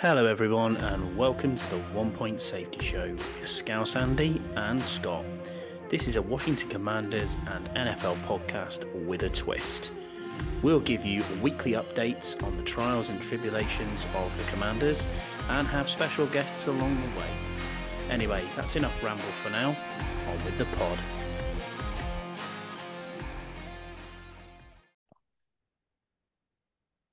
Hello, 0.00 0.26
everyone, 0.26 0.76
and 0.76 1.16
welcome 1.16 1.56
to 1.56 1.70
the 1.70 1.80
One 1.92 2.12
Point 2.12 2.40
Safety 2.40 2.78
Show 2.84 3.10
with 3.10 3.48
Scouse 3.48 3.96
Andy 3.96 4.40
and 4.54 4.80
Scott. 4.80 5.24
This 5.88 6.06
is 6.06 6.14
a 6.14 6.22
Washington 6.22 6.68
Commanders 6.68 7.36
and 7.48 7.68
NFL 7.70 8.14
podcast 8.28 8.84
with 9.08 9.24
a 9.24 9.28
twist. 9.28 9.90
We'll 10.62 10.78
give 10.78 11.04
you 11.04 11.24
weekly 11.42 11.72
updates 11.72 12.40
on 12.44 12.56
the 12.56 12.62
trials 12.62 13.10
and 13.10 13.20
tribulations 13.20 14.06
of 14.14 14.38
the 14.38 14.48
Commanders 14.52 15.08
and 15.48 15.66
have 15.66 15.90
special 15.90 16.28
guests 16.28 16.68
along 16.68 16.94
the 16.94 17.18
way. 17.18 17.30
Anyway, 18.08 18.44
that's 18.54 18.76
enough 18.76 19.02
ramble 19.02 19.24
for 19.42 19.50
now. 19.50 19.70
On 19.70 20.44
with 20.44 20.56
the 20.58 20.64
pod. 20.76 20.98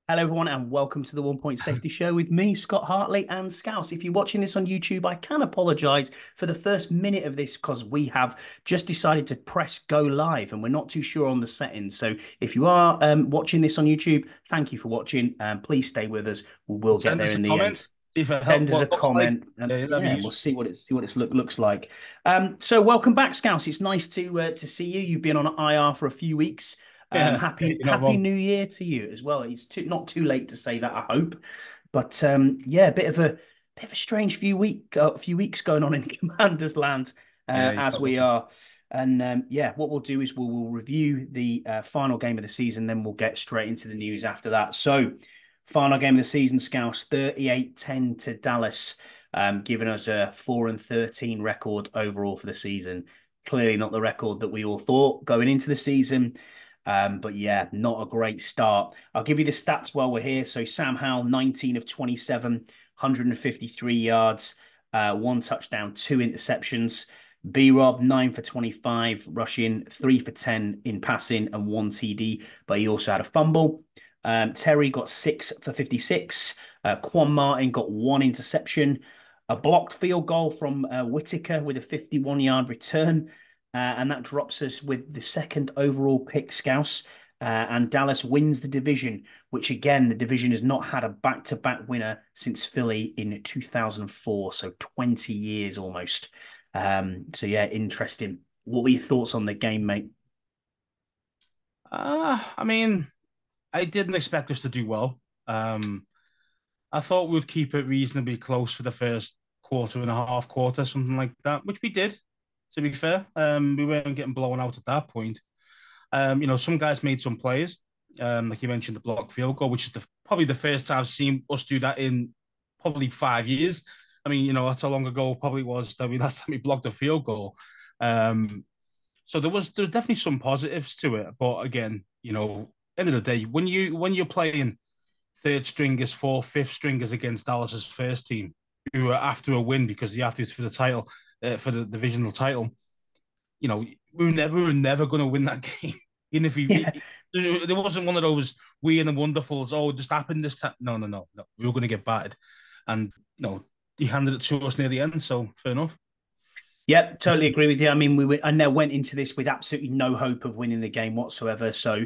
Hello, 0.07 0.21
everyone, 0.21 0.47
and 0.47 0.69
welcome 0.69 1.03
to 1.03 1.15
the 1.15 1.21
One 1.23 1.39
Point 1.39 1.57
Safety 1.57 1.89
Show 1.89 2.13
with 2.13 2.29
me, 2.29 2.53
Scott 2.53 2.83
Hartley, 2.83 3.27
and 3.27 3.51
Scouse. 3.51 3.91
If 3.91 4.03
you're 4.03 4.13
watching 4.13 4.39
this 4.39 4.55
on 4.55 4.67
YouTube, 4.67 5.03
I 5.03 5.15
can 5.15 5.41
apologise 5.41 6.11
for 6.35 6.45
the 6.45 6.53
first 6.53 6.91
minute 6.91 7.23
of 7.23 7.35
this 7.35 7.57
because 7.57 7.83
we 7.83 8.05
have 8.09 8.39
just 8.65 8.85
decided 8.85 9.25
to 9.25 9.35
press 9.35 9.79
go 9.79 10.03
live 10.03 10.53
and 10.53 10.61
we're 10.61 10.69
not 10.69 10.89
too 10.89 11.01
sure 11.01 11.27
on 11.27 11.39
the 11.39 11.47
settings. 11.47 11.97
So 11.97 12.13
if 12.39 12.55
you 12.55 12.67
are 12.67 12.99
um, 13.01 13.31
watching 13.31 13.61
this 13.61 13.79
on 13.79 13.85
YouTube, 13.85 14.27
thank 14.47 14.71
you 14.71 14.77
for 14.77 14.89
watching. 14.89 15.33
Um, 15.39 15.61
please 15.61 15.89
stay 15.89 16.05
with 16.05 16.27
us. 16.27 16.43
We 16.67 16.77
will 16.77 16.99
Send 16.99 17.19
get 17.19 17.25
there 17.25 17.35
in 17.35 17.41
the 17.41 17.49
comment. 17.49 17.67
end. 17.67 17.87
If 18.15 18.29
it 18.29 18.43
Send 18.43 18.71
us 18.71 18.81
a 18.81 18.87
comment, 18.87 19.47
and 19.57 19.71
Yeah, 19.71 19.87
yeah, 19.87 20.15
we'll 20.21 20.29
see 20.29 20.53
what 20.53 20.67
it 20.67 20.77
see 20.77 20.93
what 20.93 21.03
it 21.03 21.15
look, 21.15 21.33
looks 21.33 21.57
like. 21.57 21.89
Um, 22.25 22.57
so 22.59 22.79
welcome 22.79 23.15
back, 23.15 23.33
Scouse. 23.33 23.67
It's 23.67 23.81
nice 23.81 24.07
to 24.09 24.39
uh, 24.39 24.51
to 24.51 24.67
see 24.67 24.85
you. 24.85 25.01
You've 25.01 25.23
been 25.23 25.35
on 25.35 25.47
IR 25.59 25.95
for 25.95 26.05
a 26.05 26.11
few 26.11 26.37
weeks. 26.37 26.77
Um, 27.11 27.35
happy 27.35 27.79
Happy 27.83 28.03
wrong. 28.03 28.21
New 28.21 28.33
Year 28.33 28.65
to 28.67 28.83
you 28.83 29.09
as 29.11 29.21
well. 29.21 29.43
It's 29.43 29.65
too, 29.65 29.85
not 29.85 30.07
too 30.07 30.25
late 30.25 30.49
to 30.49 30.57
say 30.57 30.79
that. 30.79 30.93
I 30.93 31.01
hope, 31.01 31.37
but 31.91 32.23
um, 32.23 32.59
yeah, 32.65 32.87
a 32.87 32.91
bit 32.91 33.05
of 33.07 33.19
a 33.19 33.37
bit 33.75 33.83
of 33.83 33.93
a 33.93 33.95
strange 33.95 34.37
few 34.37 34.57
week 34.57 34.97
uh, 34.97 35.15
few 35.17 35.37
weeks 35.37 35.61
going 35.61 35.83
on 35.83 35.93
in 35.93 36.03
Commanders 36.03 36.75
Land 36.75 37.13
uh, 37.49 37.53
Yeah, 37.53 37.87
as 37.87 37.99
we 37.99 38.17
are. 38.17 38.47
And 38.91 39.21
um, 39.21 39.43
yeah, 39.49 39.73
what 39.75 39.89
we'll 39.89 39.99
do 39.99 40.21
is 40.21 40.35
we'll, 40.35 40.49
we'll 40.49 40.71
review 40.71 41.27
the 41.29 41.63
uh, 41.65 41.81
final 41.81 42.17
game 42.17 42.37
of 42.37 42.43
the 42.43 42.49
season, 42.49 42.85
then 42.85 43.03
we'll 43.03 43.13
get 43.13 43.37
straight 43.37 43.67
into 43.67 43.87
the 43.87 43.95
news 43.95 44.23
after 44.23 44.51
that. 44.51 44.75
So, 44.75 45.13
final 45.65 45.97
game 45.97 46.13
of 46.15 46.19
the 46.19 46.23
season, 46.23 46.59
Scouse 46.59 47.03
38 47.09 47.75
10 47.75 48.15
to 48.17 48.37
Dallas, 48.37 48.95
um, 49.33 49.63
giving 49.63 49.87
us 49.87 50.07
a 50.07 50.31
4 50.35 50.67
and 50.67 50.79
13 50.79 51.41
record 51.41 51.89
overall 51.93 52.37
for 52.37 52.45
the 52.45 52.53
season. 52.53 53.05
Clearly, 53.47 53.75
not 53.77 53.91
the 53.91 54.01
record 54.01 54.39
that 54.39 54.49
we 54.49 54.65
all 54.65 54.79
thought 54.79 55.25
going 55.25 55.49
into 55.49 55.67
the 55.67 55.75
season. 55.75 56.37
Um, 56.85 57.19
but 57.19 57.35
yeah, 57.35 57.67
not 57.71 58.01
a 58.01 58.05
great 58.05 58.41
start. 58.41 58.93
I'll 59.13 59.23
give 59.23 59.39
you 59.39 59.45
the 59.45 59.51
stats 59.51 59.95
while 59.95 60.11
we're 60.11 60.21
here. 60.21 60.45
So, 60.45 60.65
Sam 60.65 60.95
Howell, 60.95 61.23
19 61.23 61.77
of 61.77 61.85
27, 61.85 62.53
153 62.53 63.95
yards, 63.95 64.55
uh, 64.93 65.15
one 65.15 65.41
touchdown, 65.41 65.93
two 65.93 66.19
interceptions. 66.19 67.05
B 67.49 67.69
Rob, 67.69 68.01
nine 68.01 68.31
for 68.31 68.41
25 68.41 69.27
rushing, 69.31 69.85
three 69.85 70.19
for 70.19 70.31
10 70.31 70.81
in 70.85 70.99
passing, 70.99 71.49
and 71.53 71.67
one 71.67 71.91
TD, 71.91 72.43
but 72.65 72.79
he 72.79 72.87
also 72.87 73.11
had 73.11 73.21
a 73.21 73.25
fumble. 73.25 73.83
Um, 74.23 74.53
Terry 74.53 74.89
got 74.89 75.09
six 75.09 75.53
for 75.61 75.71
56. 75.71 76.55
Uh, 76.83 76.95
Quan 76.97 77.31
Martin 77.31 77.71
got 77.71 77.91
one 77.91 78.23
interception, 78.23 78.99
a 79.49 79.55
blocked 79.55 79.93
field 79.93 80.25
goal 80.25 80.49
from 80.49 80.85
uh, 80.85 81.03
Whitaker 81.03 81.61
with 81.61 81.77
a 81.77 81.81
51 81.81 82.39
yard 82.39 82.69
return. 82.69 83.29
Uh, 83.75 83.95
and 83.97 84.09
that 84.09 84.23
drops 84.23 84.61
us 84.61 84.81
with 84.81 85.13
the 85.13 85.19
second 85.19 85.69
overall 85.75 86.19
pick, 86.19 86.53
Scouse. 86.53 87.03
Uh, 87.41 87.67
and 87.69 87.91
Dallas 87.91 88.23
wins 88.23 88.61
the 88.61 88.69
division, 88.69 89.25
which 89.49 89.69
again, 89.69 90.07
the 90.07 90.15
division 90.15 90.51
has 90.51 90.63
not 90.63 90.85
had 90.85 91.03
a 91.03 91.09
back 91.09 91.43
to 91.45 91.57
back 91.57 91.81
winner 91.89 92.23
since 92.33 92.65
Philly 92.65 93.13
in 93.17 93.43
2004. 93.43 94.53
So 94.53 94.71
20 94.79 95.33
years 95.33 95.77
almost. 95.77 96.29
Um, 96.73 97.25
so 97.33 97.47
yeah, 97.47 97.65
interesting. 97.65 98.39
What 98.63 98.83
were 98.83 98.89
your 98.89 99.01
thoughts 99.01 99.35
on 99.35 99.43
the 99.43 99.53
game, 99.53 99.85
mate? 99.85 100.07
Uh, 101.91 102.39
I 102.57 102.63
mean, 102.63 103.07
I 103.73 103.83
didn't 103.83 104.15
expect 104.15 104.51
us 104.51 104.61
to 104.61 104.69
do 104.69 104.85
well. 104.85 105.19
Um, 105.47 106.07
I 106.93 107.01
thought 107.01 107.27
we'd 107.27 107.45
keep 107.45 107.75
it 107.75 107.85
reasonably 107.85 108.37
close 108.37 108.71
for 108.71 108.83
the 108.83 108.91
first 108.91 109.35
quarter 109.63 109.99
and 109.99 110.09
a 110.09 110.15
half 110.15 110.47
quarter, 110.47 110.85
something 110.85 111.17
like 111.17 111.33
that, 111.43 111.65
which 111.65 111.81
we 111.81 111.89
did. 111.89 112.17
To 112.73 112.81
be 112.81 112.91
fair, 112.91 113.25
um, 113.35 113.77
we 113.77 113.85
weren't 113.85 114.15
getting 114.15 114.33
blown 114.33 114.59
out 114.59 114.77
at 114.77 114.85
that 114.85 115.07
point. 115.07 115.39
Um, 116.11 116.41
you 116.41 116.47
know, 116.47 116.57
some 116.57 116.77
guys 116.77 117.03
made 117.03 117.21
some 117.21 117.37
plays, 117.37 117.77
um, 118.19 118.49
like 118.49 118.61
you 118.61 118.67
mentioned, 118.67 118.95
the 118.95 119.01
block 119.01 119.31
field 119.31 119.57
goal, 119.57 119.69
which 119.69 119.87
is 119.87 119.91
the, 119.93 120.05
probably 120.25 120.45
the 120.45 120.53
first 120.53 120.87
time 120.87 120.99
I've 120.99 121.07
seen 121.07 121.43
us 121.49 121.63
do 121.63 121.79
that 121.79 121.97
in 121.97 122.33
probably 122.81 123.09
five 123.09 123.47
years. 123.47 123.83
I 124.25 124.29
mean, 124.29 124.45
you 124.45 124.53
know, 124.53 124.67
that's 124.67 124.81
how 124.81 124.89
long 124.89 125.07
ago 125.07 125.35
probably 125.35 125.63
was 125.63 125.95
that 125.95 126.09
we 126.09 126.17
last 126.19 126.39
time 126.39 126.47
we 126.49 126.57
blocked 126.57 126.85
a 126.85 126.91
field 126.91 127.25
goal. 127.25 127.55
Um, 127.99 128.65
so 129.25 129.39
there 129.39 129.49
was 129.49 129.71
there 129.71 129.85
were 129.85 129.91
definitely 129.91 130.15
some 130.15 130.39
positives 130.39 130.95
to 130.97 131.15
it, 131.15 131.27
but 131.39 131.61
again, 131.61 132.03
you 132.21 132.31
know, 132.31 132.71
end 132.97 133.09
of 133.09 133.15
the 133.15 133.21
day, 133.21 133.43
when 133.43 133.67
you 133.67 133.95
when 133.95 134.13
you're 134.13 134.25
playing 134.25 134.77
third 135.43 135.65
stringers, 135.65 136.13
fourth, 136.13 136.45
fifth 136.45 136.71
stringers 136.71 137.11
against 137.11 137.45
Dallas's 137.45 137.85
first 137.85 138.27
team, 138.27 138.53
who 138.93 139.09
are 139.09 139.15
after 139.15 139.53
a 139.53 139.61
win 139.61 139.87
because 139.87 140.15
they 140.15 140.21
have 140.21 140.35
to 140.35 140.45
for 140.45 140.61
the 140.61 140.69
title, 140.69 141.07
uh, 141.43 141.57
for 141.57 141.71
the 141.71 141.85
divisional 141.85 142.31
title, 142.31 142.71
you 143.59 143.67
know, 143.67 143.85
we 144.13 144.25
were 144.25 144.31
never 144.31 144.55
we 144.55 144.63
were 144.63 144.73
never 144.73 145.05
going 145.05 145.21
to 145.21 145.27
win 145.27 145.45
that 145.45 145.61
game, 145.81 145.95
even 146.31 146.45
if 146.45 146.55
we. 146.55 146.65
Yeah. 146.65 146.91
There 147.33 147.67
there 147.67 147.75
wasn't 147.75 148.05
one 148.05 148.15
of 148.15 148.21
those 148.21 148.55
weird 148.81 149.07
and 149.07 149.17
wonderfuls. 149.17 149.73
Oh, 149.73 149.89
it 149.89 149.97
just 149.97 150.11
happened 150.11 150.45
this 150.45 150.61
time. 150.61 150.73
No, 150.79 150.95
no, 150.95 151.05
no, 151.05 151.27
no. 151.35 151.43
We 151.57 151.65
were 151.65 151.73
going 151.73 151.81
to 151.81 151.87
get 151.89 152.05
battered, 152.05 152.35
and 152.87 153.11
you 153.37 153.43
know, 153.43 153.65
he 153.97 154.05
handed 154.05 154.35
it 154.35 154.41
to 154.41 154.65
us 154.65 154.77
near 154.77 154.87
the 154.87 155.01
end. 155.01 155.21
So 155.21 155.49
fair 155.57 155.73
enough. 155.73 155.97
Yep, 156.87 157.19
totally 157.19 157.47
agree 157.47 157.67
with 157.67 157.81
you. 157.81 157.89
I 157.89 157.95
mean, 157.95 158.15
we 158.15 158.25
were, 158.25 158.39
I 158.43 158.51
now 158.51 158.69
went 158.69 158.91
into 158.91 159.15
this 159.15 159.35
with 159.35 159.47
absolutely 159.47 159.89
no 159.89 160.15
hope 160.15 160.45
of 160.45 160.55
winning 160.55 160.81
the 160.81 160.89
game 160.89 161.15
whatsoever. 161.15 161.73
So 161.73 162.05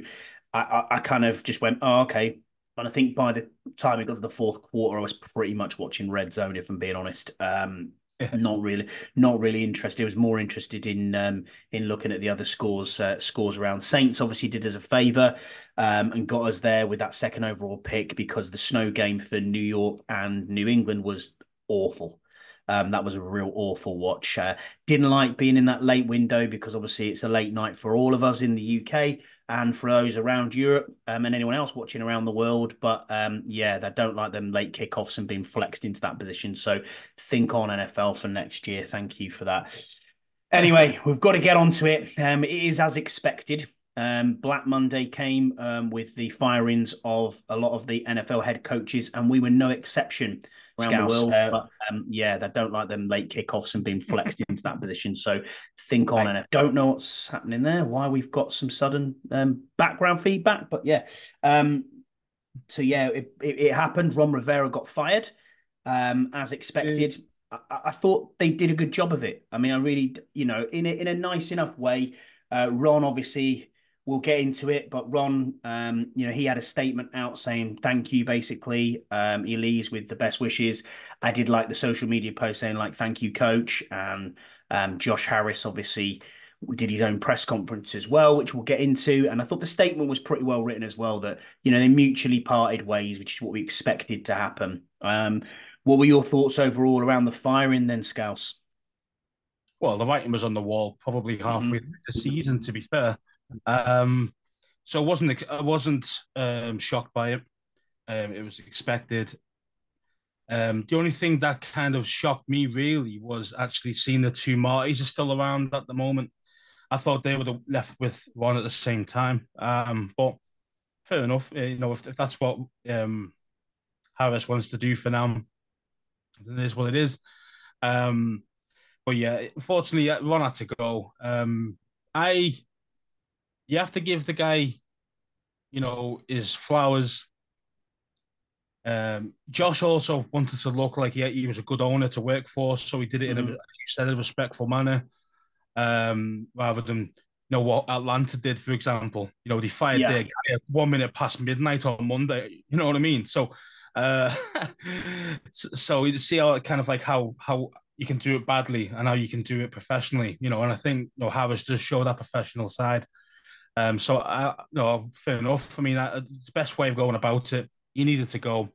I, 0.54 0.60
I, 0.60 0.96
I 0.96 1.00
kind 1.00 1.26
of 1.26 1.44
just 1.44 1.62
went, 1.62 1.80
oh, 1.82 2.02
okay. 2.02 2.40
And 2.78 2.88
I 2.88 2.92
think 2.92 3.14
by 3.14 3.34
the 3.34 3.50
time 3.76 4.00
it 4.00 4.06
got 4.06 4.16
to 4.16 4.22
the 4.22 4.30
fourth 4.30 4.62
quarter, 4.62 4.98
I 4.98 5.02
was 5.02 5.12
pretty 5.12 5.54
much 5.54 5.78
watching 5.78 6.10
Red 6.10 6.34
Zone, 6.34 6.56
if 6.56 6.70
I'm 6.70 6.80
being 6.80 6.96
honest. 6.96 7.32
Um, 7.42 7.92
Not 8.34 8.60
really, 8.60 8.90
not 9.16 9.40
really 9.40 9.64
interested. 9.64 10.04
I 10.04 10.06
was 10.06 10.18
more 10.18 10.40
interested 10.40 10.86
in 10.86 11.16
um, 11.16 11.46
in 11.72 11.84
looking 11.86 12.12
at 12.12 12.20
the 12.20 12.28
other 12.30 12.44
scores 12.44 13.00
uh, 13.00 13.18
scores 13.20 13.58
around. 13.58 13.80
Saints 13.80 14.20
obviously 14.20 14.50
did 14.50 14.66
us 14.66 14.76
a 14.76 14.80
favour 14.82 15.38
um, 15.78 16.12
and 16.12 16.28
got 16.28 16.42
us 16.42 16.60
there 16.60 16.86
with 16.86 17.00
that 17.00 17.16
second 17.16 17.46
overall 17.46 17.78
pick 17.78 18.18
because 18.18 18.52
the 18.52 18.58
snow 18.58 18.92
game 18.92 19.20
for 19.20 19.40
New 19.40 19.62
York 19.62 20.02
and 20.10 20.50
New 20.50 20.68
England 20.68 21.02
was 21.02 21.34
awful. 21.70 22.20
Um, 22.68 22.92
that 22.92 23.06
was 23.06 23.16
a 23.16 23.22
real 23.22 23.52
awful 23.56 23.98
watch. 23.98 24.38
Uh, 24.38 24.56
didn't 24.86 25.10
like 25.10 25.38
being 25.38 25.56
in 25.56 25.66
that 25.66 25.84
late 25.84 26.06
window 26.06 26.46
because 26.46 26.76
obviously 26.76 27.10
it's 27.10 27.24
a 27.24 27.30
late 27.30 27.54
night 27.54 27.80
for 27.80 27.96
all 27.96 28.14
of 28.14 28.24
us 28.24 28.42
in 28.42 28.54
the 28.54 28.86
UK 28.86 29.20
and 29.50 29.76
for 29.76 29.90
those 29.90 30.16
around 30.16 30.54
Europe 30.54 30.96
um, 31.08 31.26
and 31.26 31.34
anyone 31.34 31.56
else 31.56 31.76
watching 31.76 32.04
around 32.04 32.26
the 32.26 32.32
world. 32.32 32.76
But 32.80 33.08
um, 33.10 33.44
yeah, 33.48 33.80
they 33.80 33.90
don't 33.90 34.16
like 34.16 34.32
them 34.32 34.52
late 34.52 34.74
kickoffs 34.74 35.18
and 35.18 35.28
being 35.28 35.44
flexed 35.44 35.86
into 35.86 36.02
that 36.02 36.20
position. 36.20 36.54
So 36.54 36.82
think 37.18 37.56
on 37.56 37.70
NFL 37.70 38.16
for 38.18 38.28
next 38.28 38.68
year. 38.68 38.86
Thank 38.86 39.20
you 39.20 39.32
for 39.32 39.46
that. 39.46 39.76
Anyway, 40.52 41.00
we've 41.06 41.20
got 41.20 41.32
to 41.32 41.40
get 41.40 41.58
onto 41.58 41.88
it. 41.88 42.12
Um, 42.20 42.44
it 42.44 42.52
is 42.52 42.80
as 42.80 42.96
expected. 42.96 43.68
Um, 43.98 44.36
Black 44.36 44.68
Monday 44.68 45.08
came 45.08 45.58
um, 45.58 45.90
with 45.90 46.16
the 46.16 46.30
firings 46.30 46.94
of 47.04 47.42
a 47.50 47.58
lot 47.58 47.74
of 47.74 47.88
the 47.88 48.06
NFL 48.08 48.46
head 48.46 48.64
coaches, 48.64 49.10
and 49.14 49.30
we 49.30 49.40
were 49.40 49.50
no 49.50 49.72
exception 49.72 50.42
around 50.80 50.90
Scouse, 50.90 51.14
the 51.14 51.26
world. 51.26 51.34
uh, 51.34 51.50
but 51.52 51.70
um, 51.90 52.06
yeah, 52.10 52.38
they 52.38 52.48
don't 52.54 52.72
like 52.72 52.88
them 52.88 53.08
late 53.08 53.30
kickoffs 53.30 53.76
and 53.76 53.84
being 53.84 54.00
flexed 54.00 54.42
into 54.48 54.64
that 54.64 54.82
position. 54.82 55.16
So 55.16 55.42
think 55.90 56.12
on, 56.12 56.28
and 56.28 56.38
I 56.38 56.46
don't 56.52 56.74
know 56.74 56.88
what's 56.88 57.28
happening 57.28 57.64
there. 57.64 57.86
Why 57.86 58.08
we've 58.08 58.32
got 58.32 58.54
some 58.54 58.70
sudden 58.70 59.16
um, 59.32 59.64
background 59.78 60.22
feedback, 60.22 60.70
but 60.70 60.86
yeah. 60.86 61.08
Um, 61.44 61.86
so 62.68 62.82
yeah, 62.82 63.08
it, 63.10 63.34
it, 63.42 63.60
it 63.60 63.74
happened. 63.74 64.16
Ron 64.16 64.32
Rivera 64.32 64.70
got 64.70 64.88
fired, 64.88 65.30
um, 65.86 66.32
as 66.34 66.52
expected. 66.52 67.16
I, 67.52 67.58
I 67.86 67.92
thought 67.92 68.38
they 68.40 68.50
did 68.50 68.72
a 68.72 68.76
good 68.76 68.92
job 68.92 69.14
of 69.14 69.24
it. 69.24 69.46
I 69.52 69.58
mean, 69.58 69.72
I 69.72 69.78
really, 69.78 70.16
you 70.34 70.46
know, 70.46 70.66
in 70.72 70.86
a, 70.86 70.90
in 70.90 71.08
a 71.08 71.14
nice 71.14 71.52
enough 71.52 71.78
way. 71.78 72.16
Uh, 72.52 72.68
Ron 72.72 73.04
obviously 73.04 73.70
we'll 74.10 74.20
get 74.20 74.40
into 74.40 74.70
it, 74.70 74.90
but 74.90 75.12
Ron, 75.12 75.54
um, 75.64 76.12
you 76.16 76.26
know, 76.26 76.34
he 76.34 76.46
had 76.46 76.58
a 76.58 76.62
statement 76.62 77.10
out 77.14 77.38
saying 77.38 77.80
thank 77.84 78.12
you. 78.12 78.26
Basically, 78.26 79.04
um, 79.12 79.46
he 79.46 79.56
leaves 79.56 79.92
with 79.92 80.08
the 80.08 80.16
best 80.16 80.42
wishes. 80.42 80.84
I 81.22 81.32
did 81.32 81.48
like 81.48 81.70
the 81.70 81.76
social 81.76 82.10
media 82.10 82.32
post 82.32 82.60
saying 82.60 82.76
like 82.76 82.96
thank 82.96 83.22
you, 83.22 83.32
coach, 83.32 83.84
and 83.92 84.36
um, 84.72 84.98
Josh 84.98 85.26
Harris 85.26 85.66
obviously 85.66 86.22
did 86.76 86.90
his 86.90 87.02
own 87.02 87.20
press 87.20 87.46
conference 87.46 87.96
as 87.96 88.08
well, 88.08 88.36
which 88.36 88.54
we'll 88.54 88.64
get 88.64 88.82
into. 88.82 89.28
And 89.30 89.42
I 89.42 89.46
thought 89.46 89.62
the 89.62 89.66
statement 89.68 90.10
was 90.10 90.20
pretty 90.20 90.44
well 90.44 90.64
written 90.64 90.84
as 90.84 90.98
well. 90.98 91.20
That 91.20 91.40
you 91.64 91.72
know 91.72 91.80
they 91.80 91.88
mutually 91.88 92.42
parted 92.42 92.86
ways, 92.86 93.20
which 93.20 93.36
is 93.36 93.42
what 93.42 93.54
we 93.54 93.62
expected 93.62 94.26
to 94.26 94.34
happen. 94.34 94.84
Um, 95.02 95.44
what 95.84 96.00
were 96.00 96.06
your 96.06 96.24
thoughts 96.24 96.58
overall 96.58 97.02
around 97.02 97.26
the 97.26 97.32
firing 97.32 97.86
then, 97.88 98.04
Scouse? 98.04 98.56
Well, 99.80 99.98
the 99.98 100.06
writing 100.06 100.32
was 100.32 100.44
on 100.44 100.54
the 100.54 100.62
wall 100.62 100.98
probably 101.00 101.38
halfway 101.38 101.80
Mhm. 101.80 101.84
through 101.84 102.00
the 102.08 102.14
season, 102.14 102.60
to 102.62 102.74
be 102.74 102.82
fair. 102.82 103.18
Um, 103.66 104.34
so 104.84 105.02
I 105.02 105.06
wasn't 105.06 105.44
I 105.50 105.62
wasn't 105.62 106.12
um, 106.36 106.80
shocked 106.80 107.14
by 107.14 107.34
it. 107.34 107.42
Um, 108.08 108.34
it 108.34 108.44
was 108.44 108.60
expected. 108.60 109.34
Um, 110.50 110.84
the 110.90 110.98
only 110.98 111.12
thing 111.12 111.40
that 111.40 111.62
kind 111.62 111.96
of 111.96 112.08
shocked 112.08 112.50
me 112.50 112.66
really 112.66 113.20
was 113.20 113.54
actually 113.58 113.94
seeing 113.94 114.22
the 114.22 114.32
two 114.32 114.58
Martys 114.58 115.00
are 115.00 115.06
still 115.06 115.40
around 115.40 115.76
at 115.76 115.86
the 115.86 115.94
moment. 115.94 116.32
I 116.90 116.98
thought 116.98 117.24
they 117.24 117.38
would 117.38 117.46
have 117.46 117.62
left 117.68 118.00
with 118.00 118.28
one 118.34 118.58
at 118.58 118.64
the 118.64 118.70
same 118.72 119.06
time. 119.06 119.48
Um, 119.60 120.12
but 120.18 120.38
fair 121.06 121.24
enough. 121.24 121.52
Uh, 121.56 121.62
you 121.62 121.78
know, 121.78 121.92
if, 121.92 122.08
if 122.08 122.16
that's 122.16 122.40
what 122.40 122.58
um, 122.90 123.34
Harris 124.16 124.48
wants 124.48 124.70
to 124.70 124.78
do 124.78 124.96
for 124.96 125.12
now, 125.12 125.42
then 126.46 126.60
it 126.60 126.66
is 126.66 126.76
what 126.76 126.90
it 126.90 126.96
is. 126.96 127.20
Um, 127.82 128.44
but 129.06 129.16
yeah, 129.16 129.42
unfortunately, 129.56 130.10
Ron 130.10 130.42
had 130.42 130.56
to 130.56 130.66
go. 130.66 131.14
Um, 131.22 131.78
I, 132.14 132.56
you 133.70 133.78
have 133.78 133.92
to 133.92 134.00
give 134.00 134.26
the 134.26 134.34
guy, 134.34 134.74
you 135.72 135.80
know, 135.80 136.20
his 136.28 136.56
flowers. 136.56 137.28
Um, 138.84 139.34
Josh 139.52 139.84
also 139.84 140.26
wanted 140.32 140.60
to 140.62 140.72
look 140.72 140.98
like 140.98 141.14
he, 141.14 141.30
he 141.32 141.46
was 141.46 141.60
a 141.60 141.64
good 141.64 141.80
owner 141.80 142.08
to 142.10 142.22
work 142.22 142.50
for, 142.50 142.80
so 142.80 143.00
he 143.00 143.06
did 143.06 143.22
it 143.22 143.30
mm-hmm. 143.30 143.38
in 143.38 143.38
a, 143.38 143.48
mm-hmm. 143.48 143.54
as 143.54 143.78
you 143.80 143.86
said, 143.88 144.10
a 144.10 144.16
respectful 144.16 144.68
manner 144.68 145.06
um, 145.76 146.48
rather 146.56 146.82
than 146.82 146.98
you 146.98 147.12
know 147.52 147.62
what 147.62 147.90
Atlanta 147.90 148.38
did, 148.38 148.58
for 148.58 148.72
example. 148.72 149.30
You 149.46 149.52
know, 149.52 149.60
they 149.60 149.68
fired 149.68 150.02
yeah. 150.02 150.14
their 150.14 150.24
guy 150.24 150.54
at 150.56 150.62
one 150.68 150.90
minute 150.90 151.14
past 151.14 151.40
midnight 151.40 151.86
on 151.86 152.08
Monday. 152.08 152.64
You 152.70 152.78
know 152.78 152.88
what 152.88 152.96
I 152.96 153.00
mean? 153.00 153.26
So, 153.26 153.50
uh, 153.96 154.34
so 155.52 156.06
you 156.06 156.18
see 156.18 156.38
how 156.38 156.58
kind 156.58 156.82
of 156.82 156.88
like 156.88 157.04
how 157.04 157.36
how 157.38 157.70
you 157.98 158.08
can 158.08 158.18
do 158.18 158.36
it 158.36 158.48
badly 158.48 158.92
and 158.96 159.08
how 159.08 159.14
you 159.14 159.30
can 159.30 159.44
do 159.44 159.62
it 159.62 159.70
professionally. 159.70 160.40
You 160.42 160.50
know, 160.50 160.64
and 160.64 160.72
I 160.72 160.76
think 160.76 161.12
you 161.16 161.26
know 161.26 161.30
Harris 161.30 161.66
does 161.66 161.80
show 161.80 162.04
that 162.04 162.18
professional 162.18 162.68
side. 162.68 163.06
Um, 163.80 164.00
so 164.00 164.20
I, 164.20 164.56
know, 164.72 165.10
fair 165.14 165.38
enough. 165.38 165.80
I 165.80 165.82
mean, 165.82 165.98
I, 165.98 166.18
it's 166.18 166.48
the 166.48 166.52
best 166.52 166.78
way 166.78 166.90
of 166.90 166.96
going 166.96 167.16
about 167.16 167.54
it. 167.54 167.70
You 167.94 168.06
needed 168.06 168.28
to 168.30 168.40
go 168.40 168.70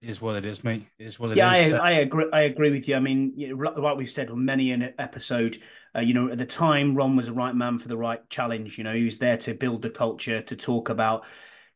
is 0.00 0.20
what 0.20 0.36
it 0.36 0.44
is, 0.44 0.64
mate. 0.64 0.86
Is 0.98 1.18
what 1.18 1.32
it 1.32 1.36
yeah, 1.36 1.54
is. 1.54 1.72
I, 1.72 1.78
I, 1.78 1.90
agree. 1.92 2.26
I 2.32 2.42
agree 2.42 2.70
with 2.70 2.88
you. 2.88 2.96
I 2.96 3.00
mean, 3.00 3.34
like 3.58 3.96
we've 3.96 4.10
said 4.10 4.30
on 4.30 4.44
many 4.44 4.70
an 4.72 4.94
episode, 4.98 5.58
uh, 5.94 6.00
you 6.00 6.14
know, 6.14 6.30
at 6.30 6.38
the 6.38 6.46
time, 6.46 6.94
Ron 6.94 7.16
was 7.16 7.26
the 7.26 7.32
right 7.32 7.54
man 7.54 7.78
for 7.78 7.88
the 7.88 7.96
right 7.96 8.28
challenge. 8.30 8.78
You 8.78 8.84
know, 8.84 8.94
he 8.94 9.04
was 9.04 9.18
there 9.18 9.36
to 9.38 9.54
build 9.54 9.82
the 9.82 9.90
culture, 9.90 10.40
to 10.42 10.56
talk 10.56 10.88
about 10.88 11.24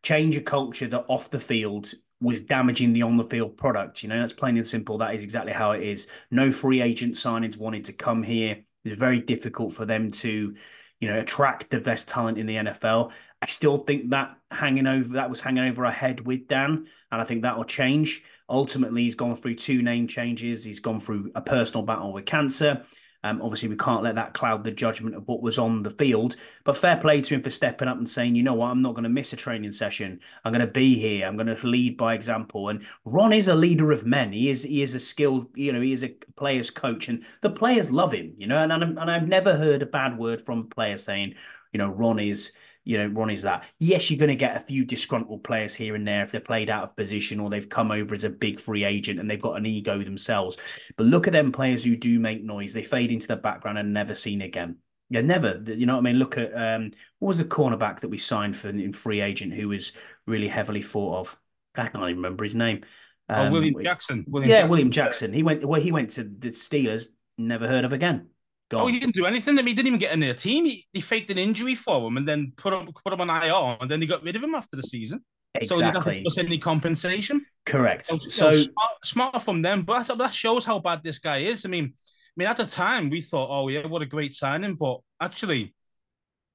change 0.02 0.36
a 0.36 0.40
culture 0.40 0.88
that 0.88 1.04
off 1.08 1.30
the 1.30 1.40
field 1.40 1.92
was 2.22 2.40
damaging 2.40 2.92
the 2.92 3.02
on 3.02 3.16
the 3.16 3.24
field 3.24 3.56
product. 3.56 4.02
You 4.02 4.08
know, 4.08 4.20
that's 4.20 4.32
plain 4.32 4.56
and 4.56 4.66
simple. 4.66 4.98
That 4.98 5.14
is 5.14 5.22
exactly 5.22 5.52
how 5.52 5.72
it 5.72 5.82
is. 5.82 6.06
No 6.30 6.52
free 6.52 6.80
agent 6.80 7.14
signings 7.14 7.56
wanted 7.56 7.86
to 7.86 7.92
come 7.92 8.22
here. 8.22 8.62
It 8.84 8.88
was 8.88 8.98
very 8.98 9.20
difficult 9.20 9.72
for 9.72 9.84
them 9.84 10.10
to, 10.12 10.54
you 11.00 11.08
know, 11.08 11.18
attract 11.18 11.70
the 11.70 11.80
best 11.80 12.08
talent 12.08 12.38
in 12.38 12.46
the 12.46 12.56
NFL. 12.56 13.10
I 13.42 13.46
still 13.46 13.78
think 13.78 14.10
that 14.10 14.36
hanging 14.50 14.86
over 14.86 15.14
that 15.14 15.30
was 15.30 15.40
hanging 15.40 15.64
over 15.64 15.86
our 15.86 15.92
head 15.92 16.20
with 16.26 16.46
Dan, 16.46 16.86
and 17.10 17.20
I 17.20 17.24
think 17.24 17.42
that 17.42 17.56
will 17.56 17.64
change. 17.64 18.22
Ultimately, 18.48 19.02
he's 19.02 19.14
gone 19.14 19.34
through 19.36 19.56
two 19.56 19.80
name 19.82 20.06
changes. 20.06 20.62
He's 20.62 20.80
gone 20.80 21.00
through 21.00 21.32
a 21.34 21.40
personal 21.40 21.84
battle 21.84 22.12
with 22.12 22.26
cancer. 22.26 22.84
Um, 23.22 23.42
obviously, 23.42 23.68
we 23.68 23.76
can't 23.76 24.02
let 24.02 24.14
that 24.14 24.32
cloud 24.32 24.64
the 24.64 24.70
judgment 24.70 25.14
of 25.14 25.28
what 25.28 25.42
was 25.42 25.58
on 25.58 25.82
the 25.82 25.90
field. 25.90 26.36
But 26.64 26.76
fair 26.76 26.96
play 26.96 27.20
to 27.20 27.34
him 27.34 27.42
for 27.42 27.50
stepping 27.50 27.88
up 27.88 27.98
and 27.98 28.08
saying, 28.08 28.34
you 28.34 28.42
know 28.42 28.54
what, 28.54 28.70
I'm 28.70 28.82
not 28.82 28.94
going 28.94 29.04
to 29.04 29.10
miss 29.10 29.32
a 29.32 29.36
training 29.36 29.72
session. 29.72 30.20
I'm 30.44 30.52
going 30.52 30.66
to 30.66 30.72
be 30.72 30.98
here. 30.98 31.26
I'm 31.26 31.36
going 31.36 31.54
to 31.54 31.66
lead 31.66 31.96
by 31.96 32.14
example. 32.14 32.70
And 32.70 32.84
Ron 33.04 33.32
is 33.32 33.48
a 33.48 33.54
leader 33.54 33.92
of 33.92 34.06
men. 34.06 34.32
He 34.32 34.48
is 34.48 34.62
he 34.62 34.82
is 34.82 34.94
a 34.94 35.00
skilled, 35.00 35.46
you 35.54 35.72
know, 35.72 35.80
he 35.80 35.92
is 35.92 36.04
a 36.04 36.16
player's 36.36 36.70
coach, 36.70 37.08
and 37.08 37.22
the 37.42 37.50
players 37.50 37.90
love 37.90 38.12
him. 38.12 38.34
You 38.38 38.46
know, 38.46 38.58
and 38.58 38.72
and, 38.72 38.98
and 38.98 39.10
I've 39.10 39.28
never 39.28 39.56
heard 39.56 39.82
a 39.82 39.86
bad 39.86 40.18
word 40.18 40.40
from 40.40 40.60
a 40.60 40.74
player 40.74 40.96
saying, 40.96 41.34
you 41.72 41.78
know, 41.78 41.90
Ron 41.90 42.18
is 42.18 42.52
you 42.84 42.98
know, 42.98 43.06
Ronnie's 43.08 43.42
that. 43.42 43.64
Yes, 43.78 44.10
you're 44.10 44.18
going 44.18 44.28
to 44.28 44.36
get 44.36 44.56
a 44.56 44.60
few 44.60 44.84
disgruntled 44.84 45.44
players 45.44 45.74
here 45.74 45.94
and 45.94 46.06
there 46.06 46.22
if 46.22 46.32
they're 46.32 46.40
played 46.40 46.70
out 46.70 46.82
of 46.82 46.96
position 46.96 47.38
or 47.38 47.50
they've 47.50 47.68
come 47.68 47.90
over 47.90 48.14
as 48.14 48.24
a 48.24 48.30
big 48.30 48.58
free 48.58 48.84
agent 48.84 49.20
and 49.20 49.30
they've 49.30 49.40
got 49.40 49.56
an 49.56 49.66
ego 49.66 50.02
themselves. 50.02 50.56
But 50.96 51.06
look 51.06 51.26
at 51.26 51.32
them 51.32 51.52
players 51.52 51.84
who 51.84 51.96
do 51.96 52.18
make 52.18 52.42
noise. 52.42 52.72
They 52.72 52.82
fade 52.82 53.10
into 53.12 53.28
the 53.28 53.36
background 53.36 53.78
and 53.78 53.92
never 53.92 54.14
seen 54.14 54.42
again. 54.42 54.78
Yeah, 55.10 55.22
never. 55.22 55.60
You 55.66 55.86
know 55.86 55.94
what 55.94 56.00
I 56.00 56.04
mean? 56.04 56.16
Look 56.16 56.38
at 56.38 56.54
um, 56.54 56.92
what 57.18 57.28
was 57.28 57.38
the 57.38 57.44
cornerback 57.44 58.00
that 58.00 58.08
we 58.08 58.18
signed 58.18 58.56
for 58.56 58.68
in 58.68 58.92
free 58.92 59.20
agent 59.20 59.52
who 59.52 59.68
was 59.68 59.92
really 60.26 60.48
heavily 60.48 60.82
thought 60.82 61.18
of. 61.18 61.38
I 61.74 61.88
can't 61.88 61.96
even 61.96 62.16
remember 62.16 62.44
his 62.44 62.54
name. 62.54 62.84
Um, 63.28 63.48
oh, 63.48 63.50
William 63.52 63.82
Jackson. 63.82 64.24
William 64.28 64.50
yeah, 64.50 64.56
Jackson. 64.56 64.70
William 64.70 64.90
Jackson. 64.90 65.32
He 65.32 65.42
went 65.42 65.64
well. 65.64 65.80
He 65.80 65.92
went 65.92 66.10
to 66.12 66.24
the 66.24 66.50
Steelers. 66.50 67.06
Never 67.38 67.68
heard 67.68 67.84
of 67.84 67.92
again. 67.92 68.28
Gone. 68.70 68.82
Oh, 68.82 68.86
he 68.86 69.00
didn't 69.00 69.16
do 69.16 69.26
anything. 69.26 69.58
I 69.58 69.62
mean, 69.62 69.68
he 69.68 69.74
didn't 69.74 69.88
even 69.88 69.98
get 69.98 70.12
in 70.12 70.20
their 70.20 70.34
team. 70.34 70.64
He, 70.64 70.86
he 70.92 71.00
faked 71.00 71.30
an 71.32 71.38
injury 71.38 71.74
for 71.74 72.06
him 72.06 72.16
and 72.16 72.26
then 72.26 72.52
put 72.56 72.72
him 72.72 72.88
put 73.04 73.12
him 73.12 73.20
on 73.20 73.28
IR, 73.28 73.76
and 73.80 73.90
then 73.90 74.00
he 74.00 74.06
got 74.06 74.22
rid 74.22 74.36
of 74.36 74.44
him 74.44 74.54
after 74.54 74.76
the 74.76 74.84
season. 74.84 75.24
Exactly. 75.56 76.24
So 76.28 76.40
any 76.40 76.58
compensation. 76.58 77.44
Correct. 77.66 78.06
So, 78.06 78.18
so 78.18 78.52
smart, 78.52 79.04
smart, 79.04 79.42
from 79.42 79.62
them, 79.62 79.82
but 79.82 80.06
that 80.16 80.32
shows 80.32 80.64
how 80.64 80.78
bad 80.78 81.02
this 81.02 81.18
guy 81.18 81.38
is. 81.38 81.64
I 81.64 81.68
mean, 81.68 81.86
I 81.86 82.32
mean, 82.36 82.48
at 82.48 82.56
the 82.56 82.66
time 82.66 83.10
we 83.10 83.20
thought, 83.20 83.48
oh 83.50 83.66
yeah, 83.68 83.86
what 83.86 84.02
a 84.02 84.06
great 84.06 84.34
signing, 84.34 84.76
but 84.76 85.00
actually, 85.20 85.74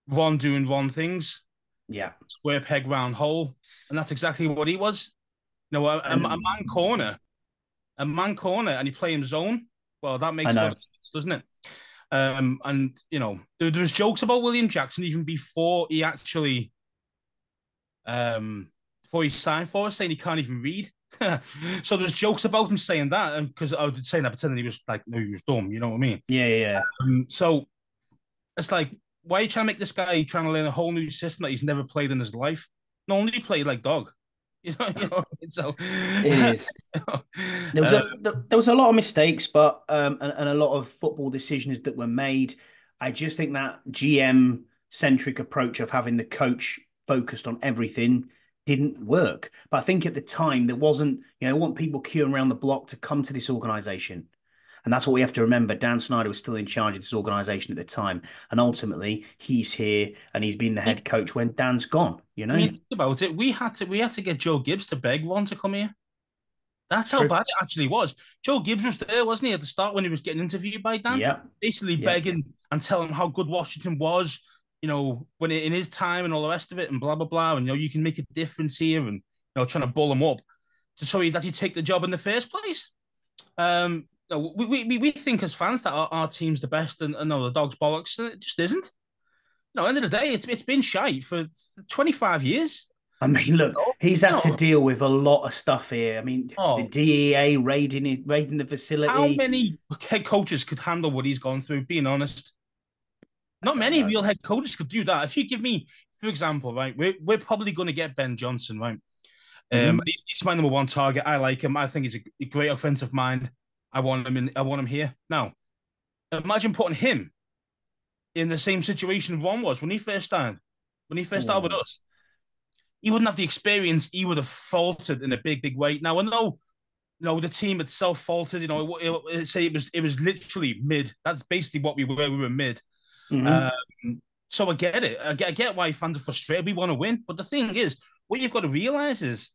Ron 0.08 0.38
doing 0.38 0.68
Ron 0.68 0.88
things. 0.88 1.44
Yeah. 1.90 2.12
Square 2.28 2.62
peg 2.62 2.88
round 2.88 3.16
hole, 3.16 3.56
and 3.90 3.98
that's 3.98 4.14
exactly 4.14 4.48
what 4.48 4.70
he 4.70 4.78
was. 4.78 5.12
You 5.72 5.80
know, 5.80 5.88
a, 5.88 5.98
a, 5.98 6.14
a 6.14 6.18
man 6.18 6.66
corner, 6.72 7.20
a 7.98 8.06
man 8.06 8.38
corner, 8.38 8.72
and 8.72 8.88
he 8.88 8.94
play 8.94 9.14
him 9.14 9.26
zone. 9.26 9.66
Well, 10.02 10.18
that 10.18 10.34
makes 10.34 10.54
a 10.54 10.56
lot 10.56 10.72
of 10.72 10.78
sense, 10.78 11.10
doesn't 11.14 11.32
it? 11.34 11.44
Um, 12.12 12.60
and 12.64 12.98
you 13.10 13.20
know, 13.20 13.40
there, 13.60 13.72
there 13.72 13.82
was 13.82 13.92
jokes 13.92 14.22
about 14.22 14.42
William 14.42 14.70
Jackson 14.70 15.04
even 15.04 15.24
before 15.24 15.88
he 15.90 16.04
actually, 16.04 16.72
um, 18.06 18.70
before 19.04 19.24
he 19.24 19.30
signed 19.30 19.70
for 19.70 19.88
us, 19.88 19.96
saying 19.96 20.12
he 20.12 20.16
can't 20.16 20.40
even 20.40 20.62
read. 20.62 20.90
so 21.84 21.98
there's 21.98 22.14
jokes 22.14 22.46
about 22.46 22.70
him 22.70 22.78
saying 22.78 23.10
that, 23.10 23.36
and 23.36 23.48
because 23.48 23.74
I 23.74 23.86
was 23.86 24.08
saying 24.08 24.24
that, 24.24 24.32
pretending 24.32 24.58
he 24.58 24.64
was 24.64 24.82
like, 24.88 25.04
no, 25.08 25.20
he 25.20 25.32
was 25.32 25.44
dumb. 25.44 25.72
You 25.72 25.80
know 25.80 25.90
what 25.90 25.96
I 25.96 26.00
mean? 26.00 26.22
Yeah, 26.28 26.48
yeah. 26.48 26.82
Um, 27.02 27.26
so 27.30 27.68
it's 28.58 28.72
like, 28.72 28.92
why 29.24 29.40
are 29.40 29.42
you 29.44 29.48
trying 29.48 29.66
to 29.66 29.68
make 29.68 29.80
this 29.80 29.92
guy 29.92 30.24
trying 30.24 30.46
to 30.46 30.52
learn 30.52 30.68
a 30.68 30.72
whole 30.72 30.92
new 30.92 31.10
system 31.10 31.44
that 31.44 31.50
he's 31.50 31.64
never 31.64 31.84
played 31.84 32.12
in 32.12 32.20
his 32.20 32.36
life? 32.36 32.68
Not 33.08 33.20
only 33.20 33.40
played 33.40 33.66
like 33.66 33.82
dog. 33.82 34.12
You 34.66 34.76
know, 34.80 34.92
you 35.00 35.08
know 35.10 35.24
so 35.50 35.76
it 35.80 36.26
is. 36.56 36.70
there 37.74 37.84
was 37.84 37.94
a 37.94 38.06
uh, 38.06 38.32
there 38.50 38.58
was 38.58 38.68
a 38.68 38.74
lot 38.74 38.90
of 38.90 38.96
mistakes, 38.96 39.46
but 39.46 39.84
um, 39.90 40.18
and, 40.22 40.34
and 40.36 40.50
a 40.50 40.54
lot 40.56 40.76
of 40.76 40.88
football 40.88 41.30
decisions 41.30 41.82
that 41.82 41.96
were 41.96 42.08
made. 42.08 42.56
I 43.00 43.12
just 43.12 43.38
think 43.38 43.54
that 43.54 43.82
GM 43.92 44.64
centric 44.90 45.40
approach 45.40 45.80
of 45.80 45.92
having 45.92 46.18
the 46.18 46.24
coach 46.24 46.80
focused 47.08 47.48
on 47.48 47.60
everything 47.62 48.30
didn't 48.66 49.06
work. 49.06 49.52
But 49.70 49.78
I 49.78 49.82
think 49.82 50.06
at 50.06 50.14
the 50.14 50.22
time 50.22 50.68
there 50.68 50.76
wasn't, 50.76 51.20
you 51.40 51.48
know, 51.48 51.56
I 51.56 51.58
want 51.58 51.76
people 51.76 52.02
queuing 52.02 52.34
around 52.34 52.50
the 52.50 52.56
block 52.56 52.88
to 52.88 52.98
come 52.98 53.22
to 53.24 53.34
this 53.34 53.50
organization. 53.50 54.28
And 54.86 54.94
that's 54.94 55.08
what 55.08 55.14
we 55.14 55.22
have 55.22 55.34
to 55.34 55.42
remember. 55.42 55.76
Dan 55.76 56.00
Snyder 56.00 56.30
was 56.30 56.38
still 56.38 56.56
in 56.56 56.66
charge 56.66 56.96
of 56.96 57.02
this 57.02 57.14
organization 57.14 57.72
at 57.72 57.78
the 57.78 57.84
time. 57.84 58.22
And 58.52 58.60
ultimately, 58.60 59.26
he's 59.38 59.74
here 59.74 60.12
and 60.34 60.44
he's 60.44 60.56
been 60.56 60.76
the 60.76 60.82
head 60.82 61.04
coach 61.04 61.36
when 61.36 61.54
Dan's 61.54 61.86
gone. 61.86 62.22
You 62.36 62.46
know, 62.46 62.54
I 62.54 62.58
mean, 62.58 62.70
think 62.70 62.84
about 62.94 63.22
it. 63.22 63.36
We 63.36 63.52
had 63.52 63.74
to 63.76 63.86
we 63.86 64.00
had 64.00 64.12
to 64.12 64.22
get 64.22 64.38
Joe 64.38 64.60
Gibbs 64.60 64.88
to 64.88 64.96
beg 64.96 65.26
Ron 65.26 65.46
to 65.46 65.56
come 65.56 65.74
here. 65.74 65.94
That's 66.90 67.12
how 67.12 67.20
True. 67.20 67.30
bad 67.30 67.42
it 67.42 67.62
actually 67.62 67.88
was. 67.88 68.16
Joe 68.44 68.60
Gibbs 68.60 68.86
was 68.86 68.98
there, 68.98 69.26
wasn't 69.26 69.48
he, 69.48 69.54
at 69.54 69.60
the 69.60 69.66
start 69.66 69.96
when 69.96 70.04
he 70.04 70.10
was 70.10 70.22
getting 70.22 70.42
interviewed 70.42 70.84
by 70.84 70.98
Dan? 70.98 71.20
Yeah. 71.20 71.38
Basically 71.60 71.96
yeah. 71.96 72.06
begging 72.06 72.44
and 72.72 72.82
telling 72.82 73.10
how 73.10 73.28
good 73.28 73.48
Washington 73.48 73.98
was, 73.98 74.40
you 74.84 74.88
know, 74.88 75.26
when 75.40 75.52
in 75.52 75.74
his 75.74 75.90
time 75.90 76.26
and 76.26 76.34
all 76.34 76.44
the 76.44 76.50
rest 76.50 76.72
of 76.72 76.78
it, 76.78 76.92
and 76.92 77.00
blah 77.00 77.16
blah 77.16 77.26
blah. 77.26 77.56
And 77.56 77.66
you 77.66 77.74
know, 77.74 77.78
you 77.78 77.90
can 77.90 78.04
make 78.04 78.20
a 78.20 78.26
difference 78.34 78.78
here, 78.78 79.02
and 79.02 79.16
you 79.16 79.22
know, 79.56 79.66
trying 79.66 79.82
to 79.82 79.88
bull 79.88 80.12
him 80.12 80.22
up 80.22 80.42
to 80.98 81.06
show 81.06 81.22
you 81.22 81.32
that 81.32 81.44
you 81.44 81.52
take 81.52 81.74
the 81.74 81.82
job 81.82 82.04
in 82.04 82.12
the 82.12 82.18
first 82.18 82.52
place. 82.52 82.92
Um, 83.58 84.08
no, 84.30 84.54
we, 84.56 84.84
we, 84.84 84.98
we 84.98 85.12
think 85.12 85.44
as 85.44 85.54
fans 85.54 85.84
that 85.84 85.92
our, 85.92 86.08
our 86.12 86.28
team's 86.28 86.62
the 86.62 86.68
best 86.68 87.02
and, 87.02 87.16
and 87.16 87.30
no, 87.30 87.44
the 87.44 87.52
dog's 87.52 87.76
bollocks. 87.76 88.18
And 88.18 88.30
it 88.30 88.40
just 88.40 88.60
isn't. 88.60 88.92
No, 89.74 89.86
end 89.86 89.98
of 89.98 90.04
the 90.04 90.10
day, 90.10 90.30
it's, 90.30 90.48
it's 90.48 90.64
been 90.64 90.82
shite 90.82 91.24
for 91.24 91.46
25 91.90 92.44
years. 92.44 92.88
I 93.22 93.28
mean, 93.28 93.56
look, 93.56 93.76
he's 94.00 94.22
had 94.22 94.40
to 94.40 94.56
deal 94.56 94.82
with 94.82 95.02
a 95.02 95.08
lot 95.08 95.46
of 95.46 95.54
stuff 95.54 95.90
here. 95.90 96.20
I 96.20 96.24
mean, 96.24 96.52
oh. 96.58 96.78
the 96.78 96.88
DEA 96.88 97.58
raiding 97.58 98.24
raiding 98.26 98.58
the 98.58 98.66
facility. 98.66 99.12
How 99.12 99.28
many 99.28 99.78
head 100.10 100.26
coaches 100.26 100.66
could 100.66 100.80
handle 100.80 101.12
what 101.12 101.26
he's 101.26 101.40
gone 101.40 101.62
through? 101.62 101.86
Being 101.86 102.08
honest, 102.08 102.54
not 103.64 103.78
many 103.78 104.04
real 104.04 104.22
head 104.22 104.42
coaches 104.42 104.76
could 104.76 104.90
do 104.90 105.04
that. 105.06 105.24
If 105.24 105.38
you 105.38 105.48
give 105.48 105.62
me, 105.62 105.88
for 106.20 106.28
example, 106.28 106.74
right, 106.74 106.96
we're, 106.96 107.16
we're 107.22 107.38
probably 107.38 107.72
going 107.72 107.88
to 107.88 107.94
get 107.94 108.16
Ben 108.16 108.36
Johnson, 108.38 108.80
right? 108.80 109.00
Mm-hmm. 109.74 109.90
Um, 109.90 110.02
he's 110.06 110.44
my 110.44 110.54
number 110.54 110.70
one 110.70 110.88
target. 110.88 111.24
I 111.26 111.38
like 111.38 111.64
him. 111.64 111.76
I 111.78 111.88
think 111.88 112.06
he's 112.06 112.20
a 112.40 112.46
great 112.46 112.68
offensive 112.68 113.14
mind. 113.14 113.50
I 113.96 114.02
want 114.02 114.28
him 114.28 114.38
in. 114.38 114.52
I 114.56 114.62
want 114.62 114.80
him 114.80 114.86
here 114.86 115.16
now. 115.30 115.54
Imagine 116.32 116.74
putting 116.74 116.96
him 116.96 117.32
in 118.36 118.50
the 118.50 118.58
same 118.58 118.84
situation 118.84 119.42
Ron 119.42 119.62
was 119.62 119.82
when 119.82 119.90
he 119.90 119.98
first 119.98 120.26
started. 120.26 120.60
When 121.08 121.18
he 121.18 121.24
first 121.24 121.44
started 121.44 121.64
with 121.64 121.80
us, 121.80 122.00
he 123.02 123.10
wouldn't 123.10 123.28
have 123.28 123.38
the 123.38 123.44
experience. 123.44 124.10
He 124.12 124.26
would 124.26 124.38
have 124.38 124.48
faltered 124.48 125.22
in 125.22 125.32
a 125.32 125.38
big, 125.42 125.62
big 125.62 125.78
way. 125.78 126.00
Now 126.00 126.20
I 126.20 126.24
know, 126.24 126.60
you 127.20 127.26
know, 127.26 127.40
the 127.40 127.48
team 127.48 127.80
itself 127.80 128.20
faltered. 128.20 128.62
You 128.62 128.68
know, 128.68 128.98
it, 128.98 129.08
it, 129.08 129.22
it, 129.32 129.48
say 129.48 129.66
it 129.66 129.74
was 129.74 129.90
it 129.94 130.02
was 130.02 130.20
literally 130.20 130.82
mid. 130.84 131.14
That's 131.24 131.44
basically 131.44 131.80
what 131.80 131.96
we 131.96 132.04
were. 132.04 132.30
We 132.30 132.38
were 132.38 132.50
mid. 132.50 132.82
Mm-hmm. 133.32 133.48
Um, 133.48 134.22
so 134.50 134.70
I 134.70 134.74
get 134.74 135.04
it. 135.06 135.18
I 135.24 135.34
get, 135.36 135.48
I 135.48 135.52
get 135.52 135.76
why 135.76 135.94
fans 135.94 136.18
are 136.18 136.22
frustrated. 136.22 136.66
We 136.66 136.74
want 136.74 136.90
to 136.90 136.96
win, 136.96 137.24
but 137.26 137.38
the 137.38 137.44
thing 137.44 137.76
is, 137.76 137.98
what 138.28 138.42
you've 138.42 138.52
got 138.52 138.62
to 138.62 138.68
realize 138.68 139.22
is 139.22 139.52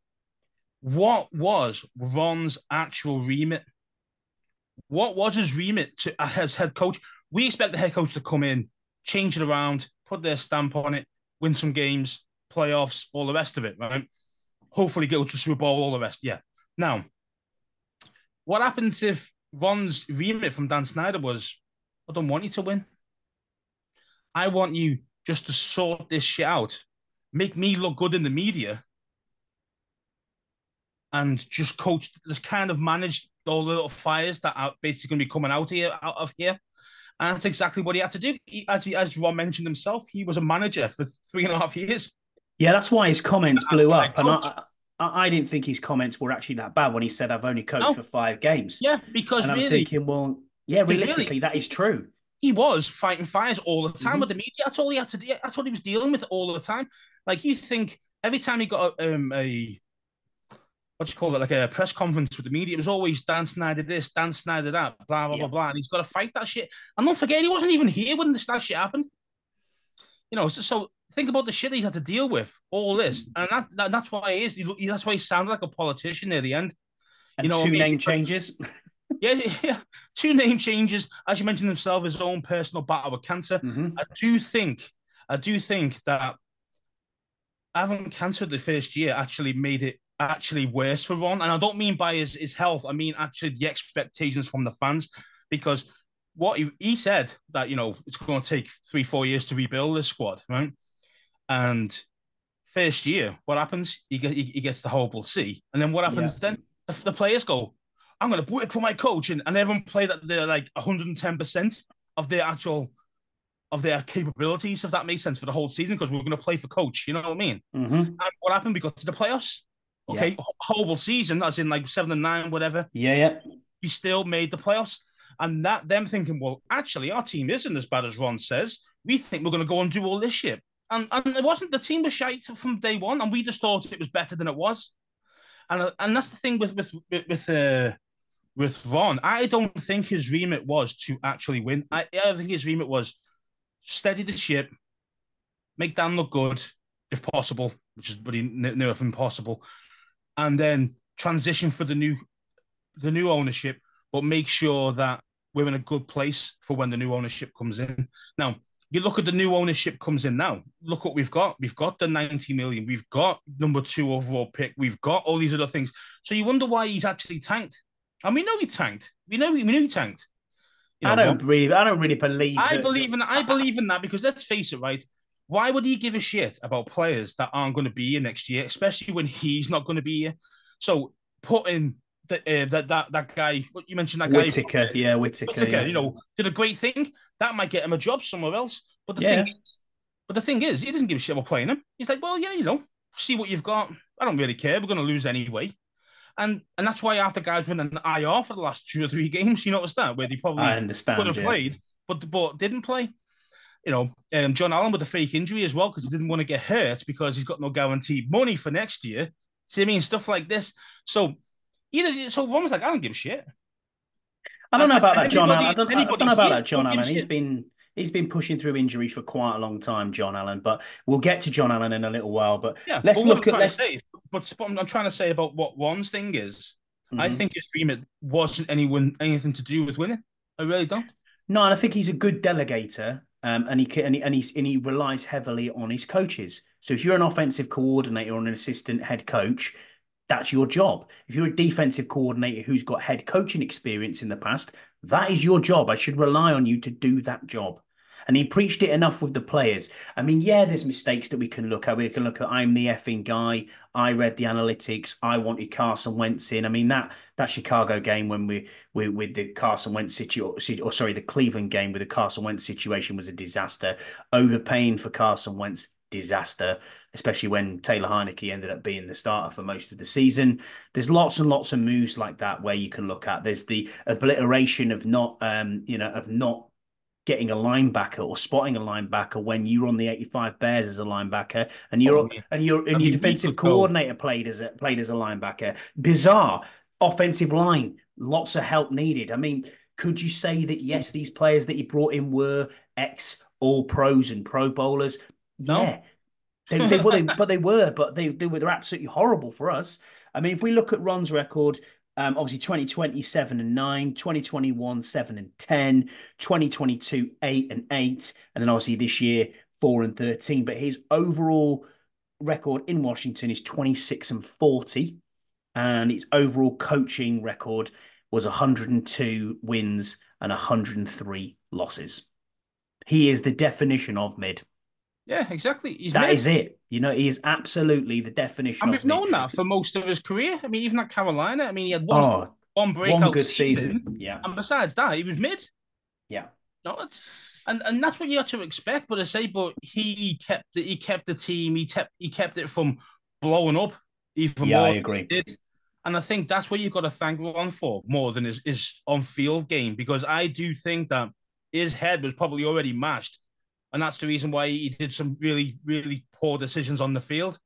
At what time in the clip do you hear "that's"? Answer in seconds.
37.34-37.44, 42.72-42.90, 54.64-54.78, 55.42-55.56, 73.90-74.12, 74.86-75.06, 136.16-136.28, 196.86-197.02, 240.28-240.52, 338.02-338.18, 346.48-346.70, 354.02-354.18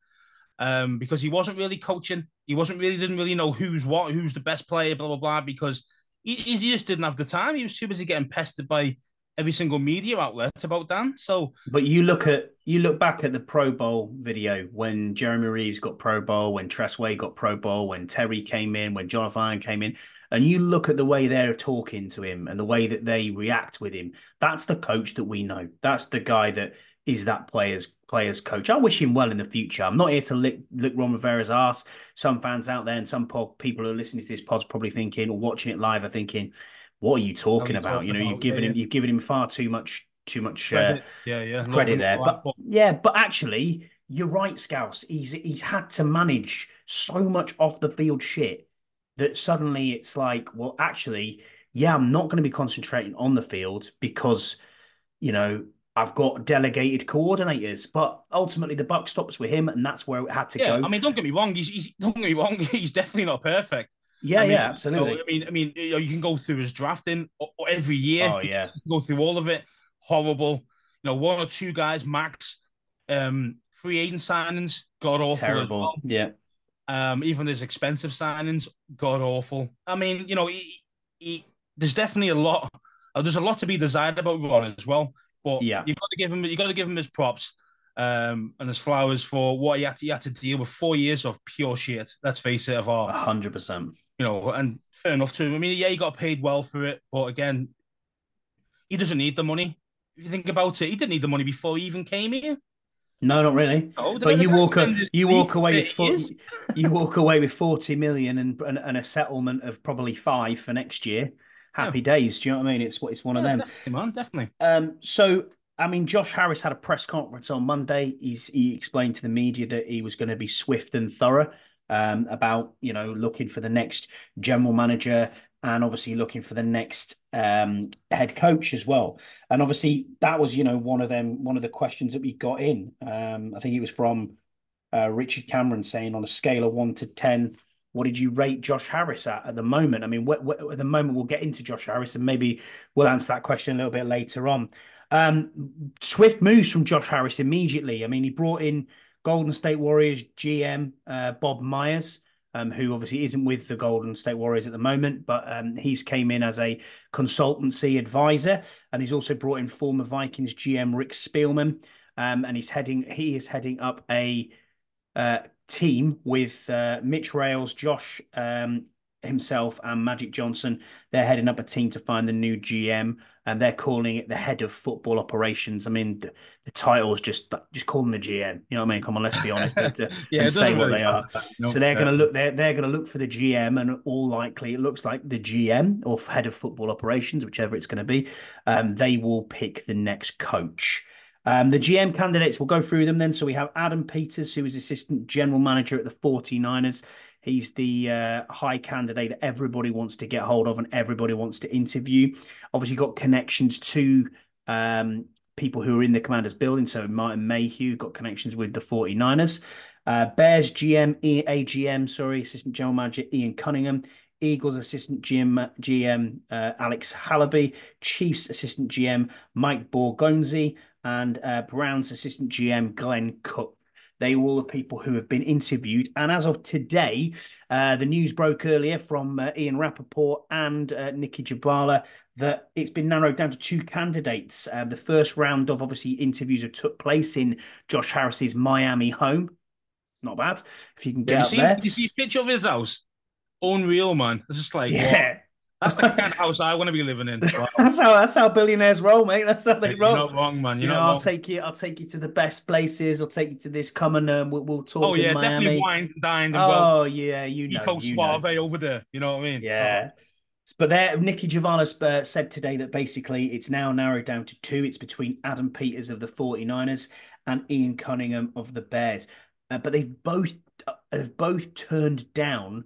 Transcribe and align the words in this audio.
Um, 0.58 0.98
because 0.98 1.20
he 1.20 1.28
wasn't 1.28 1.58
really 1.58 1.78
coaching. 1.78 2.28
He 2.46 2.54
wasn't 2.54 2.78
really, 2.78 2.96
didn't 2.96 3.16
really 3.16 3.34
know 3.34 3.50
who's 3.50 3.84
what, 3.84 4.12
who's 4.12 4.34
the 4.34 4.40
best 4.40 4.68
player, 4.68 4.94
blah, 4.94 5.08
blah, 5.08 5.16
blah, 5.16 5.40
because 5.40 5.84
he, 6.22 6.36
he 6.36 6.72
just 6.72 6.86
didn't 6.86 7.04
have 7.04 7.16
the 7.16 7.24
time. 7.24 7.56
He 7.56 7.64
was 7.64 7.76
too 7.76 7.88
busy 7.88 8.04
getting 8.04 8.28
pestered 8.28 8.68
by 8.68 8.96
every 9.36 9.52
single 9.52 9.78
media 9.78 10.18
outlet 10.18 10.52
about 10.62 10.88
Dan. 10.88 11.14
So, 11.16 11.52
but 11.68 11.82
you 11.82 12.02
look 12.02 12.26
at 12.26 12.50
you 12.64 12.78
look 12.78 12.98
back 12.98 13.24
at 13.24 13.32
the 13.32 13.40
Pro 13.40 13.70
Bowl 13.70 14.10
video 14.18 14.66
when 14.72 15.14
Jeremy 15.14 15.48
Reaves 15.48 15.80
got 15.80 15.98
Pro 15.98 16.20
Bowl, 16.20 16.54
when 16.54 16.68
Tress 16.68 16.98
Way 16.98 17.14
got 17.14 17.36
Pro 17.36 17.56
Bowl, 17.56 17.88
when 17.88 18.06
Terry 18.06 18.42
came 18.42 18.74
in, 18.76 18.94
when 18.94 19.08
Jonathan 19.08 19.60
came 19.60 19.82
in, 19.82 19.96
and 20.30 20.44
you 20.44 20.58
look 20.58 20.88
at 20.88 20.96
the 20.96 21.04
way 21.04 21.26
they're 21.26 21.54
talking 21.54 22.10
to 22.10 22.22
him 22.22 22.48
and 22.48 22.58
the 22.58 22.64
way 22.64 22.86
that 22.86 23.04
they 23.04 23.30
react 23.30 23.80
with 23.80 23.92
him. 23.92 24.12
That's 24.40 24.64
the 24.64 24.76
coach 24.76 25.14
that 25.14 25.24
we 25.24 25.42
know. 25.42 25.68
That's 25.82 26.06
the 26.06 26.20
guy 26.20 26.52
that 26.52 26.74
is 27.06 27.26
that 27.26 27.48
player's 27.48 27.88
player's 28.08 28.40
coach. 28.40 28.70
I 28.70 28.76
wish 28.76 29.00
him 29.00 29.12
well 29.12 29.30
in 29.30 29.38
the 29.38 29.44
future. 29.44 29.82
I'm 29.82 29.96
not 29.96 30.10
here 30.10 30.20
to 30.22 30.34
lick, 30.34 30.60
lick 30.72 30.94
Ron 30.96 31.12
Rivera's 31.12 31.50
ass. 31.50 31.84
Some 32.14 32.40
fans 32.40 32.68
out 32.68 32.84
there 32.84 32.96
and 32.96 33.08
some 33.08 33.26
people 33.58 33.84
who 33.84 33.90
are 33.90 33.94
listening 33.94 34.22
to 34.22 34.28
this 34.28 34.40
pod's 34.40 34.64
probably 34.64 34.90
thinking 34.90 35.28
or 35.28 35.38
watching 35.38 35.72
it 35.72 35.78
live 35.78 36.04
are 36.04 36.08
thinking, 36.08 36.52
what 37.04 37.20
are 37.20 37.24
you 37.24 37.34
talking 37.34 37.76
about? 37.76 37.96
Talking 37.96 38.08
you 38.08 38.12
know, 38.14 38.20
about? 38.20 38.30
you've 38.30 38.40
given 38.40 38.62
yeah, 38.62 38.70
him 38.70 38.76
yeah. 38.76 38.80
you've 38.80 38.90
given 38.90 39.10
him 39.10 39.20
far 39.20 39.46
too 39.46 39.68
much 39.68 40.08
too 40.26 40.40
much 40.40 40.72
uh, 40.72 40.96
yeah 41.26 41.42
yeah 41.42 41.64
credit 41.64 41.98
there. 41.98 42.18
But, 42.18 42.42
but 42.42 42.54
yeah, 42.66 42.92
but 42.92 43.16
actually, 43.16 43.90
you're 44.08 44.26
right, 44.26 44.58
Scouse. 44.58 45.04
He's 45.06 45.32
he's 45.32 45.60
had 45.60 45.90
to 45.90 46.04
manage 46.04 46.70
so 46.86 47.22
much 47.22 47.54
off 47.58 47.78
the 47.78 47.90
field 47.90 48.22
shit 48.22 48.68
that 49.18 49.36
suddenly 49.36 49.92
it's 49.92 50.16
like, 50.16 50.48
well, 50.56 50.76
actually, 50.78 51.42
yeah, 51.74 51.94
I'm 51.94 52.10
not 52.10 52.24
going 52.24 52.38
to 52.38 52.42
be 52.42 52.50
concentrating 52.50 53.14
on 53.16 53.34
the 53.34 53.42
field 53.42 53.90
because 54.00 54.56
you 55.20 55.32
know 55.32 55.64
I've 55.94 56.14
got 56.14 56.46
delegated 56.46 57.06
coordinators, 57.06 57.86
but 57.92 58.24
ultimately 58.32 58.76
the 58.76 58.84
buck 58.84 59.08
stops 59.08 59.38
with 59.38 59.50
him, 59.50 59.68
and 59.68 59.84
that's 59.84 60.06
where 60.06 60.22
it 60.22 60.32
had 60.32 60.48
to 60.50 60.58
yeah, 60.58 60.80
go. 60.80 60.86
I 60.86 60.88
mean, 60.88 61.02
don't 61.02 61.14
get 61.14 61.22
me 61.22 61.32
wrong. 61.32 61.54
He's, 61.54 61.68
he's 61.68 61.92
don't 62.00 62.16
get 62.16 62.24
me 62.24 62.34
wrong. 62.34 62.56
He's 62.58 62.92
definitely 62.92 63.26
not 63.26 63.42
perfect. 63.42 63.90
Yeah, 64.24 64.40
I 64.40 64.42
mean, 64.44 64.50
yeah, 64.52 64.70
absolutely. 64.70 65.10
You 65.10 65.16
know, 65.16 65.22
I 65.22 65.26
mean, 65.26 65.46
I 65.46 65.50
mean, 65.50 65.72
you, 65.76 65.90
know, 65.90 65.96
you 65.98 66.08
can 66.08 66.22
go 66.22 66.38
through 66.38 66.56
his 66.56 66.72
drafting 66.72 67.28
every 67.68 67.96
year. 67.96 68.30
Oh 68.32 68.40
yeah, 68.42 68.68
go 68.88 69.00
through 69.00 69.18
all 69.18 69.36
of 69.36 69.48
it. 69.48 69.62
Horrible. 69.98 70.64
You 71.02 71.10
know, 71.10 71.14
one 71.14 71.38
or 71.38 71.46
two 71.46 71.72
guys 71.72 72.06
max. 72.06 72.60
Um, 73.06 73.56
free 73.72 73.98
agent 73.98 74.22
signings, 74.22 74.84
god 75.02 75.20
awful. 75.20 75.46
Terrible. 75.46 75.80
Well. 75.80 75.94
Yeah. 76.04 76.30
Um, 76.88 77.22
even 77.22 77.46
his 77.46 77.60
expensive 77.60 78.12
signings, 78.12 78.66
god 78.96 79.20
awful. 79.20 79.68
I 79.86 79.94
mean, 79.94 80.26
you 80.26 80.34
know, 80.34 80.46
he, 80.46 80.82
he, 81.18 81.44
there's 81.76 81.92
definitely 81.92 82.30
a 82.30 82.34
lot. 82.34 82.70
Uh, 83.14 83.20
there's 83.20 83.36
a 83.36 83.42
lot 83.42 83.58
to 83.58 83.66
be 83.66 83.76
desired 83.76 84.18
about 84.18 84.40
Ron 84.40 84.74
as 84.76 84.86
well. 84.86 85.12
But 85.44 85.62
yeah, 85.62 85.82
you 85.86 85.94
got 85.94 86.10
to 86.10 86.16
give 86.16 86.32
him, 86.32 86.44
you 86.44 86.56
got 86.56 86.68
to 86.68 86.74
give 86.74 86.88
him 86.88 86.96
his 86.96 87.08
props 87.08 87.54
um, 87.98 88.54
and 88.58 88.68
his 88.68 88.78
flowers 88.78 89.22
for 89.22 89.58
what 89.58 89.78
he 89.78 89.84
had 89.84 89.98
to, 89.98 90.06
he 90.06 90.10
had 90.10 90.22
to 90.22 90.30
deal 90.30 90.58
with 90.58 90.70
four 90.70 90.96
years 90.96 91.26
of 91.26 91.38
pure 91.44 91.76
shit. 91.76 92.10
Let's 92.22 92.38
face 92.38 92.68
it, 92.68 92.76
of 92.76 92.88
all. 92.88 93.08
hundred 93.08 93.52
percent 93.52 93.90
you 94.18 94.24
know, 94.24 94.50
and 94.50 94.78
fair 94.90 95.12
enough 95.12 95.32
to. 95.34 95.44
him. 95.44 95.54
I 95.54 95.58
mean, 95.58 95.76
yeah, 95.76 95.88
he 95.88 95.96
got 95.96 96.16
paid 96.16 96.42
well 96.42 96.62
for 96.62 96.84
it, 96.84 97.02
but 97.12 97.26
again, 97.26 97.68
he 98.88 98.96
doesn't 98.96 99.18
need 99.18 99.36
the 99.36 99.44
money. 99.44 99.78
If 100.16 100.24
you 100.24 100.30
think 100.30 100.48
about 100.48 100.80
it, 100.80 100.88
he 100.88 100.96
didn't 100.96 101.10
need 101.10 101.22
the 101.22 101.28
money 101.28 101.44
before 101.44 101.76
he 101.76 101.84
even 101.84 102.04
came 102.04 102.32
here. 102.32 102.56
No, 103.20 103.42
not 103.42 103.54
really. 103.54 103.92
No, 103.96 104.18
but 104.18 104.38
you 104.38 104.50
walk 104.50 104.76
a, 104.76 104.94
you 105.12 105.28
walk 105.28 105.54
away 105.54 105.82
with 105.82 105.88
40, 105.92 106.36
you 106.74 106.90
walk 106.90 107.16
away 107.16 107.40
with 107.40 107.52
forty 107.52 107.96
million 107.96 108.38
and, 108.38 108.60
and, 108.60 108.78
and 108.78 108.96
a 108.96 109.02
settlement 109.02 109.62
of 109.62 109.82
probably 109.82 110.14
five 110.14 110.58
for 110.58 110.72
next 110.72 111.06
year. 111.06 111.32
Happy 111.72 111.98
yeah. 111.98 112.04
days. 112.04 112.40
Do 112.40 112.48
you 112.48 112.54
know 112.54 112.58
what 112.58 112.68
I 112.68 112.72
mean? 112.72 112.82
It's 112.82 113.00
what 113.00 113.12
it's 113.12 113.24
one 113.24 113.36
yeah, 113.36 113.40
of 113.40 113.44
them. 113.44 113.58
Definitely, 113.60 113.92
man, 113.92 114.10
definitely. 114.10 114.50
Um, 114.60 114.96
so 115.00 115.44
I 115.78 115.88
mean, 115.88 116.06
Josh 116.06 116.32
Harris 116.32 116.62
had 116.62 116.72
a 116.72 116.76
press 116.76 117.06
conference 117.06 117.50
on 117.50 117.64
Monday. 117.64 118.14
He's 118.20 118.46
he 118.46 118.74
explained 118.74 119.16
to 119.16 119.22
the 119.22 119.28
media 119.28 119.66
that 119.68 119.86
he 119.86 120.02
was 120.02 120.16
going 120.16 120.28
to 120.28 120.36
be 120.36 120.46
swift 120.46 120.94
and 120.94 121.12
thorough 121.12 121.50
um, 121.94 122.26
about 122.28 122.74
you 122.80 122.92
know 122.92 123.12
looking 123.12 123.48
for 123.48 123.60
the 123.60 123.68
next 123.68 124.08
general 124.40 124.72
manager 124.72 125.30
and 125.62 125.84
obviously 125.84 126.14
looking 126.14 126.42
for 126.42 126.54
the 126.54 126.62
next 126.62 127.14
um, 127.32 127.90
head 128.10 128.36
coach 128.36 128.74
as 128.74 128.86
well. 128.86 129.18
And 129.48 129.62
obviously 129.62 130.06
that 130.20 130.38
was 130.40 130.56
you 130.56 130.64
know 130.64 130.76
one 130.76 131.00
of 131.00 131.08
them 131.08 131.44
one 131.44 131.56
of 131.56 131.62
the 131.62 131.68
questions 131.68 132.12
that 132.12 132.22
we 132.22 132.32
got 132.32 132.60
in. 132.60 132.92
Um, 133.00 133.54
I 133.56 133.60
think 133.60 133.74
it 133.74 133.80
was 133.80 133.90
from 133.90 134.34
uh, 134.92 135.08
Richard 135.08 135.46
Cameron 135.46 135.84
saying 135.84 136.14
on 136.14 136.24
a 136.24 136.28
scale 136.28 136.64
of 136.64 136.72
one 136.72 136.94
to 136.96 137.06
ten. 137.06 137.56
What 137.92 138.04
did 138.04 138.18
you 138.18 138.30
rate 138.30 138.60
Josh 138.60 138.88
Harris 138.88 139.28
at 139.28 139.46
at 139.46 139.54
the 139.54 139.62
moment? 139.62 140.02
I 140.02 140.08
mean, 140.08 140.28
at 140.28 140.78
the 140.78 140.84
moment 140.84 141.14
we'll 141.14 141.24
get 141.24 141.44
into 141.44 141.62
Josh 141.62 141.86
Harris 141.86 142.16
and 142.16 142.26
maybe 142.26 142.60
we'll 142.96 143.06
answer 143.06 143.34
that 143.34 143.44
question 143.44 143.76
a 143.76 143.78
little 143.78 143.92
bit 143.92 144.06
later 144.06 144.48
on. 144.48 144.70
Um, 145.12 145.92
swift 146.00 146.42
moves 146.42 146.72
from 146.72 146.84
Josh 146.84 147.06
Harris 147.06 147.38
immediately. 147.38 148.02
I 148.02 148.08
mean, 148.08 148.24
he 148.24 148.30
brought 148.30 148.62
in 148.62 148.88
Golden 149.24 149.52
State 149.52 149.78
Warriors 149.78 150.22
GM 150.36 150.92
uh, 151.06 151.32
Bob 151.32 151.60
Myers, 151.60 152.20
um, 152.52 152.70
who 152.70 152.94
obviously 152.94 153.24
isn't 153.24 153.44
with 153.44 153.66
the 153.66 153.74
Golden 153.74 154.14
State 154.14 154.34
Warriors 154.34 154.66
at 154.66 154.72
the 154.72 154.78
moment, 154.78 155.26
but 155.26 155.50
um, 155.50 155.76
he's 155.76 156.02
came 156.04 156.30
in 156.30 156.42
as 156.42 156.60
a 156.60 156.80
consultancy 157.12 157.98
advisor, 157.98 158.62
and 158.92 159.02
he's 159.02 159.12
also 159.12 159.34
brought 159.34 159.58
in 159.58 159.68
former 159.68 160.04
Vikings 160.04 160.54
GM 160.54 160.94
Rick 160.94 161.12
Spielman, 161.12 161.84
um, 162.16 162.44
and 162.44 162.56
he's 162.56 162.70
heading 162.70 163.02
he 163.02 163.34
is 163.34 163.48
heading 163.48 163.80
up 163.80 164.04
a 164.10 164.50
uh, 165.16 165.38
team 165.68 166.18
with 166.24 166.68
uh, 166.68 167.00
Mitch 167.02 167.34
Rales, 167.34 167.74
Josh 167.74 168.20
um, 168.34 168.86
himself, 169.22 169.80
and 169.82 170.04
Magic 170.04 170.32
Johnson. 170.32 170.80
They're 171.12 171.26
heading 171.26 171.48
up 171.48 171.58
a 171.58 171.64
team 171.64 171.90
to 171.90 171.98
find 171.98 172.28
the 172.28 172.32
new 172.32 172.58
GM 172.58 173.16
and 173.46 173.60
they're 173.60 173.72
calling 173.72 174.16
it 174.16 174.28
the 174.28 174.36
head 174.36 174.62
of 174.62 174.72
football 174.72 175.18
operations. 175.18 175.86
I 175.86 175.90
mean, 175.90 176.20
the, 176.20 176.32
the 176.64 176.70
title 176.70 177.14
is 177.14 177.20
just 177.20 177.52
just 177.72 177.86
call 177.86 178.02
them 178.02 178.10
the 178.10 178.18
GM. 178.18 178.62
You 178.68 178.76
know 178.76 178.84
what 178.84 178.92
I 178.92 178.94
mean? 178.94 179.02
Come 179.02 179.16
on, 179.16 179.22
let's 179.22 179.40
be 179.40 179.50
honest 179.50 179.76
and, 179.76 179.96
yeah, 180.30 180.42
and 180.42 180.52
say 180.52 180.74
what 180.74 180.86
really 180.86 180.98
they 180.98 181.04
are. 181.04 181.24
No, 181.58 181.70
so 181.70 181.78
they're 181.78 181.94
going 181.94 182.06
to 182.06 182.12
look. 182.12 182.32
They're 182.32 182.52
they're 182.52 182.72
going 182.72 182.90
to 182.90 182.96
look 182.96 183.06
for 183.06 183.18
the 183.18 183.28
GM, 183.28 183.80
and 183.80 184.00
all 184.04 184.28
likely 184.28 184.74
it 184.74 184.80
looks 184.80 185.04
like 185.04 185.28
the 185.28 185.38
GM 185.38 186.02
or 186.06 186.18
head 186.18 186.46
of 186.46 186.54
football 186.54 186.90
operations, 186.90 187.44
whichever 187.44 187.76
it's 187.76 187.86
going 187.86 187.98
to 187.98 188.04
be. 188.04 188.28
Um, 188.66 188.94
they 188.94 189.16
will 189.16 189.42
pick 189.42 189.84
the 189.86 189.94
next 189.94 190.38
coach. 190.38 191.04
Um, 191.46 191.68
the 191.68 191.78
GM 191.78 192.14
candidates, 192.14 192.58
we'll 192.58 192.66
go 192.66 192.80
through 192.80 193.04
them 193.04 193.18
then. 193.18 193.32
So 193.32 193.44
we 193.44 193.52
have 193.52 193.68
Adam 193.76 194.04
Peters, 194.04 194.54
who 194.54 194.64
is 194.64 194.76
assistant 194.76 195.26
general 195.26 195.58
manager 195.58 195.98
at 195.98 196.04
the 196.04 196.10
49ers. 196.10 197.02
He's 197.44 197.72
the 197.74 198.10
uh, 198.10 198.42
high 198.48 198.78
candidate 198.78 199.28
that 199.28 199.44
everybody 199.44 199.90
wants 199.90 200.16
to 200.16 200.26
get 200.26 200.42
hold 200.42 200.66
of 200.66 200.78
and 200.78 200.88
everybody 200.92 201.34
wants 201.34 201.58
to 201.60 201.70
interview. 201.70 202.34
Obviously, 202.72 202.96
got 202.96 203.16
connections 203.16 203.78
to 203.80 204.30
um, 204.66 205.26
people 205.54 205.82
who 205.82 206.00
are 206.00 206.02
in 206.02 206.12
the 206.12 206.20
commander's 206.20 206.54
building. 206.54 206.86
So 206.86 207.06
Martin 207.06 207.46
Mayhew 207.46 207.96
got 207.96 208.14
connections 208.14 208.56
with 208.56 208.72
the 208.72 208.80
49ers. 208.80 209.60
Uh, 210.06 210.26
Bears 210.36 210.72
GM, 210.72 211.20
AGM, 211.22 212.08
sorry, 212.08 212.40
assistant 212.40 212.74
general 212.74 212.94
manager 212.94 213.24
Ian 213.30 213.52
Cunningham. 213.52 214.04
Eagles 214.40 214.76
assistant 214.76 215.20
GM, 215.20 215.70
GM 215.80 216.38
uh, 216.50 216.72
Alec 216.78 217.02
Halaby. 217.02 217.74
Chiefs 218.00 218.48
assistant 218.48 218.90
GM 218.90 219.28
Mike 219.52 219.90
Borgonzi, 219.90 220.76
and 221.04 221.38
uh, 221.44 221.62
Browns 221.68 222.10
assistant 222.10 222.50
GM 222.50 222.94
Glenn 222.94 223.36
Cook. 223.42 223.76
They 224.24 224.36
were 224.36 224.48
all 224.48 224.56
the 224.56 224.64
people 224.64 224.98
who 224.98 225.12
have 225.16 225.28
been 225.28 225.42
interviewed. 225.42 226.08
And 226.16 226.32
as 226.32 226.46
of 226.46 226.62
today, 226.62 227.34
uh, 227.68 227.96
the 227.96 228.06
news 228.06 228.32
broke 228.32 228.64
earlier 228.64 228.98
from 228.98 229.38
uh, 229.38 229.50
Ian 229.54 229.76
Rapoport 229.76 230.44
and 230.50 230.90
uh, 230.90 231.10
Nicki 231.10 231.42
Jhabvala 231.42 232.04
that 232.36 232.70
it's 232.74 232.90
been 232.90 233.06
narrowed 233.06 233.36
down 233.36 233.50
to 233.50 233.58
two 233.58 233.82
candidates. 233.82 234.66
Uh, 234.72 234.86
the 234.86 234.96
first 234.96 235.36
round 235.36 235.68
of 235.68 235.82
obviously 235.82 236.12
interviews 236.12 236.62
have 236.62 236.72
took 236.72 236.98
place 236.98 237.36
in 237.36 237.58
Josh 237.88 238.12
Harris's 238.12 238.54
Miami 238.54 239.10
home. 239.10 239.58
not 240.22 240.38
bad. 240.38 240.62
If 240.96 241.04
you 241.04 241.12
can 241.12 241.24
get 241.24 241.40
you 241.40 241.44
see, 241.44 241.56
there. 241.58 241.78
you 241.82 241.90
see 241.90 242.06
a 242.06 242.14
picture 242.16 242.40
of 242.40 242.46
his 242.46 242.64
house? 242.64 243.04
Unreal, 243.60 244.14
man. 244.14 244.42
It's 244.48 244.56
just 244.56 244.74
like, 244.74 244.90
yeah. 244.94 245.33
That's 245.84 245.94
the 245.96 246.08
kind 246.08 246.32
of 246.32 246.38
house 246.38 246.60
I 246.60 246.74
want 246.74 246.88
to 246.88 246.92
be 246.92 247.02
living 247.02 247.28
in. 247.28 247.40
That's 247.76 247.98
how 248.00 248.14
that's 248.14 248.34
how 248.34 248.48
billionaires 248.48 249.00
roll, 249.00 249.24
mate. 249.24 249.44
That's 249.44 249.64
how 249.64 249.78
they 249.78 249.90
You're 249.90 249.98
roll. 249.98 250.16
not 250.16 250.32
wrong, 250.32 250.60
man. 250.62 250.78
You're 250.78 250.82
you 250.82 250.88
know, 250.88 250.94
not 250.94 251.02
I'll 251.02 251.08
wrong. 251.10 251.18
take 251.20 251.48
you. 251.48 251.60
I'll 251.60 251.72
take 251.72 252.00
you 252.00 252.06
to 252.06 252.18
the 252.18 252.28
best 252.28 252.66
places. 252.66 253.20
I'll 253.20 253.26
take 253.26 253.50
you 253.50 253.56
to 253.58 253.68
this. 253.68 253.90
Come 253.90 254.16
and 254.16 254.28
um, 254.30 254.50
we'll, 254.50 254.62
we'll 254.62 254.82
talk. 254.82 255.02
oh 255.04 255.14
yeah, 255.14 255.32
Miami. 255.32 255.48
definitely 255.48 255.80
wined 255.80 256.10
and 256.12 256.22
dined 256.22 256.56
and 256.56 256.68
well, 256.68 257.00
Oh 257.00 257.04
yeah, 257.04 257.44
you 257.44 257.68
know, 257.68 257.80
eco 257.80 258.00
you 258.00 258.16
know. 258.16 258.40
over 258.64 258.78
there. 258.78 259.04
You 259.12 259.20
know 259.20 259.32
what 259.36 259.40
I 259.40 259.50
mean? 259.50 259.62
Yeah. 259.62 260.10
But 260.78 260.88
there, 260.88 261.16
Nicki 261.18 261.46
Jhabvala's 261.46 262.00
uh, 262.00 262.24
said 262.24 262.50
today 262.50 262.78
that 262.78 262.90
basically 262.90 263.46
it's 263.52 263.68
now 263.68 263.92
narrowed 263.92 264.24
down 264.24 264.46
to 264.46 264.60
two. 264.62 264.84
It's 264.84 264.96
between 264.98 265.38
Adam 265.44 265.70
Peters 265.70 266.08
of 266.10 266.20
the 266.20 266.26
49ers 266.26 267.08
and 267.46 267.70
Ian 267.70 267.96
Cunningham 267.98 268.50
of 268.56 268.72
the 268.72 268.80
Bears. 268.80 269.26
Uh, 269.70 269.78
but 269.78 269.92
they've 269.92 270.22
both 270.22 270.54
uh, 270.86 270.94
have 271.12 271.36
both 271.36 271.74
turned 271.74 272.32
down 272.32 272.84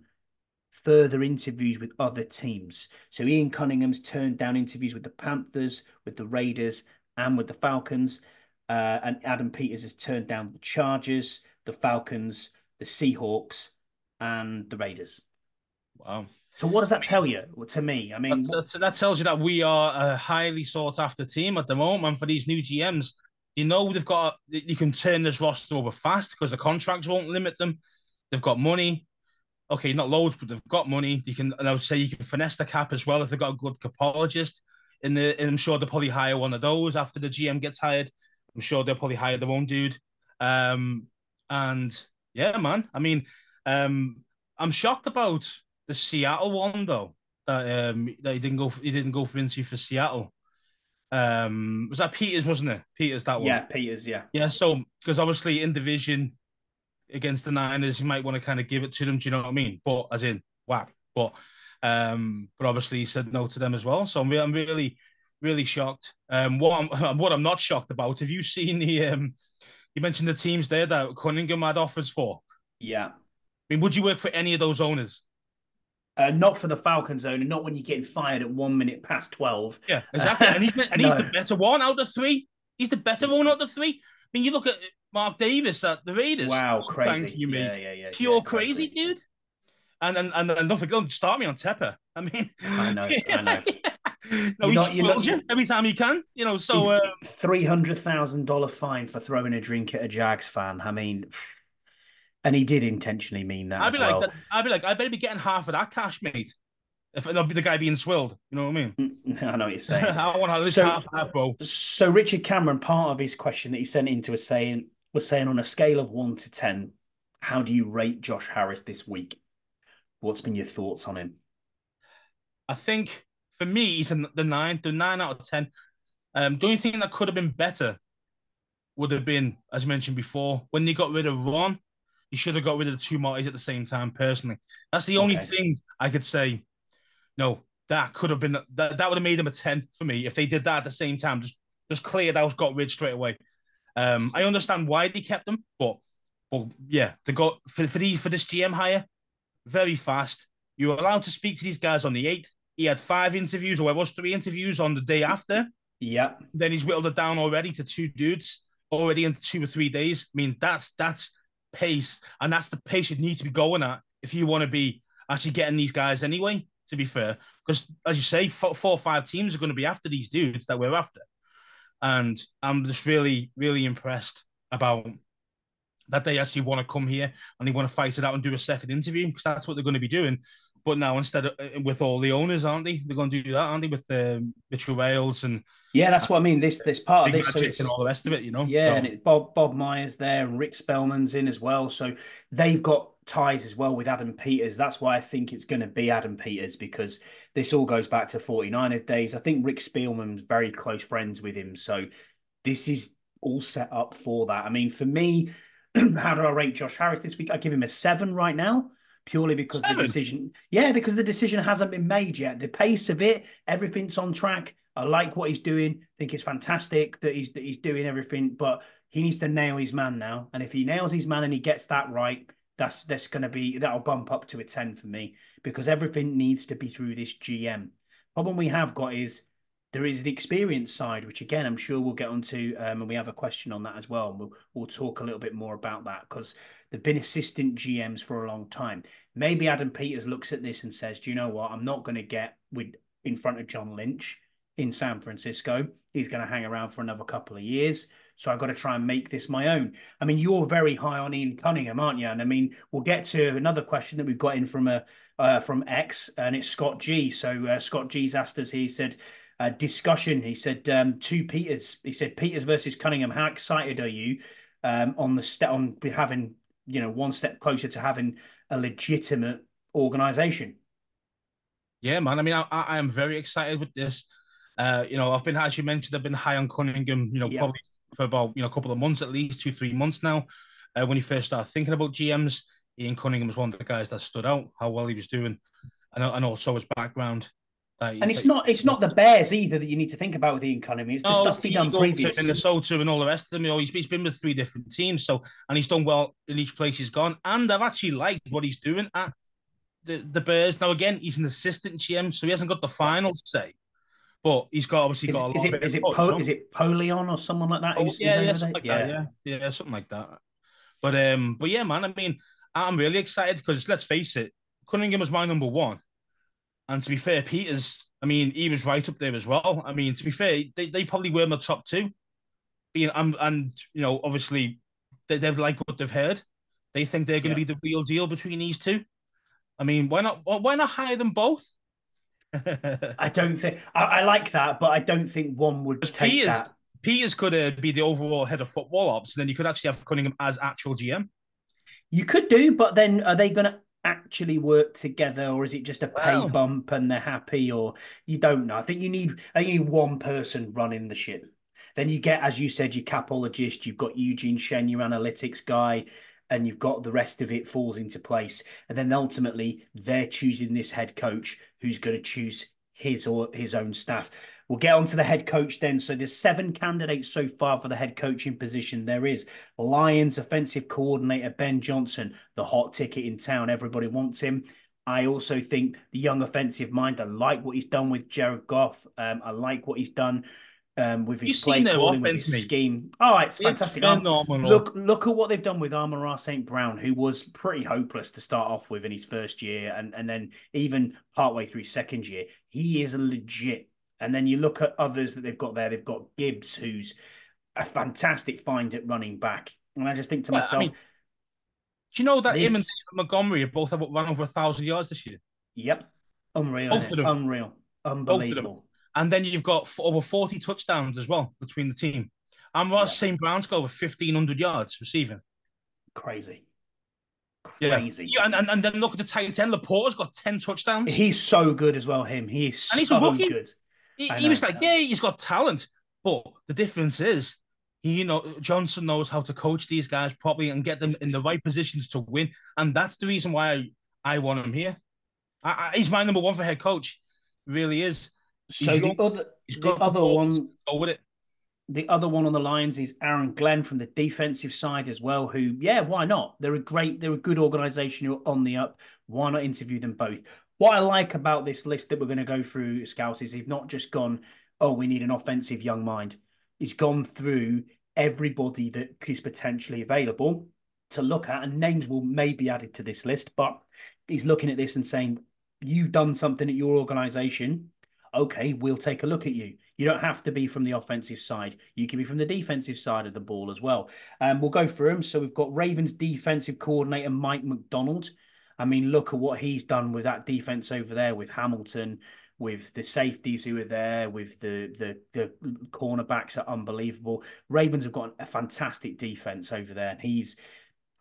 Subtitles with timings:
[0.89, 2.89] further interviews with other teams.
[3.11, 6.85] So Ian Cunningham's turned down interviews with the Panthers, with the Raiders,
[7.19, 8.23] and with the Falcons.
[8.71, 12.49] Uh, and Adam Peters has turned down the Chargers, the Falcons,
[12.79, 13.69] the Seahawks,
[14.19, 15.21] and the Raiders.
[15.99, 16.25] Wow.
[16.57, 17.43] So what does that tell you?
[17.53, 20.65] Well, to me, I mean, That, that's- that tells you that we are a highly
[20.65, 22.07] sought after team at the moment.
[22.07, 23.13] And for these new GMs,
[23.57, 27.29] you know they've got you can turn this roster over fast because the contracts won't
[27.29, 27.79] limit them.
[28.31, 29.07] They've got money.
[29.71, 31.23] Okay, not loads, but they've got money.
[31.27, 33.39] You can, and I would say you can finesse the cap as well if they've
[33.39, 34.61] got a good capologist.
[35.03, 37.79] In the, and I'm sure they'll probably hire one of those after the GM gets
[37.79, 38.11] hired.
[38.55, 39.97] I'm sure they'll probably hire their own dude.
[40.41, 41.07] Um,
[41.51, 42.89] and yeah, man.
[42.95, 43.27] I mean,
[43.67, 44.25] um,
[44.59, 45.49] I'm shocked about
[45.87, 47.15] the Seattle one though.
[47.47, 50.33] That um that he didn't go for, he didn't go for interview for Seattle.
[51.11, 52.83] Um, was that Peters, wasn't it?
[52.97, 53.47] Peters that one.
[53.47, 54.23] yeah, Peters, yeah.
[54.33, 56.33] Yeah, so because obviously in division
[57.13, 59.19] against the Niners, you might want to kind of give it to them.
[59.19, 59.81] Do you know what I mean?
[59.85, 60.93] But as in whack.
[61.15, 61.33] But
[61.83, 64.07] um, but obviously he said no to them as well.
[64.07, 64.97] So I'm, re- I'm really,
[65.41, 66.15] really shocked.
[66.29, 68.21] Um, what I'm what I'm not shocked about.
[68.21, 69.35] Have you seen the um?
[69.95, 72.41] You mentioned the teams there that Cunningham had offers for.
[72.79, 73.07] Yeah.
[73.07, 73.11] I
[73.75, 75.25] mean, would you work for any of those owners?
[76.17, 79.33] Uh, not for the Falcons owner, not when you're getting fired at one minute past
[79.33, 79.79] 12.
[79.89, 80.47] Yeah, exactly.
[80.49, 81.19] and he's, and he's No.
[81.19, 82.49] the better one out of three.
[82.77, 84.01] He's the better one out of three.
[84.35, 84.77] I mean, you look at
[85.13, 86.49] Mark Davis at the Raiders.
[86.49, 87.23] Wow, crazy.
[87.27, 87.61] Thank you, mate.
[87.65, 88.09] Yeah, yeah, yeah.
[88.13, 89.21] Pure yeah, crazy, dude.
[90.01, 91.97] And and and, and don't start me on Tepper.
[92.15, 93.63] I mean, I know, I know.
[94.61, 96.23] no, he not- not- every time he can.
[96.35, 100.09] You know, so uh, three hundred thousand dollar fine for throwing a drink at a
[100.09, 100.81] Jags fan.
[100.81, 101.27] I mean,
[102.45, 104.21] and he did intentionally mean that I'd as be well.
[104.21, 106.55] like, I'd be like, I better be getting half of that cash, mate.
[107.15, 109.17] If I'll be the guy being swilled, you know what I mean?
[109.43, 110.05] I know what you're saying.
[110.17, 111.57] I want to So- half that, bro.
[111.63, 115.49] So Richard Cameron, part of his question that he sent into was saying was saying
[115.49, 116.93] on a scale of one to ten,
[117.41, 119.41] how do you rate Josh Harris this week?
[120.21, 121.35] What's been your thoughts on him?
[122.69, 123.25] I think
[123.59, 125.71] for me, he's in the nine, the nine out of ten.
[126.35, 127.99] Um, the only thing that could have been better
[128.97, 131.79] would have been, as mentioned before, when they got rid of Ron,
[132.31, 134.11] he should have got rid of the two Martys at the same time.
[134.11, 134.59] Personally,
[134.93, 135.47] that's the only Okay.
[135.47, 136.65] thing I could say.
[137.39, 138.99] No, that could have been that.
[138.99, 140.91] That would have made them a ten for me if they did that at the
[140.91, 141.41] same time.
[141.41, 141.57] Just
[141.91, 143.39] just cleared out, got rid straight away.
[143.97, 145.97] Um, I understand why they kept them, but
[146.51, 149.07] but yeah, they got for for the for this GM hire
[149.67, 150.47] very fast.
[150.77, 152.53] You were allowed to speak to these guys on the eighth.
[152.77, 155.67] He had five interviews, or it was three interviews on the day after.
[156.01, 159.89] Yeah, Then he's whittled it down already to two dudes already in two or three
[159.89, 160.29] days.
[160.33, 161.33] I mean, that's that's
[161.73, 164.69] pace, and that's the pace you need to be going at if you want to
[164.69, 166.67] be actually getting these guys anyway.
[166.91, 169.75] To be fair, because as you say, four, four or five teams are going to
[169.75, 171.21] be after these dudes that we're after,
[172.03, 175.07] and I'm just really, really impressed about
[176.09, 178.43] that they actually want to come here and they want to fight it out and
[178.43, 180.39] do a second interview because that's what they're going to be doing.
[180.85, 183.03] But now instead of uh, with all the owners, aren't they?
[183.05, 183.89] They're going to do that, aren't they?
[183.89, 185.63] With um, Mitchell Rales and
[185.95, 186.61] yeah, that's what I mean.
[186.61, 187.47] This this part of this,
[187.77, 188.65] so and all the rest of it, you know.
[188.65, 191.89] Yeah, So- and it, Bob Bob Myers there and Rick Spielman's in as well.
[191.89, 192.15] So
[192.53, 194.77] they've got ties as well with Adam Peters.
[194.77, 197.21] That's why I think it's going to be Adam Peters because
[197.55, 199.35] this all goes back to 49er days.
[199.35, 201.77] I think Rick Spielman's very close friends with him.
[201.77, 202.07] So
[202.65, 204.65] this is all set up for that.
[204.65, 205.53] I mean, for me,
[205.95, 207.51] how do I rate Josh Harris this week?
[207.53, 208.91] I give him a seven right now.
[209.27, 212.59] Purely because the decision, yeah, because the decision hasn't been made yet.
[212.59, 214.75] The pace of it, everything's on track.
[214.97, 215.99] I like what he's doing.
[216.01, 219.77] I think it's fantastic that he's that he's doing everything, but he needs to nail
[219.77, 220.49] his man now.
[220.55, 223.49] And if he nails his man and he gets that right, that's that's going to
[223.49, 227.17] be that'll bump up to a ten for me because everything needs to be through
[227.17, 227.89] this GM.
[228.35, 229.43] Problem we have got is
[229.93, 233.17] there is the experience side, which again I'm sure we'll get onto, um, and we
[233.17, 234.31] have a question on that as well.
[234.31, 236.55] And we'll we'll talk a little bit more about that because
[236.91, 239.03] they've been assistant GMs for a long time.
[239.35, 241.73] Maybe Adam Peters looks at this and says, "Do you know what?
[241.73, 244.39] I'm not going to get with in front of John Lynch
[244.77, 245.89] in San Francisco.
[246.13, 248.07] He's going to hang around for another couple of years."
[248.39, 249.93] So I've got to try and make this my own.
[250.21, 252.29] I mean, you're very high on Ian Cunningham, aren't you?
[252.29, 255.05] And I mean, we'll get to another question that we've got in from a
[255.39, 257.31] uh, from X, and it's Scott G.
[257.31, 258.71] So uh, Scott G's asked us.
[258.71, 259.17] He said,
[259.61, 263.31] uh, "Discussion." He said, um, "Two Peters." He said, "Peters versus Cunningham.
[263.31, 264.39] How excited are you
[264.83, 266.55] um, on the st- on having
[266.89, 268.37] you know, one step closer to having
[268.71, 269.61] a legitimate
[269.95, 270.77] organization.
[272.01, 272.39] Yeah, man.
[272.39, 274.25] I mean, I, I am very excited with this.
[274.77, 277.51] Uh, you know, I've been, as you mentioned, I've been high on Cunningham, you know,
[277.51, 277.59] yeah.
[277.59, 277.81] probably
[278.19, 280.47] for about, you know, a couple of months at least, two, three months now.
[280.99, 282.63] Uh, when he first started thinking about GMs,
[282.99, 285.59] Ian Cunningham was one of the guys that stood out, how well he was doing,
[286.15, 287.49] and, and also his background.
[288.01, 290.35] Uh, and it's like, not it's not the Bears either that you need to think
[290.35, 291.15] about with Ian Cunningham.
[291.15, 292.37] It's the no, stuff he done previous.
[292.37, 293.63] Minnesota and all the rest of them.
[293.63, 296.59] You know, he's, he's been with three different teams, so and he's done well in
[296.59, 297.37] each place he's gone.
[297.45, 299.33] And I've actually liked what he's doing at
[300.05, 300.81] the, the Bears.
[300.81, 303.75] Now again, he's an assistant GM, so he hasn't got the final say.
[304.45, 307.31] But he's got obviously is, got a is it is it po- is it Polion
[307.31, 307.97] or someone like that?
[307.99, 308.99] Oh, yeah, yeah, like yeah.
[308.99, 310.39] That, yeah, yeah, something like that.
[311.03, 312.05] But um, but yeah, man.
[312.05, 312.39] I mean,
[312.75, 314.53] I'm really excited because let's face it,
[314.89, 315.99] Cunningham was my number one,
[316.89, 318.05] and to be fair, Peters.
[318.21, 319.83] I mean, he was right up there as well.
[319.87, 322.11] I mean, to be fair, they, they probably were my top two.
[322.93, 324.81] Being and, and you know, obviously,
[325.29, 326.43] they, they've like what they've heard.
[326.95, 327.67] They think they're going to yeah.
[327.67, 329.05] be the real deal between these two.
[329.79, 330.41] I mean, why not?
[330.45, 331.65] Why not hire them both?
[333.19, 336.47] I don't think I, I, like that, but I don't think one would take Peters,
[336.47, 336.71] that.
[337.03, 339.89] Peters could uh, be the overall head of football ops, and then you could actually
[339.89, 341.29] have Cunningham as actual GM.
[342.11, 345.83] You could do, but then are they going to actually work together, or is it
[345.83, 346.49] just a pay wow.
[346.49, 348.77] bump and they're happy, or you don't know?
[348.77, 351.45] I think you need I think you need one person running the ship.
[351.97, 353.85] Then you get, as you said, your capologist.
[353.85, 356.07] You've got Eugene Shen, your analytics guy
[356.51, 358.63] and you've got the rest of it falls into place.
[358.89, 363.75] And then ultimately, they're choosing this head coach who's going to choose his or his
[363.75, 364.31] own staff.
[364.69, 365.99] We'll get on to the head coach then.
[365.99, 369.07] So there's seven candidates so far for the head coaching position.
[369.07, 369.47] There is
[369.79, 373.71] Lions offensive coordinator Ben Johnson, the hot ticket in town.
[373.71, 374.65] Everybody wants him.
[375.07, 377.19] I also think the young offensive mind.
[377.19, 379.07] I like what he's done with Jared Goff.
[379.17, 380.45] Um, I like what he's done
[380.99, 383.13] um, with his play calling, with his scheme.
[383.21, 384.03] Oh, it's fantastic.
[384.05, 386.67] It's look, look at what they've done with Amon-Ra St.
[386.67, 390.29] Brown, who was pretty hopeless to start off with in his first year, and and
[390.29, 393.89] then even partway through second year, he is legit.
[394.21, 395.89] And then you look at others that they've got there.
[395.89, 397.15] They've got Gibbs, who's
[397.77, 400.81] a fantastic find at running back, and I just think to yeah, myself.
[400.81, 400.91] I mean,
[402.17, 402.65] do you know that this...
[402.65, 405.39] him and Montgomery have both have run over a thousand yards this year?
[405.77, 406.11] Yep,
[406.57, 407.27] unreal, both of them.
[407.27, 408.88] unreal, unbelievable.
[409.19, 412.31] And then you've got over 40 touchdowns as well between the team.
[412.73, 413.31] And Ross yeah.
[413.31, 413.41] St.
[413.41, 415.41] Brown's got over 1,500 yards receiving.
[416.15, 416.65] Crazy.
[417.65, 418.31] Crazy.
[418.33, 419.73] Yeah, and, and, and then look at the tight end.
[419.73, 421.13] LaPorta's got 10 touchdowns.
[421.13, 422.47] He's so good as well, him.
[422.47, 423.69] He is and he's so good.
[424.17, 425.89] He, he was like, yeah, he's got talent.
[426.23, 427.57] But the difference is,
[428.05, 431.33] he, you know, Johnson knows how to coach these guys properly and get them in
[431.33, 432.51] the right positions to win.
[432.77, 433.91] And that's the reason why I,
[434.25, 434.97] I want him here.
[435.65, 437.21] I, I, he's my number one for head coach.
[437.67, 438.31] Really is.
[438.71, 441.21] So the other, the other one, go with it.
[441.91, 445.49] The other one on the Lions is Aaron Glenn from the defensive side as well.
[445.49, 446.57] Who, yeah, why not?
[446.61, 449.01] They're a great, they're a good organization who are on the up.
[449.27, 450.41] Why not interview them both?
[450.77, 453.67] What I like about this list that we're going to go through, Scouse, is they've
[453.67, 454.41] not just gone,
[454.81, 456.37] oh, we need an offensive young mind.
[456.79, 457.85] He's gone through
[458.17, 460.69] everybody that is potentially available
[461.11, 463.81] to look at, and names will maybe added to this list, but
[464.27, 465.39] he's looking at this and saying,
[465.81, 467.91] You've done something at your organization
[468.39, 469.75] okay, we'll take a look at you.
[469.97, 471.77] You don't have to be from the offensive side.
[471.97, 474.09] You can be from the defensive side of the ball as well.
[474.41, 475.23] Um, we'll go through them.
[475.23, 478.31] So we've got Ravens defensive coordinator Mike Macdonald.
[478.79, 482.21] I mean, look at what he's done with that defense over there with Hamilton,
[482.61, 485.53] with the safeties who are there, with the the the
[485.91, 487.43] cornerbacks are unbelievable.
[487.69, 490.57] Ravens have got a fantastic defense over there, and he's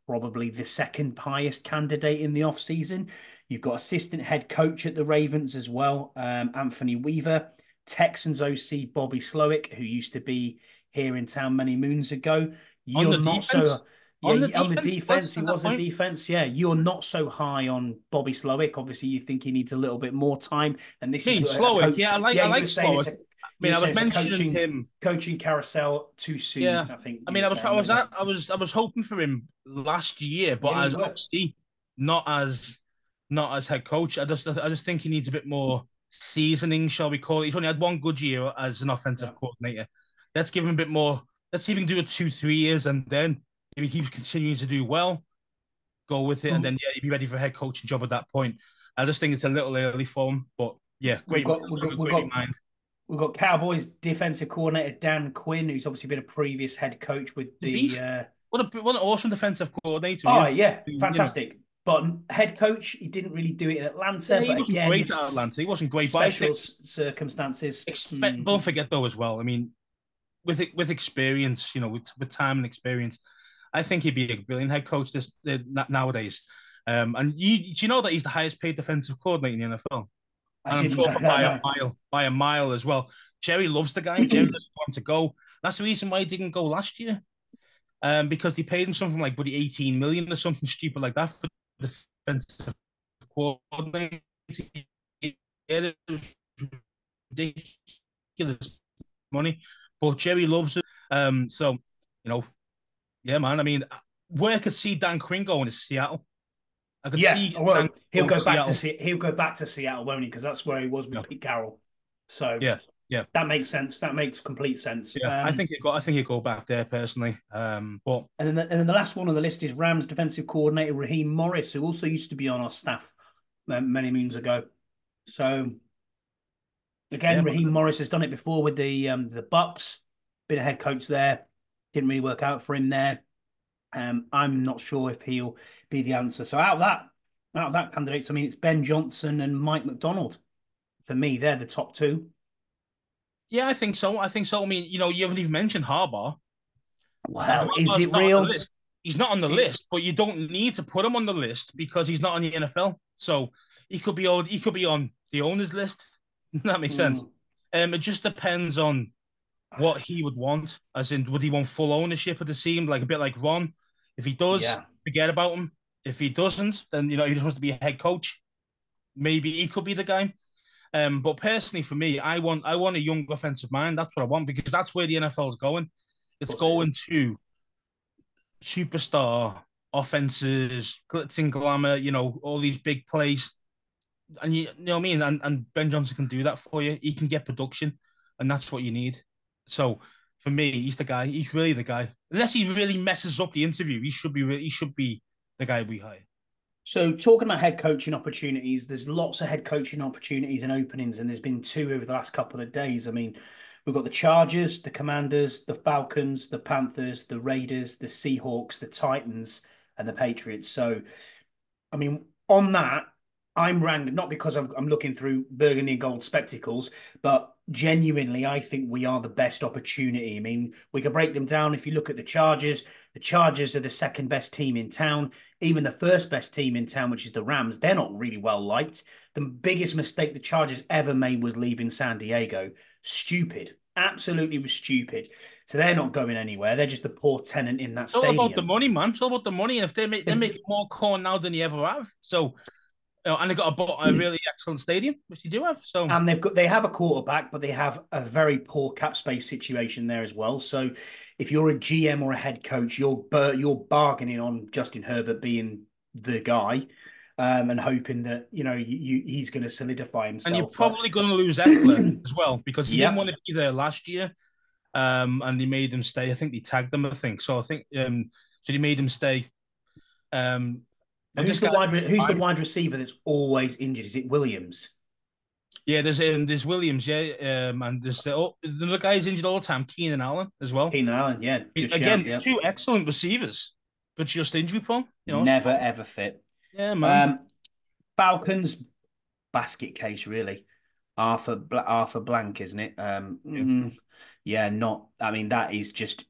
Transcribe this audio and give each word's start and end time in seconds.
probably 0.05 0.51
the 0.51 0.65
second 0.65 1.17
highest 1.17 1.63
candidate 1.63 2.21
in 2.21 2.33
the 2.33 2.41
offseason. 2.41 3.07
You've 3.49 3.61
got 3.61 3.75
assistant 3.75 4.21
head 4.21 4.49
coach 4.49 4.85
at 4.85 4.95
the 4.95 5.05
Ravens 5.05 5.55
as 5.55 5.69
well, 5.69 6.11
um, 6.15 6.51
Anthony 6.53 6.95
Weaver. 6.95 7.49
Texans 7.85 8.41
OC 8.41 8.93
Bobby 8.93 9.19
Slowik, 9.19 9.73
who 9.73 9.83
used 9.83 10.13
to 10.13 10.19
be 10.19 10.59
here 10.91 11.15
in 11.15 11.25
town 11.25 11.55
many 11.55 11.75
moons 11.75 12.11
ago. 12.11 12.51
You're 12.85 13.17
not 13.17 13.23
defense? 13.23 13.47
so. 13.47 13.81
Yeah, 14.21 14.31
on 14.31 14.39
the, 14.39 14.55
on 14.57 14.75
the 14.75 14.81
defense, 14.81 15.35
he 15.35 15.43
was 15.43 15.63
a 15.63 15.75
defense. 15.75 16.27
Yeah, 16.27 16.43
you're 16.43 16.75
not 16.75 17.05
so 17.05 17.29
high 17.29 17.67
on 17.67 17.99
Bobby 18.11 18.31
Slowik. 18.31 18.75
Obviously, 18.75 19.09
you 19.09 19.19
think 19.19 19.43
he 19.43 19.51
needs 19.51 19.73
a 19.73 19.77
little 19.77 19.99
bit 19.99 20.11
more 20.11 20.39
time. 20.39 20.77
And 21.03 21.13
this 21.13 21.27
is 21.27 21.43
Slowik. 21.43 21.97
yeah, 21.97 22.15
I 22.15 22.17
like. 22.17 22.35
Yeah, 22.35 22.45
I 22.45 22.47
like 22.47 22.63
Slowik. 22.63 23.07
I 23.09 23.49
mean, 23.59 23.73
I 23.73 23.79
was 23.79 23.93
mentioning 23.93 24.31
coaching, 24.31 24.51
him 24.51 24.87
coaching 25.01 25.37
carousel 25.37 26.13
too 26.17 26.39
soon. 26.39 26.63
Yeah, 26.63 26.87
I 26.89 26.95
think. 26.95 27.21
I 27.27 27.31
mean, 27.31 27.43
I 27.43 27.49
was, 27.49 27.63
I 27.63 27.71
was, 27.71 27.89
I 27.89 28.23
was, 28.23 28.49
I 28.49 28.55
was 28.55 28.71
hoping 28.71 29.03
for 29.03 29.19
him 29.19 29.47
last 29.65 30.19
year, 30.19 30.55
but 30.55 30.71
yeah, 30.71 30.85
as 30.85 30.95
obviously 30.95 31.55
not 31.97 32.23
as 32.27 32.79
not 33.29 33.55
as 33.55 33.67
head 33.67 33.85
coach. 33.85 34.17
I 34.17 34.25
just 34.25 34.47
I 34.47 34.69
just 34.69 34.85
think 34.85 35.01
he 35.01 35.09
needs 35.09 35.27
a 35.27 35.31
bit 35.31 35.45
more 35.45 35.83
seasoning, 36.09 36.87
shall 36.87 37.09
we 37.09 37.17
call 37.17 37.41
it. 37.41 37.45
He's 37.45 37.55
only 37.55 37.67
had 37.67 37.79
one 37.79 37.99
good 37.99 38.19
year 38.21 38.51
as 38.57 38.81
an 38.81 38.89
offensive 38.89 39.29
yeah. 39.29 39.35
coordinator. 39.39 39.87
Let's 40.35 40.51
give 40.51 40.63
him 40.63 40.71
a 40.71 40.77
bit 40.77 40.89
more. 40.89 41.21
Let's 41.51 41.65
see 41.65 41.71
if 41.71 41.77
he 41.77 41.85
can 41.85 41.95
do 41.95 41.99
it 41.99 42.07
two, 42.07 42.29
three 42.29 42.55
years, 42.55 42.85
and 42.85 43.05
then 43.07 43.41
if 43.75 43.83
he 43.83 43.89
keeps 43.89 44.09
continuing 44.09 44.57
to 44.57 44.65
do 44.65 44.83
well, 44.83 45.23
go 46.09 46.21
with 46.21 46.45
it, 46.45 46.51
mm. 46.51 46.55
and 46.55 46.65
then 46.65 46.73
yeah, 46.73 46.91
he'd 46.93 47.01
be 47.01 47.09
ready 47.09 47.25
for 47.25 47.35
a 47.35 47.39
head 47.39 47.53
coaching 47.53 47.87
job 47.87 48.03
at 48.03 48.09
that 48.09 48.29
point. 48.31 48.55
I 48.95 49.05
just 49.05 49.19
think 49.19 49.33
it's 49.33 49.43
a 49.43 49.49
little 49.49 49.75
early 49.77 50.05
for 50.05 50.31
him, 50.31 50.47
but 50.57 50.75
yeah, 50.99 51.19
great, 51.27 51.39
we've 51.39 51.45
got, 51.45 51.61
we've 51.69 51.81
got, 51.81 51.97
we've 51.97 52.11
got, 52.11 52.27
mind. 52.35 52.53
We've 53.07 53.19
got 53.19 53.37
Cowboys 53.37 53.85
defensive 53.85 54.49
coordinator 54.49 54.97
Dan 54.99 55.31
Quinn, 55.31 55.69
who's 55.69 55.85
obviously 55.85 56.09
been 56.09 56.19
a 56.19 56.23
previous 56.23 56.75
head 56.75 56.99
coach 56.99 57.35
with 57.35 57.57
the. 57.61 57.89
the 57.89 57.99
uh... 57.99 58.23
What 58.49 58.73
a 58.73 58.81
what 58.81 58.95
an 58.95 59.01
awesome 59.01 59.29
defensive 59.29 59.69
coordinator! 59.83 60.27
Oh 60.27 60.47
yeah, 60.47 60.79
fantastic. 60.99 61.43
You 61.43 61.53
know. 61.53 61.59
But 61.87 62.03
head 62.29 62.57
coach, 62.57 62.97
he 62.99 63.07
didn't 63.07 63.31
really 63.31 63.53
do 63.53 63.69
it 63.69 63.77
in 63.77 63.83
Atlanta. 63.85 64.33
Yeah, 64.33 64.41
he 64.41 64.49
wasn't 64.49 64.69
again, 64.69 64.89
great 64.89 65.09
at 65.09 65.23
Atlanta. 65.23 65.61
He 65.61 65.65
wasn't 65.65 65.89
great. 65.89 66.09
Special 66.09 66.53
circumstances. 66.53 67.85
Expect, 67.87 68.39
mm. 68.39 68.43
Don't 68.43 68.61
forget 68.61 68.89
though 68.89 69.05
as 69.05 69.15
well. 69.15 69.39
I 69.39 69.43
mean, 69.43 69.71
with 70.43 70.61
with 70.75 70.89
experience, 70.89 71.73
you 71.73 71.79
know, 71.79 71.87
with, 71.87 72.05
with 72.19 72.27
time 72.27 72.57
and 72.57 72.65
experience, 72.65 73.19
I 73.73 73.83
think 73.83 74.03
he'd 74.03 74.15
be 74.15 74.29
a 74.29 74.35
brilliant 74.35 74.69
head 74.69 74.83
coach 74.83 75.13
this 75.13 75.31
uh, 75.47 75.59
nowadays. 75.87 76.45
Um, 76.87 77.15
and 77.17 77.33
you, 77.39 77.73
do 77.73 77.85
you 77.85 77.87
know 77.87 78.01
that 78.01 78.11
he's 78.11 78.23
the 78.23 78.29
highest 78.29 78.59
paid 78.59 78.75
defensive 78.75 79.17
coordinator 79.21 79.63
in 79.63 79.71
the 79.71 79.77
NFL? 79.77 80.09
And 80.65 80.79
I'm 80.79 80.89
talking 80.89 81.25
by 81.25 81.43
a 81.43 81.59
mile, 81.63 81.97
by 82.11 82.23
a 82.25 82.31
mile 82.31 82.73
as 82.73 82.83
well. 82.83 83.09
Jerry 83.41 83.69
loves 83.69 83.93
the 83.93 84.01
guy. 84.01 84.25
Jerry 84.25 84.45
doesn't 84.51 84.73
want 84.75 84.93
to 84.95 85.01
go. 85.01 85.35
That's 85.63 85.77
the 85.77 85.85
reason 85.85 86.09
why 86.09 86.19
he 86.19 86.25
didn't 86.25 86.51
go 86.51 86.65
last 86.65 86.99
year. 86.99 87.21
Um, 88.01 88.27
because 88.27 88.55
they 88.55 88.63
paid 88.63 88.89
him 88.89 88.93
something 88.93 89.21
like 89.21 89.37
buddy 89.37 89.55
18 89.55 89.97
million 89.97 90.29
or 90.29 90.35
something 90.35 90.67
stupid 90.67 91.01
like 91.01 91.15
that 91.15 91.29
for 91.29 91.47
defensive 91.79 92.73
coordinator. 93.33 94.21
Ridiculous 97.31 98.79
money. 99.31 99.59
But 99.99 100.17
Jerry 100.17 100.47
loves 100.47 100.77
it. 100.77 100.85
Um, 101.09 101.49
so 101.49 101.73
you 102.23 102.29
know, 102.29 102.43
yeah, 103.23 103.37
man. 103.37 103.59
I 103.59 103.63
mean, 103.63 103.83
where 104.29 104.53
I 104.53 104.59
could 104.59 104.73
see 104.73 104.95
Dan 104.95 105.19
Quinn 105.19 105.43
going 105.43 105.67
is 105.67 105.81
Seattle. 105.81 106.25
I 107.03 107.09
could 107.09 107.19
yeah, 107.19 107.35
see 107.35 107.55
well, 107.57 107.87
he'll 108.11 108.25
go 108.25 108.35
back 108.35 108.55
Seattle. 108.55 108.65
to 108.65 108.73
see 108.73 108.97
he'll 108.99 109.17
go 109.17 109.31
back 109.31 109.57
to 109.57 109.65
Seattle, 109.65 110.05
won't 110.05 110.21
he? 110.21 110.27
Because 110.27 110.41
that's 110.41 110.65
where 110.65 110.81
he 110.81 110.87
was 110.87 111.05
with 111.05 111.15
yeah. 111.15 111.21
Pete 111.21 111.41
Carroll. 111.41 111.79
So 112.27 112.57
yeah, 112.61 112.79
yeah, 113.09 113.23
that 113.33 113.47
makes 113.47 113.69
sense. 113.69 113.99
That 113.99 114.15
makes 114.15 114.41
complete 114.41 114.77
sense. 114.77 115.15
Yeah, 115.19 115.41
um, 115.41 115.47
I 115.47 115.51
think 115.51 115.71
it 115.71 115.81
got. 115.81 115.95
I 115.95 115.99
think 116.01 116.17
it 116.17 116.27
go 116.27 116.41
back 116.41 116.65
there 116.65 116.83
personally. 116.83 117.37
Um, 117.53 118.01
but 118.03 118.25
and 118.37 118.47
then 118.47 118.55
the, 118.55 118.61
and 118.63 118.71
then 118.71 118.87
the 118.87 118.93
last 118.93 119.15
one 119.15 119.29
on 119.29 119.35
the 119.35 119.41
list 119.41 119.63
is 119.63 119.71
Rams 119.73 120.05
defensive 120.05 120.47
coordinator 120.47 120.93
Raheem 120.93 121.27
Morris, 121.27 121.71
who 121.73 121.83
also 121.83 122.07
used 122.07 122.31
to 122.31 122.35
be 122.35 122.49
on 122.49 122.59
our 122.59 122.69
staff 122.69 123.13
many 123.67 124.11
moons 124.11 124.35
ago. 124.35 124.63
So 125.27 125.71
again, 127.11 127.37
yeah, 127.37 127.43
Raheem 127.43 127.71
Morris 127.71 127.99
has 127.99 128.09
done 128.09 128.23
it 128.23 128.29
before 128.29 128.61
with 128.61 128.75
the 128.75 129.09
um, 129.09 129.29
the 129.29 129.41
Bucks. 129.41 129.99
Been 130.49 130.59
a 130.59 130.63
head 130.63 130.79
coach 130.79 131.07
there. 131.07 131.45
Didn't 131.93 132.09
really 132.09 132.21
work 132.21 132.43
out 132.43 132.61
for 132.61 132.75
him 132.75 132.89
there. 132.89 133.23
Um, 133.93 134.25
I'm 134.33 134.63
not 134.63 134.81
sure 134.81 135.09
if 135.11 135.21
he'll 135.21 135.55
be 135.89 136.01
the 136.01 136.13
answer. 136.13 136.43
So 136.43 136.57
out 136.57 136.73
of 136.73 136.79
that, 136.79 137.07
out 137.55 137.67
of 137.67 137.73
that 137.73 137.93
candidates, 137.93 138.29
I 138.29 138.33
mean, 138.33 138.45
it's 138.45 138.55
Ben 138.55 138.83
Johnson 138.83 139.39
and 139.41 139.59
Mike 139.59 139.85
Macdonald. 139.85 140.37
For 141.05 141.15
me, 141.15 141.37
they're 141.37 141.55
the 141.55 141.65
top 141.65 141.95
two. 141.95 142.27
Yeah, 143.49 143.67
I 143.67 143.73
think 143.73 143.95
so. 143.95 144.17
I 144.17 144.27
think 144.27 144.45
so. 144.45 144.63
I 144.63 144.65
mean, 144.65 144.85
you 144.89 144.99
know, 144.99 145.09
you 145.09 145.23
haven't 145.23 145.39
even 145.39 145.51
mentioned 145.51 145.85
Harbaugh. 145.85 146.35
Well, 147.27 147.69
is 147.77 147.97
it 147.97 148.15
real? 148.15 148.47
He's 149.03 149.17
not 149.17 149.31
on 149.31 149.41
the 149.41 149.49
list, 149.49 149.87
but 149.89 150.03
you 150.03 150.11
don't 150.11 150.51
need 150.51 150.75
to 150.75 150.83
put 150.83 151.05
him 151.05 151.15
on 151.15 151.25
the 151.25 151.33
list 151.33 151.77
because 151.77 152.07
he's 152.07 152.19
not 152.19 152.33
on 152.33 152.41
the 152.41 152.51
NFL. 152.51 152.95
So 153.15 153.51
he 153.87 153.99
could 153.99 154.15
be 154.15 154.27
on. 154.27 154.45
He 154.45 154.59
could 154.59 154.73
be 154.73 154.85
on 154.85 155.11
the 155.31 155.41
owners 155.41 155.73
list. 155.73 156.05
that 156.53 156.81
makes 156.81 156.95
mm. 156.95 156.97
sense. 156.97 157.23
Um, 157.73 157.93
it 157.93 157.99
just 157.99 158.23
depends 158.23 158.77
on 158.77 159.11
what 159.77 159.99
he 159.99 160.23
would 160.23 160.33
want. 160.35 160.77
As 160.95 161.11
in, 161.11 161.29
would 161.31 161.43
he 161.43 161.49
want 161.49 161.67
full 161.67 161.93
ownership 161.93 162.41
of 162.41 162.47
the 162.47 162.53
team, 162.53 162.85
like 162.85 163.01
a 163.01 163.05
bit 163.05 163.19
like 163.19 163.41
Ron? 163.41 163.73
If 164.17 164.25
he 164.25 164.33
does, 164.33 164.63
yeah. 164.63 164.81
forget 165.05 165.29
about 165.29 165.53
him. 165.53 165.71
If 166.03 166.19
he 166.19 166.29
doesn't, 166.29 166.85
then 166.91 167.09
you 167.09 167.17
know 167.17 167.25
he 167.25 167.33
just 167.33 167.43
wants 167.43 167.55
to 167.55 167.61
be 167.61 167.71
a 167.71 167.79
head 167.81 167.99
coach. 167.99 168.41
Maybe 169.15 169.51
he 169.51 169.67
could 169.67 169.83
be 169.83 169.93
the 169.93 170.03
guy. 170.03 170.33
Um, 170.93 171.21
but 171.21 171.37
personally, 171.37 171.83
for 171.83 171.95
me, 171.95 172.19
I 172.19 172.39
want 172.39 172.65
I 172.65 172.75
want 172.75 172.95
a 172.95 172.99
young 172.99 173.25
offensive 173.29 173.71
mind. 173.71 173.97
That's 173.97 174.15
what 174.15 174.23
I 174.23 174.27
want 174.27 174.47
because 174.47 174.71
that's 174.71 174.95
where 174.95 175.07
the 175.07 175.15
NFL 175.15 175.49
is 175.49 175.55
going. 175.55 175.89
It's 176.39 176.55
going 176.55 176.93
to 177.09 177.37
superstar 178.63 179.61
offenses, 179.93 181.01
glitz 181.11 181.37
and 181.39 181.51
glamour. 181.51 181.95
You 181.95 182.11
know, 182.11 182.39
all 182.41 182.59
these 182.59 182.77
big 182.77 183.05
plays, 183.07 183.51
and 184.41 184.53
you, 184.53 184.69
you 184.77 184.85
know 184.85 184.93
what 184.93 184.99
I 184.99 185.03
mean. 185.03 185.21
And 185.21 185.41
and 185.43 185.65
Ben 185.73 185.91
Johnson 185.91 186.15
can 186.15 186.27
do 186.27 186.43
that 186.43 186.59
for 186.59 186.81
you. 186.81 186.97
He 187.01 187.13
can 187.13 187.27
get 187.27 187.45
production, 187.45 187.97
and 188.39 188.49
that's 188.49 188.71
what 188.71 188.83
you 188.83 188.91
need. 188.91 189.21
So 189.67 189.99
for 190.39 190.49
me, 190.49 190.71
he's 190.71 190.95
the 190.95 191.03
guy. 191.03 191.27
He's 191.27 191.53
really 191.53 191.73
the 191.73 191.83
guy. 191.83 192.13
Unless 192.31 192.53
he 192.53 192.69
really 192.69 192.97
messes 192.97 193.39
up 193.39 193.53
the 193.53 193.63
interview, 193.63 194.01
he 194.01 194.11
should 194.11 194.33
be. 194.33 194.45
He 194.59 194.69
should 194.69 194.95
be 194.95 195.21
the 195.59 195.65
guy 195.65 195.83
we 195.83 195.97
hire. 195.97 196.26
So, 196.87 197.11
talking 197.11 197.49
about 197.49 197.59
head 197.59 197.77
coaching 197.77 198.13
opportunities, 198.13 198.87
there's 198.87 199.09
lots 199.09 199.41
of 199.41 199.49
head 199.49 199.65
coaching 199.65 200.01
opportunities 200.01 200.63
and 200.63 200.71
openings, 200.71 201.19
and 201.19 201.29
there's 201.29 201.41
been 201.41 201.61
two 201.61 201.91
over 201.91 202.05
the 202.05 202.13
last 202.13 202.31
couple 202.31 202.61
of 202.61 202.71
days. 202.71 203.09
I 203.09 203.11
mean, 203.11 203.35
we've 203.85 203.93
got 203.93 204.05
the 204.05 204.09
Chargers, 204.09 204.81
the 204.81 204.89
Commanders, 204.89 205.65
the 205.65 205.73
Falcons, 205.73 206.47
the 206.47 206.59
Panthers, 206.59 207.25
the 207.25 207.41
Raiders, 207.41 207.97
the 207.97 208.07
Seahawks, 208.07 208.79
the 208.79 208.87
Titans, 208.87 209.63
and 209.97 210.07
the 210.07 210.13
Patriots. 210.13 210.69
So, 210.69 211.01
I 211.91 211.97
mean, 211.97 212.23
on 212.47 212.71
that, 212.71 213.03
I'm 213.53 213.83
ranked 213.83 214.13
not 214.13 214.29
because 214.29 214.55
I'm, 214.55 214.71
I'm 214.77 214.87
looking 214.87 215.13
through 215.13 215.47
burgundy 215.51 215.91
and 215.91 215.99
gold 215.99 216.23
spectacles, 216.23 216.89
but 217.21 217.53
genuinely, 217.71 218.45
I 218.45 218.59
think 218.59 218.85
we 218.89 219.05
are 219.05 219.19
the 219.19 219.29
best 219.29 219.63
opportunity. 219.63 220.37
I 220.37 220.39
mean, 220.39 220.73
we 220.93 221.01
can 221.01 221.11
break 221.11 221.33
them 221.33 221.45
down. 221.45 221.73
If 221.73 221.85
you 221.85 221.93
look 221.93 222.09
at 222.09 222.15
the 222.15 222.23
Chargers, 222.23 222.83
the 223.13 223.19
Chargers 223.19 223.75
are 223.75 223.81
the 223.81 223.89
second 223.89 224.29
best 224.29 224.53
team 224.53 224.77
in 224.77 224.89
town. 224.89 225.31
Even 225.61 225.83
the 225.83 225.91
first 225.91 226.29
best 226.29 226.53
team 226.53 226.75
in 226.75 226.85
town, 226.85 227.09
which 227.09 227.25
is 227.25 227.31
the 227.31 227.43
Rams, 227.43 227.79
they're 227.79 227.95
not 227.95 228.17
really 228.17 228.37
well 228.37 228.65
liked. 228.65 229.03
The 229.35 229.41
biggest 229.41 229.95
mistake 229.95 230.33
the 230.33 230.39
Chargers 230.39 230.83
ever 230.89 231.13
made 231.13 231.43
was 231.43 231.57
leaving 231.57 231.89
San 231.89 232.17
Diego. 232.17 232.71
Stupid. 233.01 233.73
Absolutely 233.95 234.65
stupid. 234.67 235.29
So 235.65 235.77
they're 235.77 235.95
not 235.95 236.13
going 236.13 236.37
anywhere. 236.37 236.75
They're 236.75 236.87
just 236.87 237.05
a 237.05 237.09
poor 237.09 237.41
tenant 237.41 237.81
in 237.81 237.95
that 237.95 238.03
it's 238.03 238.11
stadium. 238.13 238.39
all 238.39 238.45
about 238.45 238.55
the 238.55 238.61
money, 238.61 238.87
man. 238.87 239.09
It's 239.09 239.21
all 239.21 239.27
about 239.27 239.43
the 239.43 239.51
money. 239.51 239.79
If 239.79 239.93
they 239.93 240.07
make, 240.07 240.25
they're 240.25 240.35
making 240.35 240.61
more 240.67 240.87
corn 240.87 241.23
now 241.23 241.37
than 241.37 241.53
you 241.53 241.63
ever 241.63 241.85
have. 241.85 242.13
So 242.21 242.55
and 243.35 243.49
they've 243.49 243.57
got 243.57 243.77
a, 243.77 244.09
a 244.09 244.13
really 244.13 244.39
excellent 244.47 244.79
stadium, 244.79 245.15
which 245.27 245.43
they 245.43 245.49
do 245.49 245.63
have. 245.63 245.79
So 245.81 246.07
and 246.07 246.27
they've 246.27 246.39
got 246.39 246.55
they 246.55 246.67
have 246.67 246.85
a 246.85 246.89
quarterback, 246.89 247.51
but 247.51 247.59
they 247.59 247.71
have 247.71 248.03
a 248.11 248.23
very 248.23 248.57
poor 248.57 248.91
cap 248.93 249.17
space 249.17 249.49
situation 249.49 250.07
there 250.07 250.23
as 250.23 250.33
well. 250.33 250.59
So 250.59 250.91
if 251.37 251.51
you're 251.51 251.69
a 251.69 251.75
GM 251.75 252.21
or 252.21 252.31
a 252.31 252.37
head 252.37 252.63
coach, 252.63 252.97
you're 252.97 253.25
you're 253.53 253.75
bargaining 253.75 254.39
on 254.39 254.69
Justin 254.71 255.03
Herbert 255.03 255.41
being 255.41 255.83
the 256.15 256.39
guy. 256.39 256.87
Um, 257.39 257.69
and 257.69 257.79
hoping 257.79 258.23
that 258.23 258.47
you 258.51 258.63
know 258.63 258.73
you, 258.73 258.97
you, 258.97 259.23
he's 259.23 259.51
going 259.51 259.61
to 259.61 259.69
solidify 259.69 260.25
himself. 260.25 260.47
And 260.47 260.57
you're 260.57 260.71
probably 260.71 261.09
going 261.09 261.27
to 261.27 261.35
lose 261.35 261.59
Ekeler 261.59 262.19
as 262.25 262.33
well 262.33 262.63
because 262.65 262.87
he 262.87 262.97
yep. 262.97 263.09
didn't 263.09 263.17
want 263.17 263.29
to 263.29 263.37
be 263.45 263.53
there 263.53 263.71
last 263.71 264.07
year, 264.07 264.33
um, 264.95 265.43
and 265.45 265.61
they 265.61 265.67
made 265.67 265.93
him 265.93 266.01
stay. 266.01 266.31
I 266.31 266.33
think 266.33 266.51
they 266.51 266.61
tagged 266.61 266.91
him. 266.91 267.05
I 267.05 267.11
think 267.11 267.41
so. 267.41 267.59
I 267.59 267.61
think 267.61 267.85
um, 267.95 268.31
so. 268.63 268.73
They 268.73 268.79
made 268.79 268.99
him 268.99 269.07
stay. 269.07 269.51
Um, 270.33 270.81
who's 271.37 271.59
the 271.59 271.71
wide 271.71 271.89
who's 271.89 272.25
the 272.25 272.35
wide 272.35 272.59
receiver 272.59 272.97
that's 272.97 273.13
always 273.25 273.75
injured? 273.77 274.05
Is 274.05 274.15
it 274.15 274.27
Williams? 274.27 274.89
Yeah, 275.85 276.01
there's 276.01 276.19
um, 276.19 276.45
there's 276.45 276.65
Williams, 276.65 277.07
yeah, 277.07 277.69
um, 277.69 277.81
and 277.81 278.01
there's 278.01 278.21
the 278.21 278.35
oh, 278.35 278.57
the 278.61 278.97
guy's 278.97 279.25
injured 279.25 279.45
all 279.45 279.59
the 279.59 279.65
time, 279.65 279.85
Keenan 279.85 280.21
Allen 280.21 280.49
as 280.61 280.73
well. 280.73 280.91
Keenan 280.91 281.13
Allen, 281.13 281.41
yeah, 281.41 281.59
Good 281.75 281.93
again, 281.93 282.19
shout, 282.19 282.25
yeah. 282.25 282.35
two 282.35 282.59
excellent 282.61 283.07
receivers, 283.07 283.73
but 284.17 284.27
just 284.27 284.53
injury 284.55 284.81
prone. 284.81 285.05
You 285.25 285.33
know, 285.33 285.43
never 285.43 285.71
so. 285.71 285.77
ever 285.79 286.03
fit. 286.03 286.43
Yeah, 286.73 286.93
man. 286.93 287.29
Um, 287.29 287.39
Falcons 288.17 288.83
basket 289.53 289.95
case 289.95 290.27
really. 290.27 290.65
Arthur 291.17 291.61
Arthur 291.71 292.19
Blank, 292.19 292.61
isn't 292.61 292.79
it? 292.79 292.93
Um, 292.97 293.39
yeah. 293.43 293.59
Mm, 293.59 293.95
yeah, 294.43 294.69
not. 294.69 295.07
I 295.19 295.31
mean, 295.31 295.49
that 295.49 295.73
is 295.73 295.91
just 295.91 296.25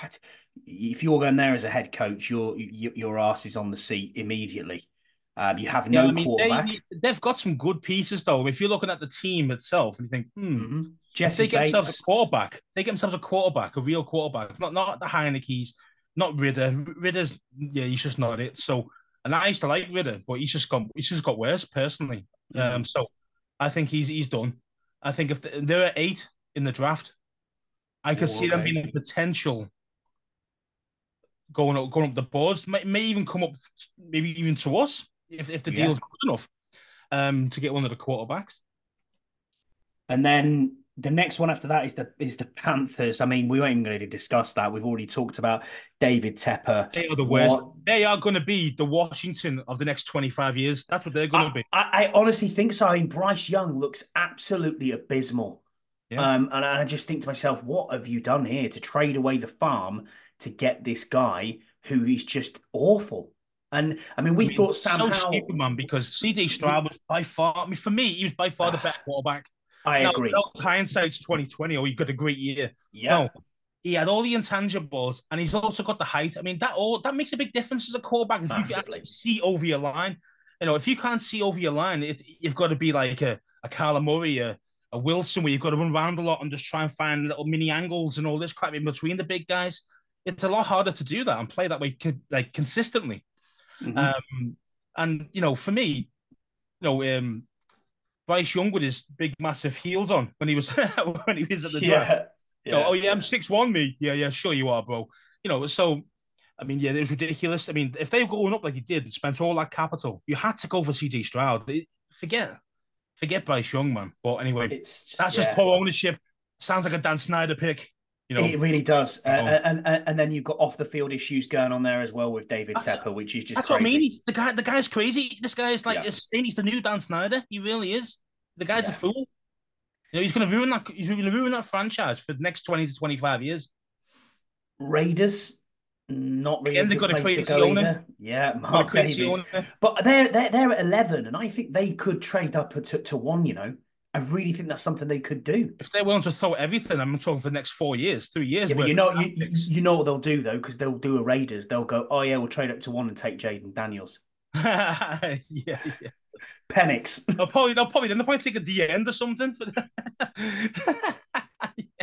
if 0.66 1.02
you're 1.02 1.20
going 1.20 1.36
there 1.36 1.54
as 1.54 1.64
a 1.64 1.70
head 1.70 1.92
coach, 1.92 2.30
your 2.30 2.58
your 2.58 3.18
ass 3.18 3.46
is 3.46 3.56
on 3.56 3.70
the 3.70 3.76
seat 3.76 4.12
immediately. 4.16 4.88
Um, 5.36 5.56
you 5.56 5.68
have 5.68 5.88
no 5.88 6.04
yeah, 6.04 6.08
I 6.08 6.12
mean, 6.12 6.24
quarterback. 6.24 6.70
They, 6.90 7.08
have 7.08 7.20
got 7.20 7.40
some 7.40 7.56
good 7.56 7.80
pieces 7.80 8.22
though. 8.22 8.46
If 8.46 8.60
you're 8.60 8.68
looking 8.68 8.90
at 8.90 9.00
the 9.00 9.06
team 9.06 9.50
itself 9.50 9.98
and 9.98 10.06
you 10.06 10.10
think, 10.10 10.26
hmm, 10.34 10.56
mm-hmm. 10.56 10.82
Jessie 11.14 11.44
they 11.44 11.48
get 11.48 11.58
Bates. 11.60 11.72
themselves 11.72 12.00
a 12.00 12.02
quarterback. 12.02 12.60
They 12.74 12.84
get 12.84 12.90
themselves 12.90 13.14
a 13.14 13.18
quarterback, 13.18 13.76
a 13.76 13.80
real 13.80 14.04
quarterback, 14.04 14.60
not 14.60 14.74
not 14.74 15.00
the 15.00 15.06
Heinicke's, 15.06 15.74
not 16.16 16.38
Ridder. 16.38 16.84
Ridder's 16.98 17.38
yeah, 17.56 17.84
he's 17.84 18.02
just 18.02 18.18
not 18.18 18.40
it. 18.40 18.58
So, 18.58 18.90
and 19.24 19.34
I 19.34 19.48
used 19.48 19.62
to 19.62 19.68
like 19.68 19.88
Ridder, 19.90 20.20
but 20.26 20.38
he's 20.38 20.52
just 20.52 20.68
got 20.68 20.82
he's 20.94 21.08
just 21.08 21.24
got 21.24 21.38
worse 21.38 21.64
personally. 21.64 22.26
Mm-hmm. 22.54 22.76
Um, 22.76 22.84
so 22.84 23.06
I 23.58 23.70
think 23.70 23.88
he's 23.88 24.08
he's 24.08 24.28
done. 24.28 24.54
I 25.02 25.12
think 25.12 25.30
if 25.30 25.40
the, 25.40 25.60
there 25.62 25.84
are 25.84 25.92
eight 25.96 26.28
in 26.54 26.64
the 26.64 26.72
draft, 26.72 27.14
I 28.04 28.14
could 28.14 28.28
see 28.28 28.48
them 28.48 28.64
being 28.64 28.86
a 28.86 28.92
potential 28.92 29.68
going 31.52 31.76
up, 31.76 31.90
going 31.90 32.08
up 32.08 32.14
the 32.14 32.22
boards. 32.22 32.66
May, 32.66 32.84
may 32.84 33.02
even 33.02 33.26
come 33.26 33.42
up, 33.42 33.52
maybe 33.98 34.38
even 34.40 34.54
to 34.56 34.76
us 34.78 35.06
if, 35.28 35.50
if 35.50 35.62
the 35.62 35.70
deal 35.70 35.90
yeah. 35.90 35.94
good 35.94 36.28
enough 36.28 36.48
um, 37.10 37.48
to 37.48 37.60
get 37.60 37.72
one 37.72 37.84
of 37.84 37.90
the 37.90 37.96
quarterbacks. 37.96 38.60
And 40.08 40.24
then 40.24 40.76
the 40.98 41.10
next 41.10 41.38
one 41.38 41.48
after 41.48 41.68
that 41.68 41.86
is 41.86 41.94
the 41.94 42.12
is 42.18 42.36
the 42.36 42.44
Panthers. 42.44 43.20
I 43.20 43.24
mean, 43.24 43.48
we 43.48 43.60
weren't 43.60 43.72
even 43.72 43.82
going 43.82 44.00
to 44.00 44.06
discuss 44.06 44.52
that. 44.54 44.72
We've 44.72 44.84
already 44.84 45.06
talked 45.06 45.38
about 45.38 45.64
David 46.00 46.36
Tepper. 46.36 46.92
They 46.92 47.08
are 47.08 47.16
the 47.16 47.24
worst. 47.24 47.54
What... 47.54 47.72
They 47.84 48.04
are 48.04 48.18
going 48.18 48.34
to 48.34 48.44
be 48.44 48.74
the 48.76 48.84
Washington 48.84 49.62
of 49.68 49.78
the 49.78 49.84
next 49.84 50.04
twenty 50.04 50.28
five 50.28 50.56
years. 50.56 50.84
That's 50.86 51.06
what 51.06 51.14
they're 51.14 51.28
going 51.28 51.44
I, 51.44 51.48
to 51.48 51.54
be. 51.54 51.64
I, 51.72 51.80
I, 51.92 52.12
honestly 52.14 52.48
think 52.48 52.74
so. 52.74 52.86
I 52.86 52.98
mean, 52.98 53.08
Bryce 53.08 53.48
Young 53.48 53.78
looks 53.78 54.04
absolutely 54.14 54.90
abysmal. 54.90 55.61
Yeah. 56.12 56.34
Um, 56.34 56.50
and 56.52 56.64
I 56.64 56.84
just 56.84 57.08
think 57.08 57.22
to 57.22 57.28
myself, 57.28 57.64
what 57.64 57.92
have 57.92 58.06
you 58.06 58.20
done 58.20 58.44
here 58.44 58.68
to 58.68 58.80
trade 58.80 59.16
away 59.16 59.38
the 59.38 59.46
farm 59.46 60.06
to 60.40 60.50
get 60.50 60.84
this 60.84 61.04
guy 61.04 61.58
who 61.84 62.04
is 62.04 62.24
just 62.24 62.58
awful. 62.72 63.32
And 63.70 63.98
I 64.16 64.22
mean, 64.22 64.34
we 64.34 64.44
I 64.44 64.48
mean, 64.48 64.56
thought 64.56 64.76
Sam 64.76 64.98
so 64.98 65.06
Howell, 65.08 65.32
stupid, 65.32 65.56
man, 65.56 65.76
because 65.76 66.10
CJ 66.22 66.50
Stroud 66.50 66.84
was 66.84 66.98
by 67.08 67.22
far. 67.22 67.56
I 67.56 67.66
mean, 67.66 67.76
for 67.76 67.90
me, 67.90 68.06
he 68.06 68.24
was 68.24 68.34
by 68.34 68.50
far 68.50 68.70
the 68.70 68.76
better 68.82 68.98
quarterback. 69.04 69.46
I 69.84 70.02
now, 70.02 70.10
agree. 70.10 70.32
Hindsight's 70.56 71.20
twenty 71.20 71.46
twenty. 71.46 71.76
Oh, 71.76 71.84
you 71.84 71.94
got 71.94 72.10
a 72.10 72.12
great 72.12 72.38
year. 72.38 72.72
Yeah. 72.92 73.10
No, 73.10 73.28
he 73.82 73.94
had 73.94 74.08
all 74.08 74.22
the 74.22 74.34
intangibles, 74.34 75.22
and 75.30 75.40
he's 75.40 75.54
also 75.54 75.82
got 75.82 75.98
the 75.98 76.04
height. 76.04 76.36
I 76.38 76.42
mean, 76.42 76.58
that 76.58 76.74
all 76.74 77.00
that 77.00 77.14
makes 77.14 77.32
a 77.32 77.36
big 77.36 77.52
difference 77.52 77.88
as 77.88 77.94
a 77.94 78.00
quarterback. 78.00 78.42
If 78.42 78.68
you 78.68 78.82
can 78.82 79.06
see 79.06 79.40
over 79.40 79.64
your 79.64 79.78
line, 79.78 80.18
you 80.60 80.66
know, 80.66 80.74
if 80.74 80.86
you 80.86 80.96
can't 80.96 81.22
see 81.22 81.42
over 81.42 81.58
your 81.58 81.72
line, 81.72 82.02
it, 82.02 82.22
you've 82.26 82.54
got 82.54 82.68
to 82.68 82.76
be 82.76 82.92
like 82.92 83.22
a 83.22 83.40
a 83.64 83.68
Kyler 83.68 84.04
Murray, 84.04 84.38
a, 84.38 84.58
a 84.92 84.98
Wilson, 84.98 85.42
where 85.42 85.52
you've 85.52 85.60
got 85.60 85.70
to 85.70 85.76
run 85.76 85.94
around 85.94 86.18
a 86.18 86.22
lot 86.22 86.42
and 86.42 86.50
just 86.50 86.66
try 86.66 86.82
and 86.82 86.92
find 86.92 87.28
little 87.28 87.46
mini 87.46 87.70
angles 87.70 88.18
and 88.18 88.26
all 88.26 88.38
this 88.38 88.52
crap 88.52 88.74
in 88.74 88.84
between 88.84 89.16
the 89.16 89.24
big 89.24 89.46
guys. 89.46 89.82
It's 90.24 90.44
a 90.44 90.48
lot 90.48 90.66
harder 90.66 90.92
to 90.92 91.04
do 91.04 91.24
that 91.24 91.38
and 91.38 91.48
play 91.48 91.68
that 91.68 91.80
way, 91.80 91.96
like 92.30 92.52
consistently. 92.52 93.24
Mm-hmm. 93.82 93.98
Um, 93.98 94.56
and 94.96 95.28
you 95.32 95.40
know, 95.40 95.54
for 95.54 95.72
me, 95.72 96.08
you 96.80 96.82
know, 96.82 97.18
um, 97.18 97.44
Bryce 98.26 98.54
Young 98.54 98.70
with 98.70 98.82
his 98.82 99.02
big 99.02 99.34
massive 99.40 99.76
heels 99.76 100.10
on 100.10 100.32
when 100.38 100.48
he 100.48 100.54
was 100.54 100.68
when 101.24 101.36
he 101.36 101.44
was 101.44 101.64
at 101.64 101.72
the 101.72 101.80
yeah. 101.80 101.88
draft. 101.88 102.10
Yeah. 102.10 102.24
You 102.64 102.72
know, 102.72 102.84
oh 102.88 102.92
yeah, 102.92 103.10
I'm 103.10 103.20
six 103.20 103.50
one, 103.50 103.72
me. 103.72 103.96
Yeah, 103.98 104.12
yeah, 104.12 104.30
sure 104.30 104.52
you 104.52 104.68
are, 104.68 104.82
bro. 104.82 105.08
You 105.42 105.48
know, 105.48 105.66
so 105.66 106.02
I 106.58 106.64
mean, 106.64 106.78
yeah, 106.78 106.92
it 106.92 107.00
was 107.00 107.10
ridiculous. 107.10 107.68
I 107.68 107.72
mean, 107.72 107.94
if 107.98 108.10
they 108.10 108.22
were 108.22 108.30
going 108.30 108.54
up 108.54 108.62
like 108.62 108.74
he 108.74 108.80
did 108.80 109.02
and 109.04 109.12
spent 109.12 109.40
all 109.40 109.54
that 109.56 109.72
capital, 109.72 110.22
you 110.26 110.36
had 110.36 110.58
to 110.58 110.68
go 110.68 110.84
for 110.84 110.92
CJ 110.92 111.24
Stroud. 111.24 111.70
Forget, 112.12 112.58
forget 113.16 113.44
Bryce 113.44 113.72
Young, 113.72 113.92
man. 113.92 114.12
But 114.22 114.36
anyway, 114.36 114.68
just, 114.68 115.16
that's 115.18 115.36
yeah. 115.36 115.44
just 115.44 115.56
poor 115.56 115.78
ownership. 115.78 116.18
Sounds 116.60 116.84
like 116.84 116.94
a 116.94 116.98
Dan 116.98 117.18
Snyder 117.18 117.54
pick. 117.54 117.88
You 118.28 118.38
know, 118.38 118.44
it 118.46 118.60
really 118.60 118.80
does, 118.80 119.20
uh, 119.26 119.28
and, 119.28 119.86
and 119.86 120.04
and 120.06 120.18
then 120.18 120.30
you've 120.30 120.44
got 120.44 120.56
off 120.58 120.78
the 120.78 120.86
field 120.86 121.12
issues 121.12 121.48
going 121.48 121.70
on 121.70 121.82
there 121.82 122.00
as 122.00 122.14
well 122.14 122.32
with 122.32 122.48
David 122.48 122.76
Tepper, 122.76 123.12
which 123.12 123.36
is 123.36 123.44
just 123.44 123.56
that's 123.56 123.66
crazy. 123.66 123.74
what 123.74 123.80
I 123.82 123.92
mean. 123.92 124.00
He's, 124.00 124.22
the 124.24 124.32
guy, 124.32 124.52
the 124.52 124.62
guy's 124.62 124.88
crazy. 124.88 125.38
This 125.42 125.54
guy 125.54 125.72
is 125.72 125.84
like, 125.84 125.98
yeah. 125.98 126.10
he's 126.32 126.54
the 126.54 126.62
new 126.62 126.80
Dan 126.80 127.00
Snyder. 127.00 127.42
He 127.50 127.58
really 127.58 127.92
is. 127.92 128.18
The 128.56 128.64
guy's 128.64 128.88
yeah. 128.88 128.94
a 128.94 128.98
fool. 128.98 129.26
You 130.12 130.18
know, 130.18 130.20
he's 130.22 130.32
going 130.32 130.48
to 130.48 130.56
ruin 130.56 130.70
that. 130.70 130.88
He's 130.88 131.10
going 131.10 131.20
to 131.20 131.30
ruin 131.30 131.52
that 131.52 131.66
franchise 131.66 132.20
for 132.20 132.32
the 132.32 132.40
next 132.40 132.62
twenty 132.62 132.86
to 132.86 132.94
twenty-five 132.94 133.42
years. 133.42 133.70
Raiders, 134.78 135.58
not 136.12 136.62
really. 136.62 136.78
Again, 136.78 136.88
they've 136.88 136.98
got 136.98 137.16
a 137.16 137.20
crazy 137.20 137.42
go 137.42 137.62
owner. 137.62 137.80
Either. 137.80 138.04
Yeah, 138.18 138.54
Mark 138.60 138.92
Davis. 138.92 139.40
But 139.80 140.04
they're, 140.04 140.28
they're 140.28 140.50
they're 140.50 140.72
at 140.72 140.80
eleven, 140.80 141.26
and 141.26 141.36
I 141.36 141.48
think 141.48 141.72
they 141.72 141.92
could 141.92 142.22
trade 142.22 142.56
up 142.56 142.74
to, 142.74 142.98
to 142.98 143.16
one. 143.16 143.46
You 143.46 143.54
know, 143.54 143.74
I 144.14 144.18
really 144.20 144.52
think 144.52 144.68
that's 144.68 144.82
something 144.82 145.08
they 145.08 145.20
could 145.20 145.42
do. 145.42 145.74
If 145.80 145.90
they're 145.90 146.04
willing 146.04 146.22
to 146.22 146.32
throw 146.32 146.52
everything, 146.52 147.00
I'm 147.00 147.18
talking 147.18 147.40
for 147.40 147.48
the 147.48 147.54
next 147.54 147.70
four 147.70 147.96
years, 147.96 148.28
three 148.28 148.46
years. 148.46 148.70
Yeah, 148.70 148.76
but 148.76 148.88
you 148.88 148.94
know, 148.94 149.12
you, 149.18 149.32
you, 149.36 149.80
know 149.80 149.96
what 149.96 150.04
they'll 150.04 150.18
do 150.18 150.42
though, 150.42 150.56
because 150.56 150.76
they'll 150.76 150.98
do 150.98 151.18
a 151.18 151.22
Raiders. 151.22 151.66
They'll 151.66 151.84
go, 151.84 152.06
oh 152.10 152.20
yeah, 152.20 152.36
we'll 152.36 152.48
trade 152.48 152.70
up 152.70 152.80
to 152.80 152.90
one 152.90 153.08
and 153.08 153.16
take 153.16 153.38
Jayden 153.38 153.74
Daniels. 153.74 154.20
yeah, 154.54 155.38
yeah. 155.48 155.78
Penix. 156.68 157.24
They'll 157.36 157.46
probably, 157.46 157.74
they'll 157.74 157.86
probably, 157.86 158.08
then 158.08 158.18
they'll 158.18 158.24
probably 158.24 158.42
take 158.42 158.56
a 158.56 158.60
D 158.60 158.82
end 158.86 159.08
or 159.08 159.12
something. 159.12 159.52
For 159.52 159.66
yeah. 159.66 159.82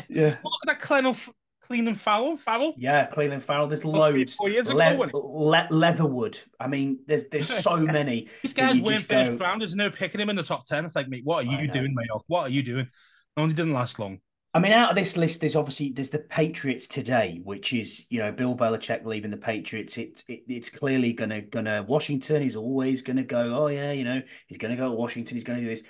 yeah. 0.09 0.35
Look 0.43 0.53
at 0.63 0.67
that 0.67 0.79
Clelin, 0.79 1.29
Clelin 1.71 1.95
Ferrell. 1.95 2.37
Farrell. 2.37 2.73
Yeah, 2.77 3.07
Clelin 3.09 3.41
Ferrell. 3.41 3.67
There's 3.67 3.85
loads. 3.85 4.35
Four 4.35 4.49
years 4.49 4.69
ago, 4.69 4.77
Le- 4.77 5.17
Le- 5.17 5.67
Leatherwood. 5.69 6.39
I 6.59 6.67
mean, 6.67 6.99
there's 7.05 7.27
there's 7.29 7.47
so 7.63 7.77
many. 7.77 8.29
These 8.41 8.53
guys 8.53 8.79
weren't 8.79 9.05
first 9.05 9.37
go... 9.37 9.45
rounders 9.45 9.71
and 9.71 9.79
they're 9.79 9.91
picking 9.91 10.19
him 10.19 10.29
in 10.29 10.35
the 10.35 10.43
top 10.43 10.65
ten. 10.65 10.85
It's 10.85 10.95
like, 10.95 11.07
mate, 11.07 11.21
what 11.23 11.45
are 11.45 11.61
you 11.61 11.67
doing, 11.67 11.93
mate? 11.93 12.09
What 12.27 12.43
are 12.43 12.49
you 12.49 12.63
doing? 12.63 12.87
Only 13.37 13.53
didn't 13.53 13.73
last 13.73 13.99
long. 13.99 14.19
I 14.51 14.57
mean, 14.57 14.71
out 14.71 14.89
of 14.89 14.95
this 14.95 15.15
list, 15.15 15.41
there's 15.41 15.55
obviously 15.55 15.91
there's 15.91 16.09
the 16.09 16.19
Patriots 16.19 16.87
today, 16.87 17.39
which 17.43 17.71
is 17.71 18.07
you 18.09 18.19
know 18.19 18.31
Bill 18.31 18.57
Belichick 18.57 19.05
leaving 19.05 19.29
the 19.29 19.37
Patriots. 19.37 19.97
It, 19.97 20.23
it 20.27 20.43
it's 20.47 20.71
clearly 20.71 21.13
gonna 21.13 21.41
gonna 21.41 21.83
Washington. 21.83 22.41
He's 22.41 22.55
always 22.55 23.03
gonna 23.03 23.23
go. 23.23 23.55
Oh 23.55 23.67
yeah, 23.67 23.91
you 23.91 24.03
know 24.03 24.21
he's 24.47 24.57
gonna 24.57 24.75
go 24.75 24.89
to 24.89 24.95
Washington. 24.95 25.35
He's 25.35 25.43
gonna 25.43 25.59
do 25.59 25.67
this. 25.67 25.83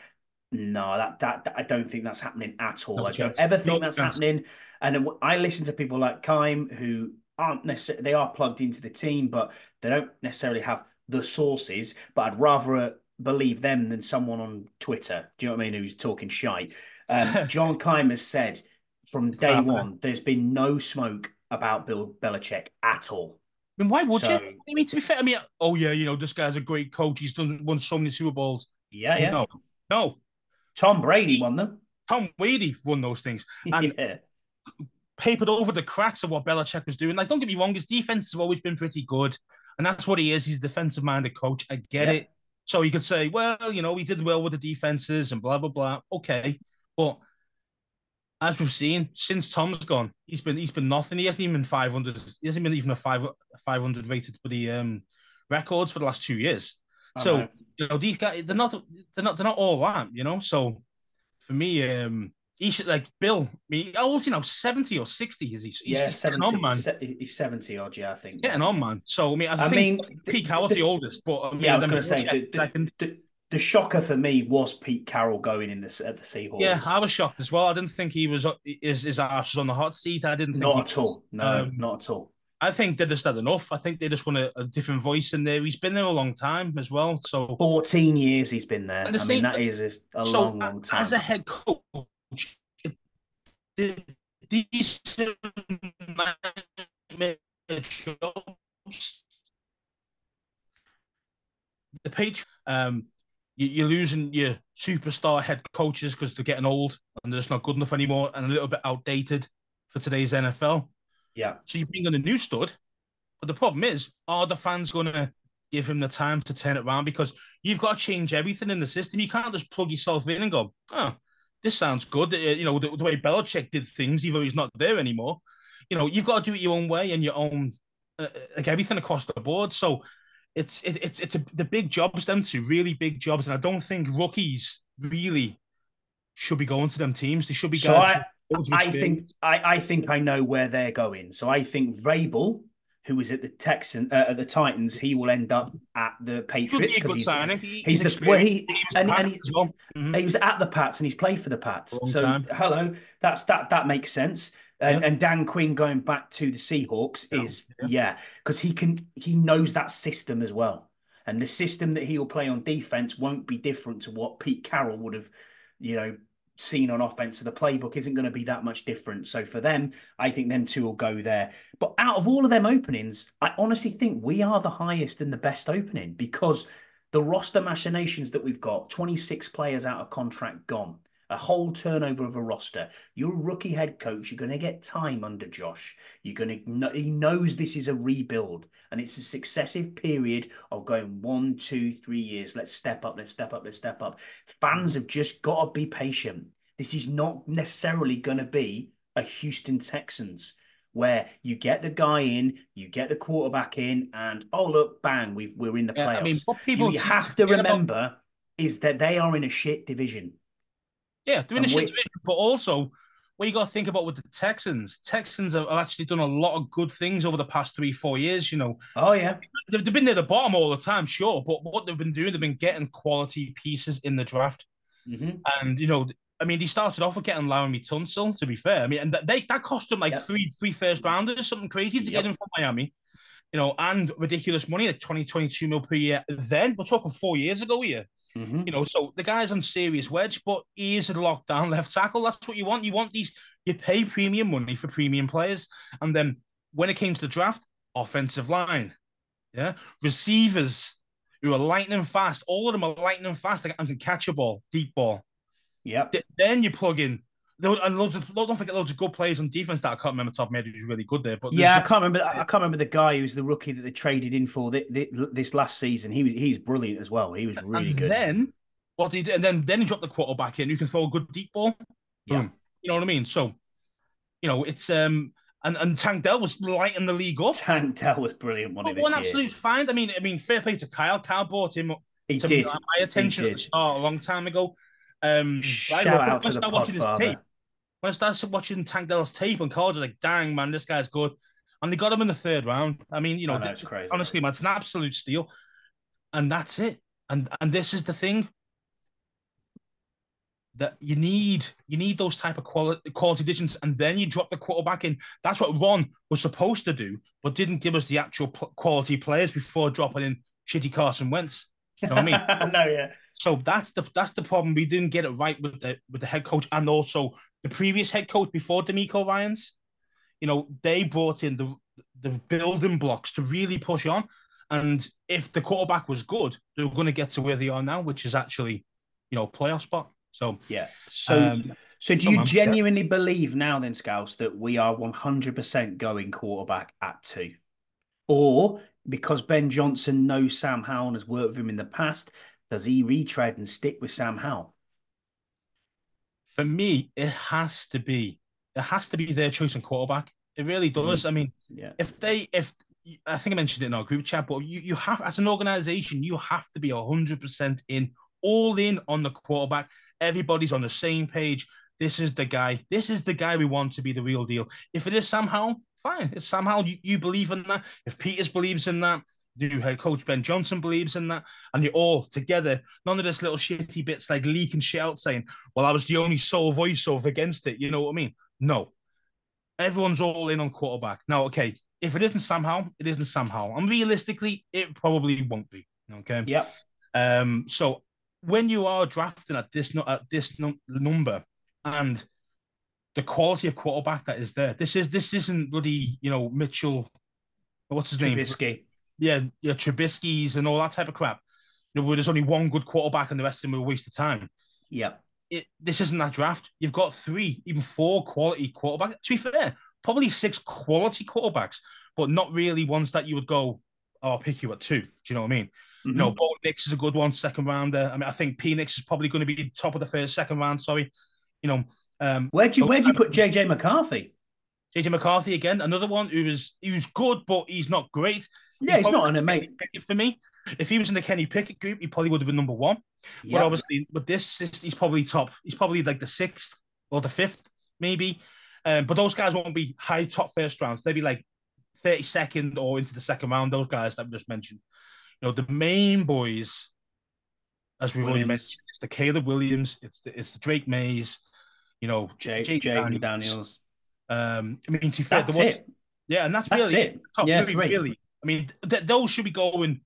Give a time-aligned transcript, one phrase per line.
[0.51, 2.97] No, that, that, that I don't think that's happening at all.
[2.97, 4.15] No I don't ever think no that's chance.
[4.15, 4.45] happening.
[4.81, 8.89] And I listen to people like Keim who aren't necessarily they are plugged into the
[8.89, 11.95] team, but they don't necessarily have the sources.
[12.15, 12.89] But I'd rather uh,
[13.21, 15.29] believe them than someone on Twitter.
[15.37, 15.81] Do you know what I mean?
[15.81, 16.73] Who's talking shite?
[17.09, 18.61] Um, John Keim has said
[19.07, 23.39] from day one, there's been no smoke about Bill Belichick at all.
[23.77, 24.59] I mean, why would so, you?
[24.69, 26.91] I mean, to be fair, I mean, oh yeah, you know, this guy's a great
[26.91, 27.19] coach.
[27.19, 28.67] He's done won so many Super Bowls.
[28.91, 29.29] Yeah, yeah.
[29.29, 29.47] No,
[29.89, 30.17] no.
[30.80, 31.80] Tom Brady won them.
[32.07, 33.45] Tom Brady won those things.
[33.65, 34.15] And yeah.
[35.17, 37.15] papered over the cracks of what Belichick was doing.
[37.15, 39.38] Like, don't get me wrong, his defense has always been pretty good.
[39.77, 40.45] And that's what he is.
[40.45, 41.65] He's a defensive minded coach.
[41.69, 42.13] I get yeah.
[42.13, 42.27] it.
[42.65, 45.57] So you could say, well, you know, he did well with the defenses and blah,
[45.57, 45.99] blah, blah.
[46.11, 46.59] Okay.
[46.95, 47.17] But
[48.41, 51.17] as we've seen, since Tom's gone, he's been he's been nothing.
[51.17, 52.21] He hasn't even been 500.
[52.41, 53.25] He hasn't been even a five
[53.65, 55.03] 500 rated for the um,
[55.49, 56.77] records for the last two years.
[57.20, 57.47] So
[57.78, 58.72] you know these guys, they're not
[59.15, 60.09] they're not they're not all that.
[60.13, 60.82] You know, so
[61.39, 63.49] for me, um, he should like Bill.
[63.51, 64.41] I mean, how old is he now?
[64.41, 65.47] Seventy or sixty?
[65.47, 65.70] Is he?
[65.70, 66.78] He's, yeah, he's 70, on, man.
[66.99, 68.41] He's seventy odd, yeah, I think.
[68.41, 69.01] Getting on, man.
[69.05, 71.74] So I mean, I, I think mean, Pete Carroll's the, oldest, but I mean, yeah,
[71.74, 73.17] I was going to say the, the,
[73.49, 76.59] the shocker for me was Pete Carroll going in this at the Seahawks.
[76.59, 77.67] Yeah, I was shocked as well.
[77.67, 80.26] I didn't think he was his his ass was on the hot seat.
[80.26, 81.24] I didn't think not at all.
[81.32, 82.32] No, um, not at all.
[82.62, 83.72] I think they just had enough.
[83.72, 85.62] I think they just want a, a, different voice in there.
[85.62, 87.18] He's been there a long time as well.
[87.18, 89.10] So fourteen years he's been there.
[89.10, 91.01] The I mean, that is a so long, long time.
[91.03, 92.57] As a head coach,
[93.78, 93.95] the
[94.49, 95.38] decent
[97.70, 99.24] jobs.
[102.03, 102.45] The page.
[102.68, 103.05] Um,
[103.55, 107.64] you, are losing your superstar head coaches because they're getting old and they're just not
[107.64, 109.47] good enough anymore and a little bit outdated
[109.89, 110.88] for today's NFL.
[111.39, 111.53] Yeah.
[111.63, 112.73] So you bring in a new stud,
[113.39, 115.31] but the problem is, are the fans going to
[115.71, 117.05] give him the time to turn it around?
[117.05, 117.33] Because
[117.63, 119.21] you've got to change everything in the system.
[119.21, 121.15] You can't just plug yourself in and go, oh,
[121.63, 122.33] this sounds good.
[122.33, 125.39] Uh, you know, the, the way Belichick did things, even though he's not there anymore.
[125.89, 127.71] You know, you've got to do it your own way and your own,
[128.19, 128.27] uh,
[128.57, 129.71] like everything across the board.
[129.71, 130.03] So
[130.55, 133.57] it's it, it's it's a, the big jobs them two really big jobs, and I
[133.57, 135.57] don't think rookies really
[136.33, 137.47] should be going to them teams.
[137.47, 137.77] They should be.
[137.77, 138.25] So I,
[138.71, 141.33] I think I, I think I know where they're going.
[141.33, 142.61] So I think Vrabel,
[143.05, 146.41] who was at the Texan uh, at the Titans, he will end up at the
[146.41, 147.29] Patriots because he's,
[147.61, 149.73] he's, he's the well, he, and, and he's, well.
[149.95, 150.13] mm-hmm.
[150.13, 151.97] he was at the Pats and he's played for the Pats.
[152.11, 152.45] So time.
[152.51, 154.51] hello, that's that that makes sense.
[154.79, 155.07] And, yeah.
[155.07, 157.41] and Dan Quinn going back to the Seahawks yeah.
[157.41, 160.89] is yeah because yeah, he can he knows that system as well,
[161.27, 164.63] and the system that he will play on defense won't be different to what Pete
[164.63, 165.29] Carroll would have,
[165.79, 166.17] you know,
[166.60, 167.39] seen on offense.
[167.39, 169.28] So the playbook isn't going to be that much different.
[169.28, 171.51] So for them, I think them two will go there.
[171.80, 175.32] But out of all of them openings, I honestly think we are the highest and
[175.32, 176.68] the best opening because
[177.12, 180.97] the roster machinations that we've got 26 players out of contract gone
[181.30, 182.89] a whole turnover of a roster.
[183.15, 184.32] You're a rookie head coach.
[184.32, 185.95] You're going to get time under Josh.
[186.23, 186.89] You're going to.
[186.93, 191.93] He knows this is a rebuild, and it's a successive period of going one, two,
[191.93, 192.55] three years.
[192.55, 193.15] Let's step up.
[193.17, 193.63] Let's step up.
[193.63, 194.19] Let's step up.
[194.61, 196.47] Fans have just got to be patient.
[196.77, 200.53] This is not necessarily going to be a Houston Texans
[200.93, 205.36] where you get the guy in, you get the quarterback in, and oh look, bang,
[205.36, 206.13] we've we're in the playoffs.
[206.13, 208.17] Yeah, I mean, what people you have to remember about...
[208.57, 210.34] is that they are in a shit division.
[211.30, 211.86] Yeah, they're in and a shit we...
[211.86, 212.91] division, but also
[213.38, 216.55] what you got to think about with the Texans, Texans have actually done a lot
[216.55, 218.51] of good things over the past three, four years.
[218.51, 218.80] You know.
[218.95, 219.38] Oh yeah.
[219.71, 222.32] They've, they've been near the bottom all the time, sure, but what they've been doing,
[222.32, 224.65] they've been getting quality pieces in the draft,
[225.07, 225.38] mm-hmm.
[225.61, 226.07] and you know
[226.41, 228.84] I mean, he started off with getting Laremy Tunsil, to be fair.
[228.84, 230.21] I mean, and they that cost him like yep.
[230.21, 232.23] three three first rounders, something crazy to yep.
[232.23, 232.93] get him from Miami.
[233.51, 236.23] You know, and ridiculous money, like 20, 22 mil per year.
[236.27, 238.05] Then we're talking four years ago here.
[238.37, 238.63] Mm-hmm.
[238.65, 242.23] You know, so the guy's on serious wedge, but he is a lockdown left tackle.
[242.23, 242.83] That's what you want.
[242.83, 243.33] You want these,
[243.65, 245.67] you pay premium money for premium players.
[246.01, 246.37] And then
[246.73, 248.93] when it came to the draft, offensive line,
[249.53, 249.73] yeah,
[250.03, 250.95] receivers
[251.41, 252.43] who are lightning fast.
[252.47, 255.23] All of them are lightning fast and can catch a ball, deep ball.
[255.83, 256.09] Yeah.
[256.37, 257.23] then you plug in
[257.62, 260.32] and loads of don't forget loads of good players on defense that I can't remember
[260.32, 261.38] top of my head who's really good there.
[261.38, 262.24] But yeah, I can't remember.
[262.24, 265.78] I can't remember the guy who's the rookie that they traded in for this last
[265.78, 266.12] season.
[266.12, 267.34] He was he's brilliant as well.
[267.34, 267.89] He was really good.
[267.91, 268.12] and good.
[268.12, 268.53] Then
[268.95, 270.70] what did, and then then he dropped the quarterback in.
[270.70, 271.74] You can throw a good deep ball.
[272.26, 272.53] Yeah, Boom.
[272.82, 273.26] you know what I mean.
[273.26, 273.53] So
[274.41, 275.34] you know it's um
[275.64, 277.55] and and Tank Dell was lighting the league up.
[277.57, 278.74] Tank Dell was brilliant.
[278.74, 279.89] One, one absolute find.
[279.89, 281.20] I mean, I mean, fair play to Kyle.
[281.20, 281.93] Kyle bought him.
[282.28, 282.68] He did.
[282.68, 284.76] My attention at the start a long time ago.
[285.22, 287.18] Um, Shout right, out to the Podfather.
[287.18, 287.38] Tape,
[288.01, 290.85] when I started watching Tank Dell's tape on college, I was like, dang, man, this
[290.85, 291.31] guy's good.
[291.81, 293.03] And they got him in the third round.
[293.11, 295.49] I mean, you know, know crazy, honestly, man, it's an absolute steal.
[296.33, 296.99] And that's it.
[297.29, 298.47] And and this is the thing
[300.75, 304.49] that you need you need those type of quality quality additions, and then you drop
[304.49, 305.17] the quarterback in.
[305.43, 309.51] That's what Ron was supposed to do, but didn't give us the actual quality players
[309.51, 311.67] before dropping in shitty Carson Wentz.
[312.01, 312.71] You know what I mean?
[312.73, 313.11] no, yeah.
[313.35, 314.73] So that's the that's the problem.
[314.73, 318.12] We didn't get it right with the with the head coach and also the previous
[318.12, 319.76] head coach before DeMeco Ryans.
[320.41, 321.74] You know, they brought in the
[322.22, 324.26] the building blocks to really push on.
[324.72, 327.82] And if the quarterback was good, they were going to get to where they are
[327.82, 328.86] now, which is actually,
[329.32, 330.12] you know, playoff spot.
[330.32, 330.88] So yeah.
[331.10, 333.07] So um, so do you genuinely yeah.
[333.07, 337.53] believe now then, Scouse, that we are one hundred percent going quarterback at two,
[338.28, 342.32] or because Ben Johnson knows Sam Howell and has worked with him in the past,
[342.70, 344.76] does he retread and stick with Sam Howell?
[346.60, 348.38] For me, it has to be.
[348.76, 350.30] It has to be their choice in quarterback.
[350.57, 350.93] It really mm.
[350.93, 351.26] does.
[351.26, 351.93] I mean, yeah.
[351.97, 352.74] if they, if
[353.26, 355.47] I think I mentioned it in our group chat, but you, you have, as an
[355.47, 359.89] organization, you have to be 100% in, all in on the quarterback.
[360.20, 361.66] Everybody's on the same page.
[361.97, 362.86] This is the guy.
[362.89, 364.68] This is the guy we want to be the real deal.
[364.93, 366.34] If it is somehow, fine.
[366.36, 369.22] If somehow you, you believe in that, if Peters believes in that,
[369.60, 371.43] new head coach Ben Johnson believes in that,
[371.74, 372.82] and you're all together.
[373.05, 375.45] None of this little shitty bits like leaking shit out saying,
[375.76, 378.36] "Well, I was the only sole voice of against it." You know what I mean?
[378.60, 378.93] No,
[379.78, 381.22] everyone's all in on quarterback.
[381.28, 385.88] Now, okay, if it isn't somehow, it isn't somehow, and realistically, it probably won't be.
[386.12, 386.43] Okay.
[386.47, 386.66] Yeah.
[387.14, 387.66] Um.
[387.68, 388.03] So
[388.41, 391.43] when you are drafting at this at this number
[391.84, 392.24] and
[393.16, 397.10] the quality of quarterback that is there, this is this isn't bloody you know Mitchell.
[397.88, 398.62] What's his Trubisky.
[398.62, 398.80] name?
[399.20, 401.39] Yeah, yeah, Trubisky's and all that type of crap.
[401.93, 403.86] You know, where there's only one good quarterback and the rest of them are a
[403.86, 404.49] waste of time.
[404.89, 405.13] Yeah.
[405.49, 406.70] It, this isn't that draft.
[406.80, 409.22] You've got three, even four quality quarterbacks.
[409.24, 411.80] To be fair, probably six quality quarterbacks,
[412.15, 413.82] but not really ones that you would go,
[414.22, 415.01] oh, I'll pick you at two.
[415.01, 415.65] Do you know what I mean?
[415.65, 416.09] Mm-hmm.
[416.09, 418.09] You know, Bo Nix is a good one, second rounder.
[418.13, 420.59] I mean, I think Penix is probably going to be top of the first, second
[420.59, 420.82] round.
[420.82, 421.11] Sorry,
[421.61, 421.84] you know.
[422.22, 424.34] Um, where'd you where'd you put JJ McCarthy?
[424.95, 428.47] JJ McCarthy again, another one who is who's good, but he's not great.
[428.82, 429.75] Yeah, he's, he's not an amazing
[430.05, 430.39] for me.
[430.77, 432.97] If he was in the Kenny Pickett group, he probably would have been number one.
[433.49, 435.51] But obviously, with this, he's probably top.
[435.63, 436.80] He's probably like the sixth
[437.11, 437.69] or the fifth,
[437.99, 438.41] maybe.
[438.86, 441.01] Um, but those guys won't be high top first rounds.
[441.01, 441.45] They'll be like
[442.03, 443.73] 32nd or into the second round.
[443.73, 444.80] Those guys that we just mentioned.
[445.41, 446.89] You know, the main boys,
[448.01, 451.39] as we've already mentioned, it's the Caleb Williams, it's the it's the Drake Mays,
[452.01, 453.21] you know, Jay, Jay Daniels.
[453.21, 453.80] Daniels.
[454.30, 455.86] Um, I mean, to fair, that's it.
[456.27, 457.21] Yeah, and that's, that's really it.
[457.36, 458.19] top yeah, three, really.
[458.43, 460.01] I mean, th- those should be going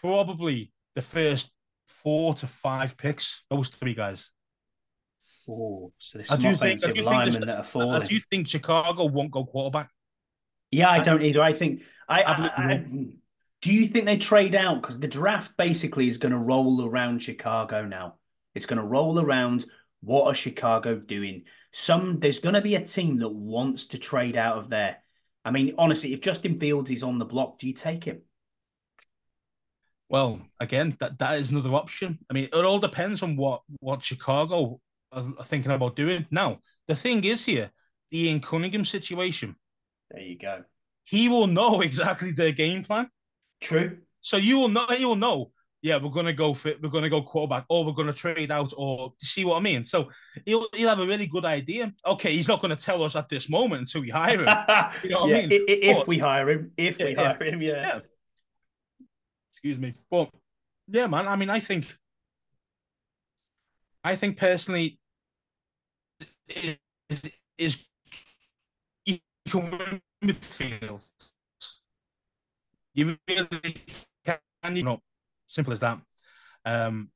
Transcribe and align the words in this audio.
probably 0.00 0.72
the 0.94 1.02
first 1.02 1.50
four 1.86 2.34
to 2.34 2.46
five 2.46 2.96
picks. 2.96 3.44
Those 3.50 3.68
three 3.68 3.94
guys. 3.94 4.30
Oh, 5.48 5.92
so 5.98 6.18
there's 6.18 6.28
some 6.28 6.44
offensive 6.44 6.94
think, 6.94 7.06
linemen 7.06 7.46
that 7.46 7.56
are 7.56 7.64
falling. 7.64 8.06
Do 8.06 8.14
you 8.14 8.20
think 8.30 8.48
Chicago 8.48 9.06
won't 9.06 9.30
go 9.30 9.46
quarterback? 9.46 9.90
Yeah, 10.70 10.90
I 10.90 11.00
don't 11.00 11.22
either. 11.22 11.40
I 11.40 11.54
think 11.54 11.82
I, 12.06 12.22
I, 12.22 12.50
I 12.56 12.84
do 13.62 13.72
you 13.72 13.86
think 13.88 14.04
they 14.04 14.18
trade 14.18 14.54
out 14.54 14.82
because 14.82 14.98
the 14.98 15.08
draft 15.08 15.56
basically 15.56 16.06
is 16.06 16.18
going 16.18 16.32
to 16.32 16.38
roll 16.38 16.84
around 16.84 17.22
Chicago 17.22 17.86
now. 17.86 18.16
It's 18.54 18.66
going 18.66 18.78
to 18.78 18.84
roll 18.84 19.18
around 19.18 19.64
What 20.00 20.26
are 20.26 20.34
Chicago 20.34 20.96
doing? 20.96 21.44
Some 21.72 22.20
there's 22.20 22.40
going 22.40 22.54
to 22.54 22.60
be 22.60 22.74
a 22.74 22.84
team 22.84 23.18
that 23.18 23.28
wants 23.28 23.86
to 23.86 23.98
trade 23.98 24.36
out 24.36 24.58
of 24.58 24.68
there. 24.68 24.98
I 25.48 25.50
mean, 25.50 25.74
honestly, 25.78 26.12
if 26.12 26.20
Justin 26.20 26.60
Fields 26.60 26.90
is 26.90 27.02
on 27.02 27.18
the 27.18 27.24
block, 27.24 27.56
do 27.56 27.66
you 27.66 27.72
take 27.72 28.04
him? 28.04 28.20
Well, 30.10 30.42
again, 30.60 30.94
that, 31.00 31.18
that 31.20 31.38
is 31.38 31.50
another 31.50 31.74
option. 31.74 32.18
I 32.30 32.34
mean, 32.34 32.44
it 32.44 32.54
all 32.54 32.78
depends 32.78 33.22
on 33.22 33.34
what 33.34 33.62
what 33.80 34.04
Chicago 34.04 34.78
are, 35.10 35.24
thinking 35.44 35.72
about 35.72 35.96
doing. 35.96 36.26
Now, 36.30 36.60
the 36.86 36.94
thing 36.94 37.24
is 37.24 37.46
here, 37.46 37.70
the 38.10 38.26
Ian 38.26 38.40
Cunningham 38.40 38.84
situation. 38.84 39.56
There 40.10 40.20
you 40.20 40.38
go. 40.38 40.64
He 41.04 41.30
will 41.30 41.46
know 41.46 41.80
exactly 41.88 42.32
their 42.32 42.52
game 42.52 42.84
plan. 42.84 43.08
True. 43.62 43.98
So 44.20 44.36
you 44.36 44.58
will 44.58 44.68
know. 44.68 44.86
You 44.98 45.08
will 45.08 45.16
know. 45.16 45.52
Yeah, 45.80 45.98
we're 46.02 46.10
gonna 46.10 46.32
go 46.32 46.54
fit. 46.54 46.82
We're 46.82 46.88
gonna 46.88 47.08
go 47.08 47.22
quarterback, 47.22 47.64
or 47.68 47.84
we're 47.84 47.92
gonna 47.92 48.12
trade 48.12 48.50
out, 48.50 48.72
or 48.76 49.12
see 49.20 49.44
what 49.44 49.58
I 49.58 49.60
mean. 49.60 49.84
So 49.84 50.10
he'll 50.44 50.66
he'll 50.74 50.88
have 50.88 50.98
a 50.98 51.06
really 51.06 51.28
good 51.28 51.44
idea. 51.44 51.92
Okay, 52.04 52.34
he's 52.34 52.48
not 52.48 52.60
gonna 52.60 52.74
tell 52.74 53.02
us 53.04 53.14
at 53.14 53.28
this 53.28 53.48
moment 53.48 53.82
until 53.82 54.00
we 54.00 54.10
hire 54.10 54.40
him. 54.40 54.48
you 55.04 55.10
know 55.10 55.20
what 55.20 55.30
yeah, 55.30 55.36
I 55.36 55.46
mean? 55.46 55.64
If 55.68 55.98
but, 55.98 56.08
we 56.08 56.18
hire 56.18 56.50
him, 56.50 56.72
if 56.76 56.98
yeah, 56.98 57.06
we 57.06 57.14
hire 57.14 57.42
him, 57.44 57.62
yeah. 57.62 57.72
yeah. 57.72 58.00
Excuse 59.52 59.78
me, 59.78 59.94
but 60.10 60.30
yeah, 60.88 61.06
man. 61.06 61.28
I 61.28 61.36
mean, 61.36 61.50
I 61.50 61.60
think, 61.60 61.96
I 64.02 64.16
think 64.16 64.36
personally, 64.36 64.98
is, 66.48 66.76
is 67.56 67.84
you 69.04 69.18
can 69.48 69.70
win 69.70 70.02
midfield. 70.24 71.08
You 72.94 73.16
really 73.28 73.76
can, 74.24 74.76
you 74.76 74.82
know, 74.82 75.00
simple 75.48 75.72
as 75.72 75.80
that. 75.80 75.98
Um, 76.64 77.10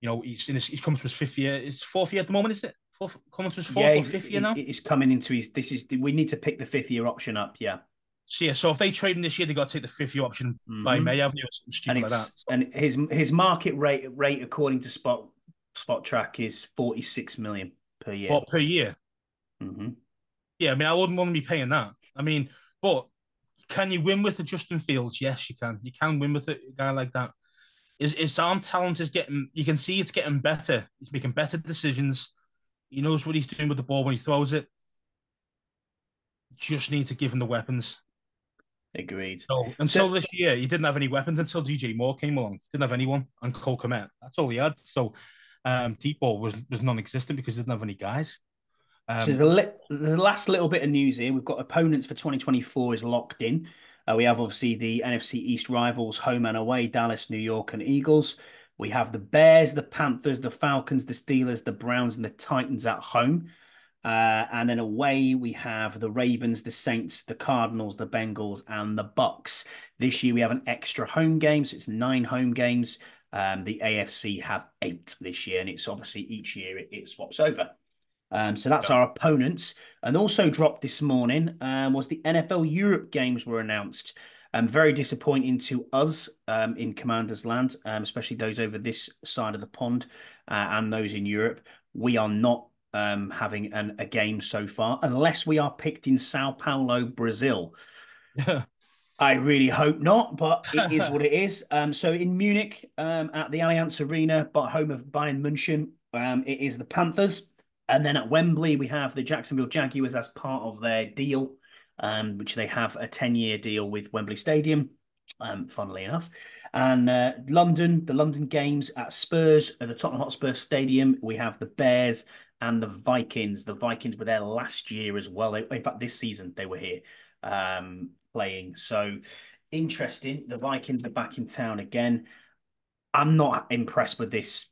you 0.00 0.08
know, 0.08 0.20
he's 0.20 0.48
in 0.48 0.54
his, 0.54 0.66
he's 0.66 0.80
coming 0.80 0.96
to 0.96 1.02
his 1.02 1.12
fifth 1.12 1.38
year. 1.38 1.54
It's 1.54 1.82
fourth 1.82 2.12
year 2.12 2.20
at 2.20 2.26
the 2.26 2.32
moment, 2.32 2.52
isn't 2.52 2.70
it? 2.70 2.76
Fourth, 2.98 3.16
coming 3.32 3.50
to 3.50 3.56
his 3.56 3.66
fourth 3.66 3.86
yeah, 3.86 4.00
or 4.00 4.04
fifth 4.04 4.30
year 4.30 4.40
now. 4.40 4.54
He's 4.54 4.80
coming 4.80 5.12
into 5.12 5.34
his. 5.34 5.50
This 5.50 5.70
is 5.72 5.86
we 5.90 6.12
need 6.12 6.28
to 6.28 6.36
pick 6.36 6.58
the 6.58 6.66
fifth 6.66 6.90
year 6.90 7.06
option 7.06 7.36
up. 7.36 7.56
Yeah. 7.58 7.78
So 8.24 8.44
yeah, 8.44 8.52
so 8.52 8.70
if 8.70 8.78
they 8.78 8.90
trade 8.90 9.16
him 9.16 9.22
this 9.22 9.38
year, 9.38 9.46
they 9.46 9.54
got 9.54 9.68
to 9.68 9.72
take 9.74 9.82
the 9.82 9.88
fifth 9.88 10.14
year 10.14 10.24
option 10.24 10.58
mm-hmm. 10.68 10.84
by 10.84 10.98
May 11.00 11.20
Avenue 11.20 11.42
or 11.42 11.50
something 11.50 11.72
stupid 11.72 11.96
and 11.96 12.02
like 12.02 12.10
that. 12.10 12.30
And 12.50 12.74
his 12.74 12.98
his 13.10 13.32
market 13.32 13.76
rate 13.76 14.06
rate 14.14 14.42
according 14.42 14.80
to 14.80 14.88
Spot 14.88 15.28
Spotrac 15.76 16.40
is 16.44 16.64
forty 16.76 17.02
six 17.02 17.38
million 17.38 17.72
per 18.00 18.12
year. 18.12 18.30
What 18.30 18.48
per 18.48 18.58
year? 18.58 18.96
Mm-hmm. 19.62 19.90
Yeah, 20.58 20.72
I 20.72 20.74
mean, 20.74 20.88
I 20.88 20.94
wouldn't 20.94 21.18
want 21.18 21.28
to 21.28 21.40
be 21.40 21.46
paying 21.46 21.70
that. 21.70 21.92
I 22.16 22.22
mean, 22.22 22.48
but 22.80 23.06
can 23.68 23.90
you 23.90 24.00
win 24.00 24.22
with 24.22 24.38
a 24.38 24.42
Justin 24.42 24.78
Fields? 24.78 25.20
Yes, 25.20 25.50
you 25.50 25.56
can. 25.56 25.80
You 25.82 25.92
can 25.92 26.18
win 26.18 26.32
with 26.32 26.48
a 26.48 26.58
guy 26.76 26.90
like 26.90 27.12
that. 27.12 27.32
His, 28.02 28.14
his 28.14 28.38
arm 28.40 28.58
talent 28.58 28.98
is 28.98 29.10
getting, 29.10 29.48
you 29.52 29.64
can 29.64 29.76
see 29.76 30.00
it's 30.00 30.10
getting 30.10 30.40
better. 30.40 30.88
He's 30.98 31.12
making 31.12 31.30
better 31.30 31.56
decisions. 31.56 32.32
He 32.90 33.00
knows 33.00 33.24
what 33.24 33.36
he's 33.36 33.46
doing 33.46 33.68
with 33.68 33.76
the 33.76 33.84
ball 33.84 34.02
when 34.02 34.10
he 34.10 34.18
throws 34.18 34.52
it. 34.52 34.66
Just 36.56 36.90
need 36.90 37.06
to 37.06 37.14
give 37.14 37.32
him 37.32 37.38
the 37.38 37.46
weapons. 37.46 38.00
Agreed. 38.92 39.42
So 39.48 39.72
until 39.78 40.08
this 40.08 40.26
year, 40.32 40.56
he 40.56 40.66
didn't 40.66 40.84
have 40.84 40.96
any 40.96 41.06
weapons 41.06 41.38
until 41.38 41.62
DJ 41.62 41.96
Moore 41.96 42.16
came 42.16 42.36
along. 42.36 42.58
Didn't 42.72 42.82
have 42.82 42.92
anyone, 42.92 43.28
and 43.40 43.54
Cole 43.54 43.78
Kmet. 43.78 44.08
That's 44.20 44.36
all 44.36 44.48
he 44.48 44.56
had. 44.56 44.76
So 44.80 45.14
um, 45.64 45.96
deep 46.00 46.18
ball 46.18 46.40
was 46.40 46.56
was 46.70 46.82
non-existent 46.82 47.36
because 47.36 47.54
he 47.54 47.62
didn't 47.62 47.72
have 47.72 47.84
any 47.84 47.94
guys. 47.94 48.40
Um, 49.06 49.26
so 49.26 49.32
the, 49.32 49.46
li- 49.46 49.66
the 49.88 50.20
last 50.20 50.48
little 50.48 50.68
bit 50.68 50.82
of 50.82 50.90
news 50.90 51.18
here, 51.18 51.32
we've 51.32 51.44
got 51.44 51.60
opponents 51.60 52.06
for 52.06 52.14
2024 52.14 52.94
is 52.94 53.04
locked 53.04 53.40
in. 53.42 53.68
Uh, 54.08 54.14
we 54.16 54.24
have 54.24 54.40
obviously 54.40 54.74
the 54.74 55.02
NFC 55.04 55.34
East 55.34 55.68
rivals, 55.68 56.18
home 56.18 56.46
and 56.46 56.56
away, 56.56 56.86
Dallas, 56.86 57.30
New 57.30 57.38
York, 57.38 57.72
and 57.72 57.82
Eagles. 57.82 58.38
We 58.78 58.90
have 58.90 59.12
the 59.12 59.18
Bears, 59.18 59.74
the 59.74 59.82
Panthers, 59.82 60.40
the 60.40 60.50
Falcons, 60.50 61.04
the 61.04 61.14
Steelers, 61.14 61.64
the 61.64 61.72
Browns, 61.72 62.16
and 62.16 62.24
the 62.24 62.30
Titans 62.30 62.86
at 62.86 62.98
home. 62.98 63.48
Uh, 64.04 64.46
and 64.52 64.68
then 64.68 64.80
away 64.80 65.34
we 65.36 65.52
have 65.52 66.00
the 66.00 66.10
Ravens, 66.10 66.62
the 66.62 66.72
Saints, 66.72 67.22
the 67.22 67.34
Cardinals, 67.34 67.96
the 67.96 68.06
Bengals, 68.06 68.64
and 68.66 68.98
the 68.98 69.04
Bucks. 69.04 69.64
This 69.98 70.22
year 70.24 70.34
we 70.34 70.40
have 70.40 70.50
an 70.50 70.62
extra 70.66 71.06
home 71.06 71.38
game, 71.38 71.64
so 71.64 71.76
it's 71.76 71.86
nine 71.86 72.24
home 72.24 72.52
games. 72.52 72.98
Um, 73.32 73.62
the 73.64 73.80
AFC 73.82 74.42
have 74.42 74.66
eight 74.82 75.14
this 75.20 75.46
year, 75.46 75.60
and 75.60 75.68
it's 75.68 75.86
obviously 75.86 76.22
each 76.22 76.56
year 76.56 76.78
it, 76.78 76.88
it 76.90 77.08
swaps 77.08 77.38
over. 77.38 77.70
Um, 78.32 78.56
so 78.56 78.68
that's 78.68 78.88
yeah. 78.88 78.96
our 78.96 79.10
opponents. 79.10 79.74
And 80.02 80.16
also 80.16 80.50
dropped 80.50 80.82
this 80.82 81.00
morning 81.00 81.54
um, 81.60 81.92
was 81.92 82.08
the 82.08 82.20
NFL 82.24 82.68
Europe 82.70 83.12
games 83.12 83.46
were 83.46 83.60
announced. 83.60 84.14
Um, 84.54 84.68
very 84.68 84.92
disappointing 84.92 85.58
to 85.58 85.86
us 85.92 86.28
um, 86.48 86.76
in 86.76 86.92
Commander's 86.92 87.46
Land, 87.46 87.76
um, 87.86 88.02
especially 88.02 88.36
those 88.36 88.60
over 88.60 88.78
this 88.78 89.08
side 89.24 89.54
of 89.54 89.60
the 89.60 89.66
pond 89.66 90.06
uh, 90.48 90.66
and 90.70 90.92
those 90.92 91.14
in 91.14 91.24
Europe. 91.24 91.60
We 91.94 92.16
are 92.16 92.28
not 92.28 92.66
um, 92.92 93.30
having 93.30 93.72
an, 93.72 93.96
a 93.98 94.04
game 94.04 94.40
so 94.40 94.66
far, 94.66 94.98
unless 95.02 95.46
we 95.46 95.58
are 95.58 95.70
picked 95.70 96.06
in 96.06 96.18
Sao 96.18 96.52
Paulo, 96.52 97.04
Brazil. 97.04 97.74
I 99.18 99.34
really 99.34 99.68
hope 99.68 100.00
not, 100.00 100.36
but 100.36 100.66
it 100.74 100.92
is 100.92 101.08
what 101.08 101.22
it 101.22 101.32
is. 101.32 101.64
Um, 101.70 101.92
so 101.94 102.12
in 102.12 102.36
Munich, 102.36 102.90
um, 102.98 103.30
at 103.32 103.50
the 103.50 103.60
Allianz 103.60 104.06
Arena, 104.06 104.50
but 104.52 104.68
home 104.68 104.90
of 104.90 105.06
Bayern 105.06 105.40
München, 105.40 105.90
um, 106.12 106.44
it 106.46 106.60
is 106.60 106.76
the 106.76 106.84
Panthers. 106.84 107.48
And 107.92 108.06
then 108.06 108.16
at 108.16 108.30
Wembley, 108.30 108.76
we 108.76 108.86
have 108.88 109.14
the 109.14 109.22
Jacksonville 109.22 109.66
Jaguars 109.66 110.14
as 110.14 110.28
part 110.28 110.62
of 110.62 110.80
their 110.80 111.10
deal, 111.10 111.52
um, 111.98 112.38
which 112.38 112.54
they 112.54 112.66
have 112.66 112.96
a 112.96 113.06
10 113.06 113.34
year 113.34 113.58
deal 113.58 113.88
with 113.88 114.10
Wembley 114.14 114.34
Stadium, 114.34 114.88
um, 115.40 115.68
funnily 115.68 116.04
enough. 116.04 116.30
And 116.72 117.10
uh, 117.10 117.32
London, 117.50 118.06
the 118.06 118.14
London 118.14 118.46
games 118.46 118.90
at 118.96 119.12
Spurs, 119.12 119.76
at 119.78 119.88
the 119.88 119.94
Tottenham 119.94 120.22
Hotspur 120.22 120.54
Stadium, 120.54 121.18
we 121.20 121.36
have 121.36 121.58
the 121.58 121.66
Bears 121.66 122.24
and 122.62 122.82
the 122.82 122.86
Vikings. 122.86 123.64
The 123.64 123.74
Vikings 123.74 124.16
were 124.16 124.24
there 124.24 124.40
last 124.40 124.90
year 124.90 125.18
as 125.18 125.28
well. 125.28 125.52
They, 125.52 125.66
in 125.70 125.82
fact, 125.82 126.00
this 126.00 126.18
season 126.18 126.54
they 126.56 126.64
were 126.64 126.78
here 126.78 127.00
um, 127.42 128.12
playing. 128.32 128.76
So 128.76 129.18
interesting. 129.70 130.44
The 130.48 130.56
Vikings 130.56 131.04
are 131.04 131.10
back 131.10 131.36
in 131.36 131.46
town 131.46 131.78
again. 131.78 132.24
I'm 133.12 133.36
not 133.36 133.66
impressed 133.68 134.18
with 134.18 134.30
this 134.30 134.68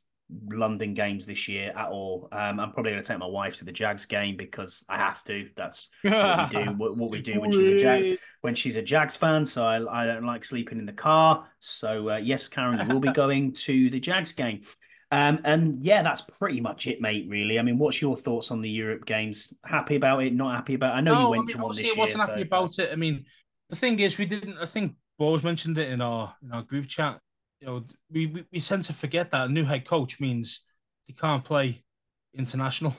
London 0.49 0.93
games 0.93 1.25
this 1.25 1.47
year 1.47 1.73
at 1.75 1.89
all. 1.89 2.27
Um, 2.31 2.59
I'm 2.59 2.71
probably 2.71 2.91
going 2.91 3.03
to 3.03 3.07
take 3.07 3.19
my 3.19 3.25
wife 3.25 3.57
to 3.57 3.65
the 3.65 3.71
Jags 3.71 4.05
game 4.05 4.37
because 4.37 4.83
I 4.87 4.97
have 4.97 5.23
to. 5.25 5.49
That's, 5.55 5.89
what 6.01 6.53
we 6.53 6.63
do. 6.63 6.71
What, 6.77 7.11
we 7.11 7.21
do 7.21 7.41
when 7.41 7.51
she's 7.51 7.69
a 7.69 7.79
Jag 7.79 8.17
when 8.41 8.55
she's 8.55 8.77
a 8.77 8.81
Jags 8.81 9.15
fan. 9.15 9.45
So 9.45 9.65
I, 9.65 10.03
I 10.03 10.05
don't 10.05 10.25
like 10.25 10.45
sleeping 10.45 10.79
in 10.79 10.85
the 10.85 10.93
car. 10.93 11.47
So 11.59 12.11
uh, 12.11 12.17
yes, 12.17 12.47
Karen, 12.47 12.79
you 12.79 12.93
will 12.93 13.01
be 13.01 13.11
going 13.13 13.53
to 13.53 13.89
the 13.89 13.99
Jags 13.99 14.31
game. 14.31 14.61
Um, 15.11 15.39
and 15.43 15.83
yeah, 15.83 16.03
that's 16.03 16.21
pretty 16.21 16.61
much 16.61 16.87
it, 16.87 17.01
mate. 17.01 17.25
Really. 17.27 17.59
I 17.59 17.61
mean, 17.61 17.77
what's 17.77 18.01
your 18.01 18.15
thoughts 18.15 18.49
on 18.51 18.61
the 18.61 18.69
Europe 18.69 19.05
games? 19.05 19.53
Happy 19.65 19.95
about 19.95 20.23
it? 20.23 20.33
Not 20.33 20.55
happy 20.55 20.75
about? 20.75 20.95
It? 20.95 20.97
I 20.97 21.01
know 21.01 21.15
no, 21.15 21.21
you 21.21 21.29
went 21.29 21.39
I 21.39 21.41
mean, 21.41 21.47
to 21.47 21.57
one 21.57 21.75
this 21.75 21.85
year. 21.85 21.93
I 21.95 21.99
wasn't 21.99 22.19
happy 22.21 22.41
so. 22.41 22.47
about 22.47 22.79
it. 22.79 22.89
I 22.91 22.95
mean, 22.95 23.25
the 23.69 23.75
thing 23.75 23.99
is, 23.99 24.17
we 24.17 24.25
didn't. 24.25 24.57
I 24.57 24.65
think 24.65 24.95
Bo's 25.19 25.43
mentioned 25.43 25.77
it 25.77 25.89
in 25.89 26.01
our 26.01 26.33
in 26.41 26.51
our 26.51 26.63
group 26.63 26.87
chat 26.87 27.19
you 27.61 27.67
know, 27.67 27.83
we, 28.11 28.25
we, 28.25 28.43
we 28.51 28.59
tend 28.59 28.83
to 28.85 28.93
forget 28.93 29.31
that 29.31 29.47
a 29.47 29.51
new 29.51 29.63
head 29.63 29.85
coach 29.85 30.19
means 30.19 30.65
he 31.03 31.13
can't 31.13 31.43
play 31.43 31.83
international. 32.33 32.95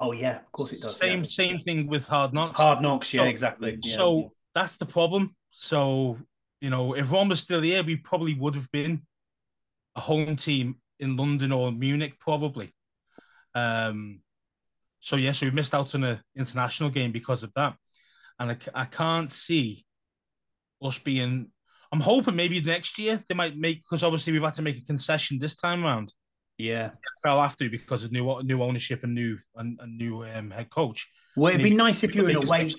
Oh 0.00 0.12
yeah, 0.12 0.36
of 0.38 0.52
course 0.52 0.72
it 0.72 0.80
does. 0.80 0.96
Same 0.96 1.20
yeah. 1.20 1.24
same 1.26 1.58
thing 1.58 1.86
with 1.86 2.06
hard 2.06 2.32
knocks. 2.32 2.58
Hard 2.58 2.80
knocks, 2.80 3.12
yeah, 3.12 3.22
so, 3.22 3.28
exactly. 3.28 3.78
Yeah. 3.82 3.96
So 3.96 4.32
that's 4.54 4.78
the 4.78 4.86
problem. 4.86 5.36
So 5.50 6.16
you 6.60 6.70
know, 6.70 6.94
if 6.94 7.12
Ron 7.12 7.28
was 7.28 7.40
still 7.40 7.60
here, 7.60 7.82
we 7.82 7.96
probably 7.96 8.34
would 8.34 8.54
have 8.54 8.70
been 8.70 9.02
a 9.96 10.00
home 10.00 10.36
team 10.36 10.76
in 10.98 11.16
London 11.16 11.52
or 11.52 11.70
Munich, 11.70 12.18
probably. 12.18 12.72
Um, 13.54 14.20
so 15.00 15.16
yes, 15.16 15.24
yeah, 15.24 15.32
so 15.32 15.46
we 15.46 15.56
missed 15.56 15.74
out 15.74 15.94
on 15.94 16.04
an 16.04 16.20
international 16.34 16.90
game 16.90 17.12
because 17.12 17.42
of 17.42 17.52
that, 17.56 17.76
and 18.38 18.52
I, 18.52 18.56
I 18.74 18.84
can't 18.86 19.30
see 19.30 19.84
us 20.82 20.98
being 20.98 21.50
I'm 21.92 22.00
hoping 22.00 22.36
maybe 22.36 22.60
next 22.60 22.98
year 22.98 23.22
they 23.28 23.34
might 23.34 23.56
make 23.56 23.82
because 23.82 24.04
obviously 24.04 24.32
we've 24.32 24.42
had 24.42 24.54
to 24.54 24.62
make 24.62 24.78
a 24.78 24.84
concession 24.84 25.38
this 25.38 25.56
time 25.56 25.84
around. 25.84 26.14
Yeah, 26.58 26.90
fell 27.22 27.40
after 27.40 27.70
because 27.70 28.04
of 28.04 28.12
new 28.12 28.42
new 28.42 28.62
ownership 28.62 29.02
and 29.02 29.14
new 29.14 29.38
and, 29.56 29.78
and 29.80 29.96
new 29.96 30.24
um, 30.24 30.50
head 30.50 30.70
coach. 30.70 31.10
Well, 31.36 31.54
it'd 31.54 31.64
be 31.64 31.70
nice 31.70 32.04
if 32.04 32.14
you 32.14 32.24
were 32.24 32.30
in 32.30 32.36
a 32.36 32.40
away. 32.40 32.70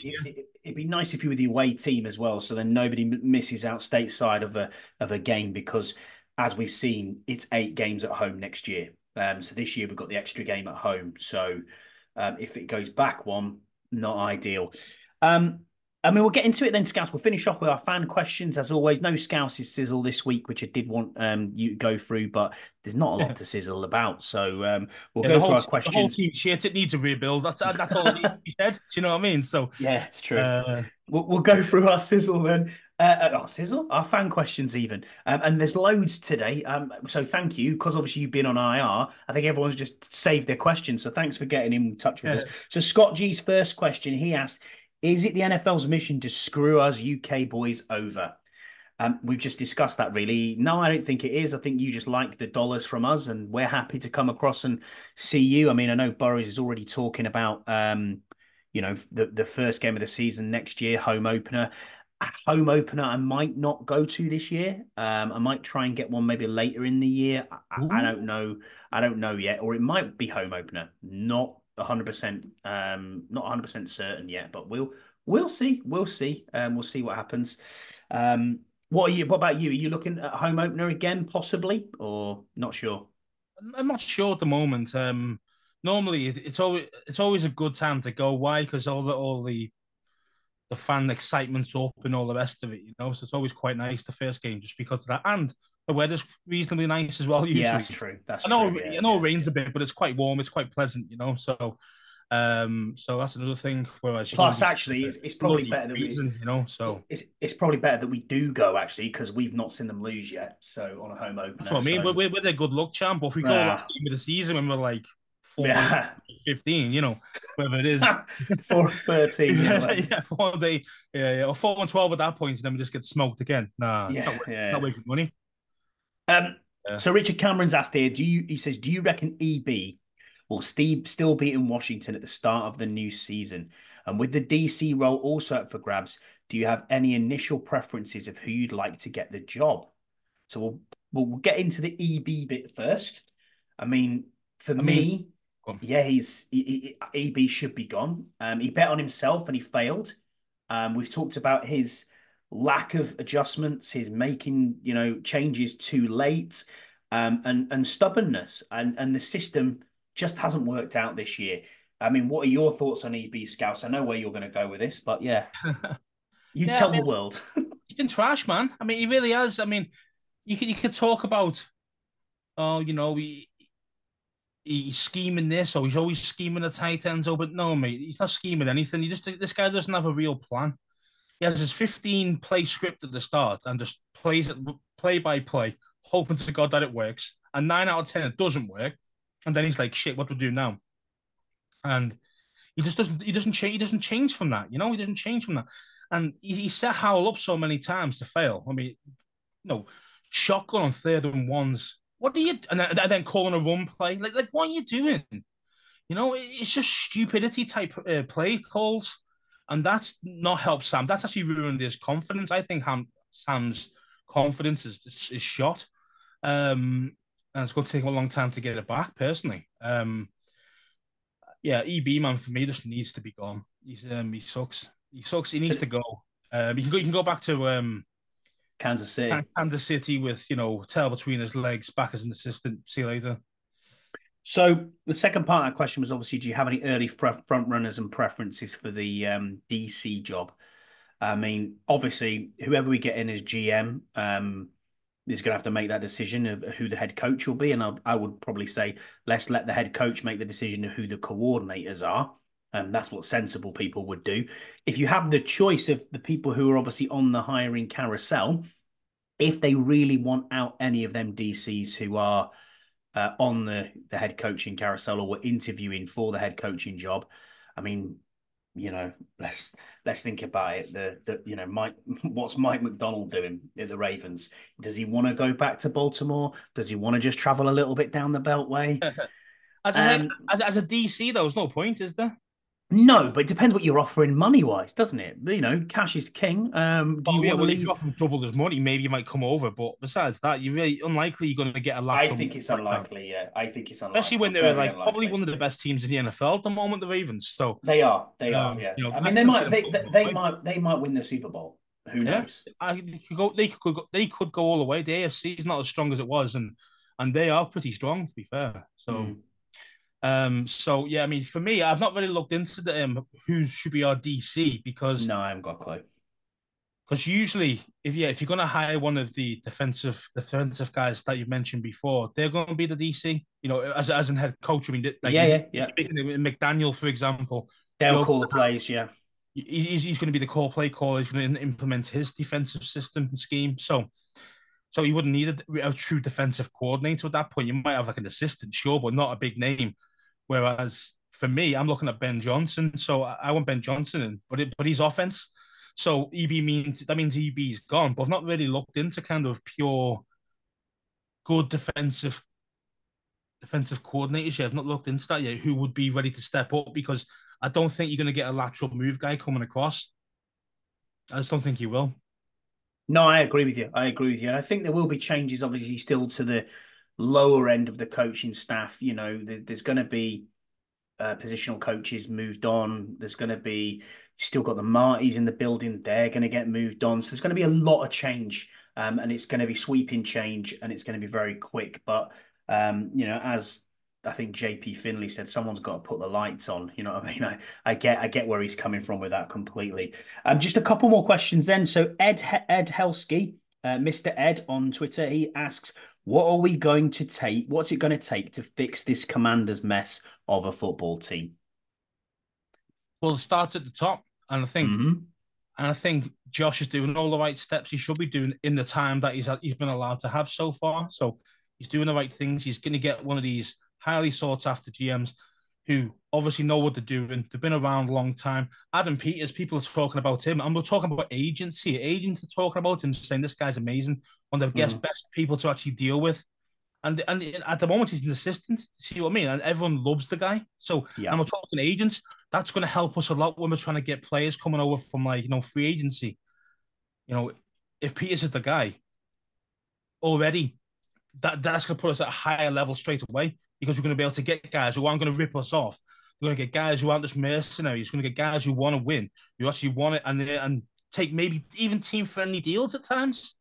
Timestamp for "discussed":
49.58-49.98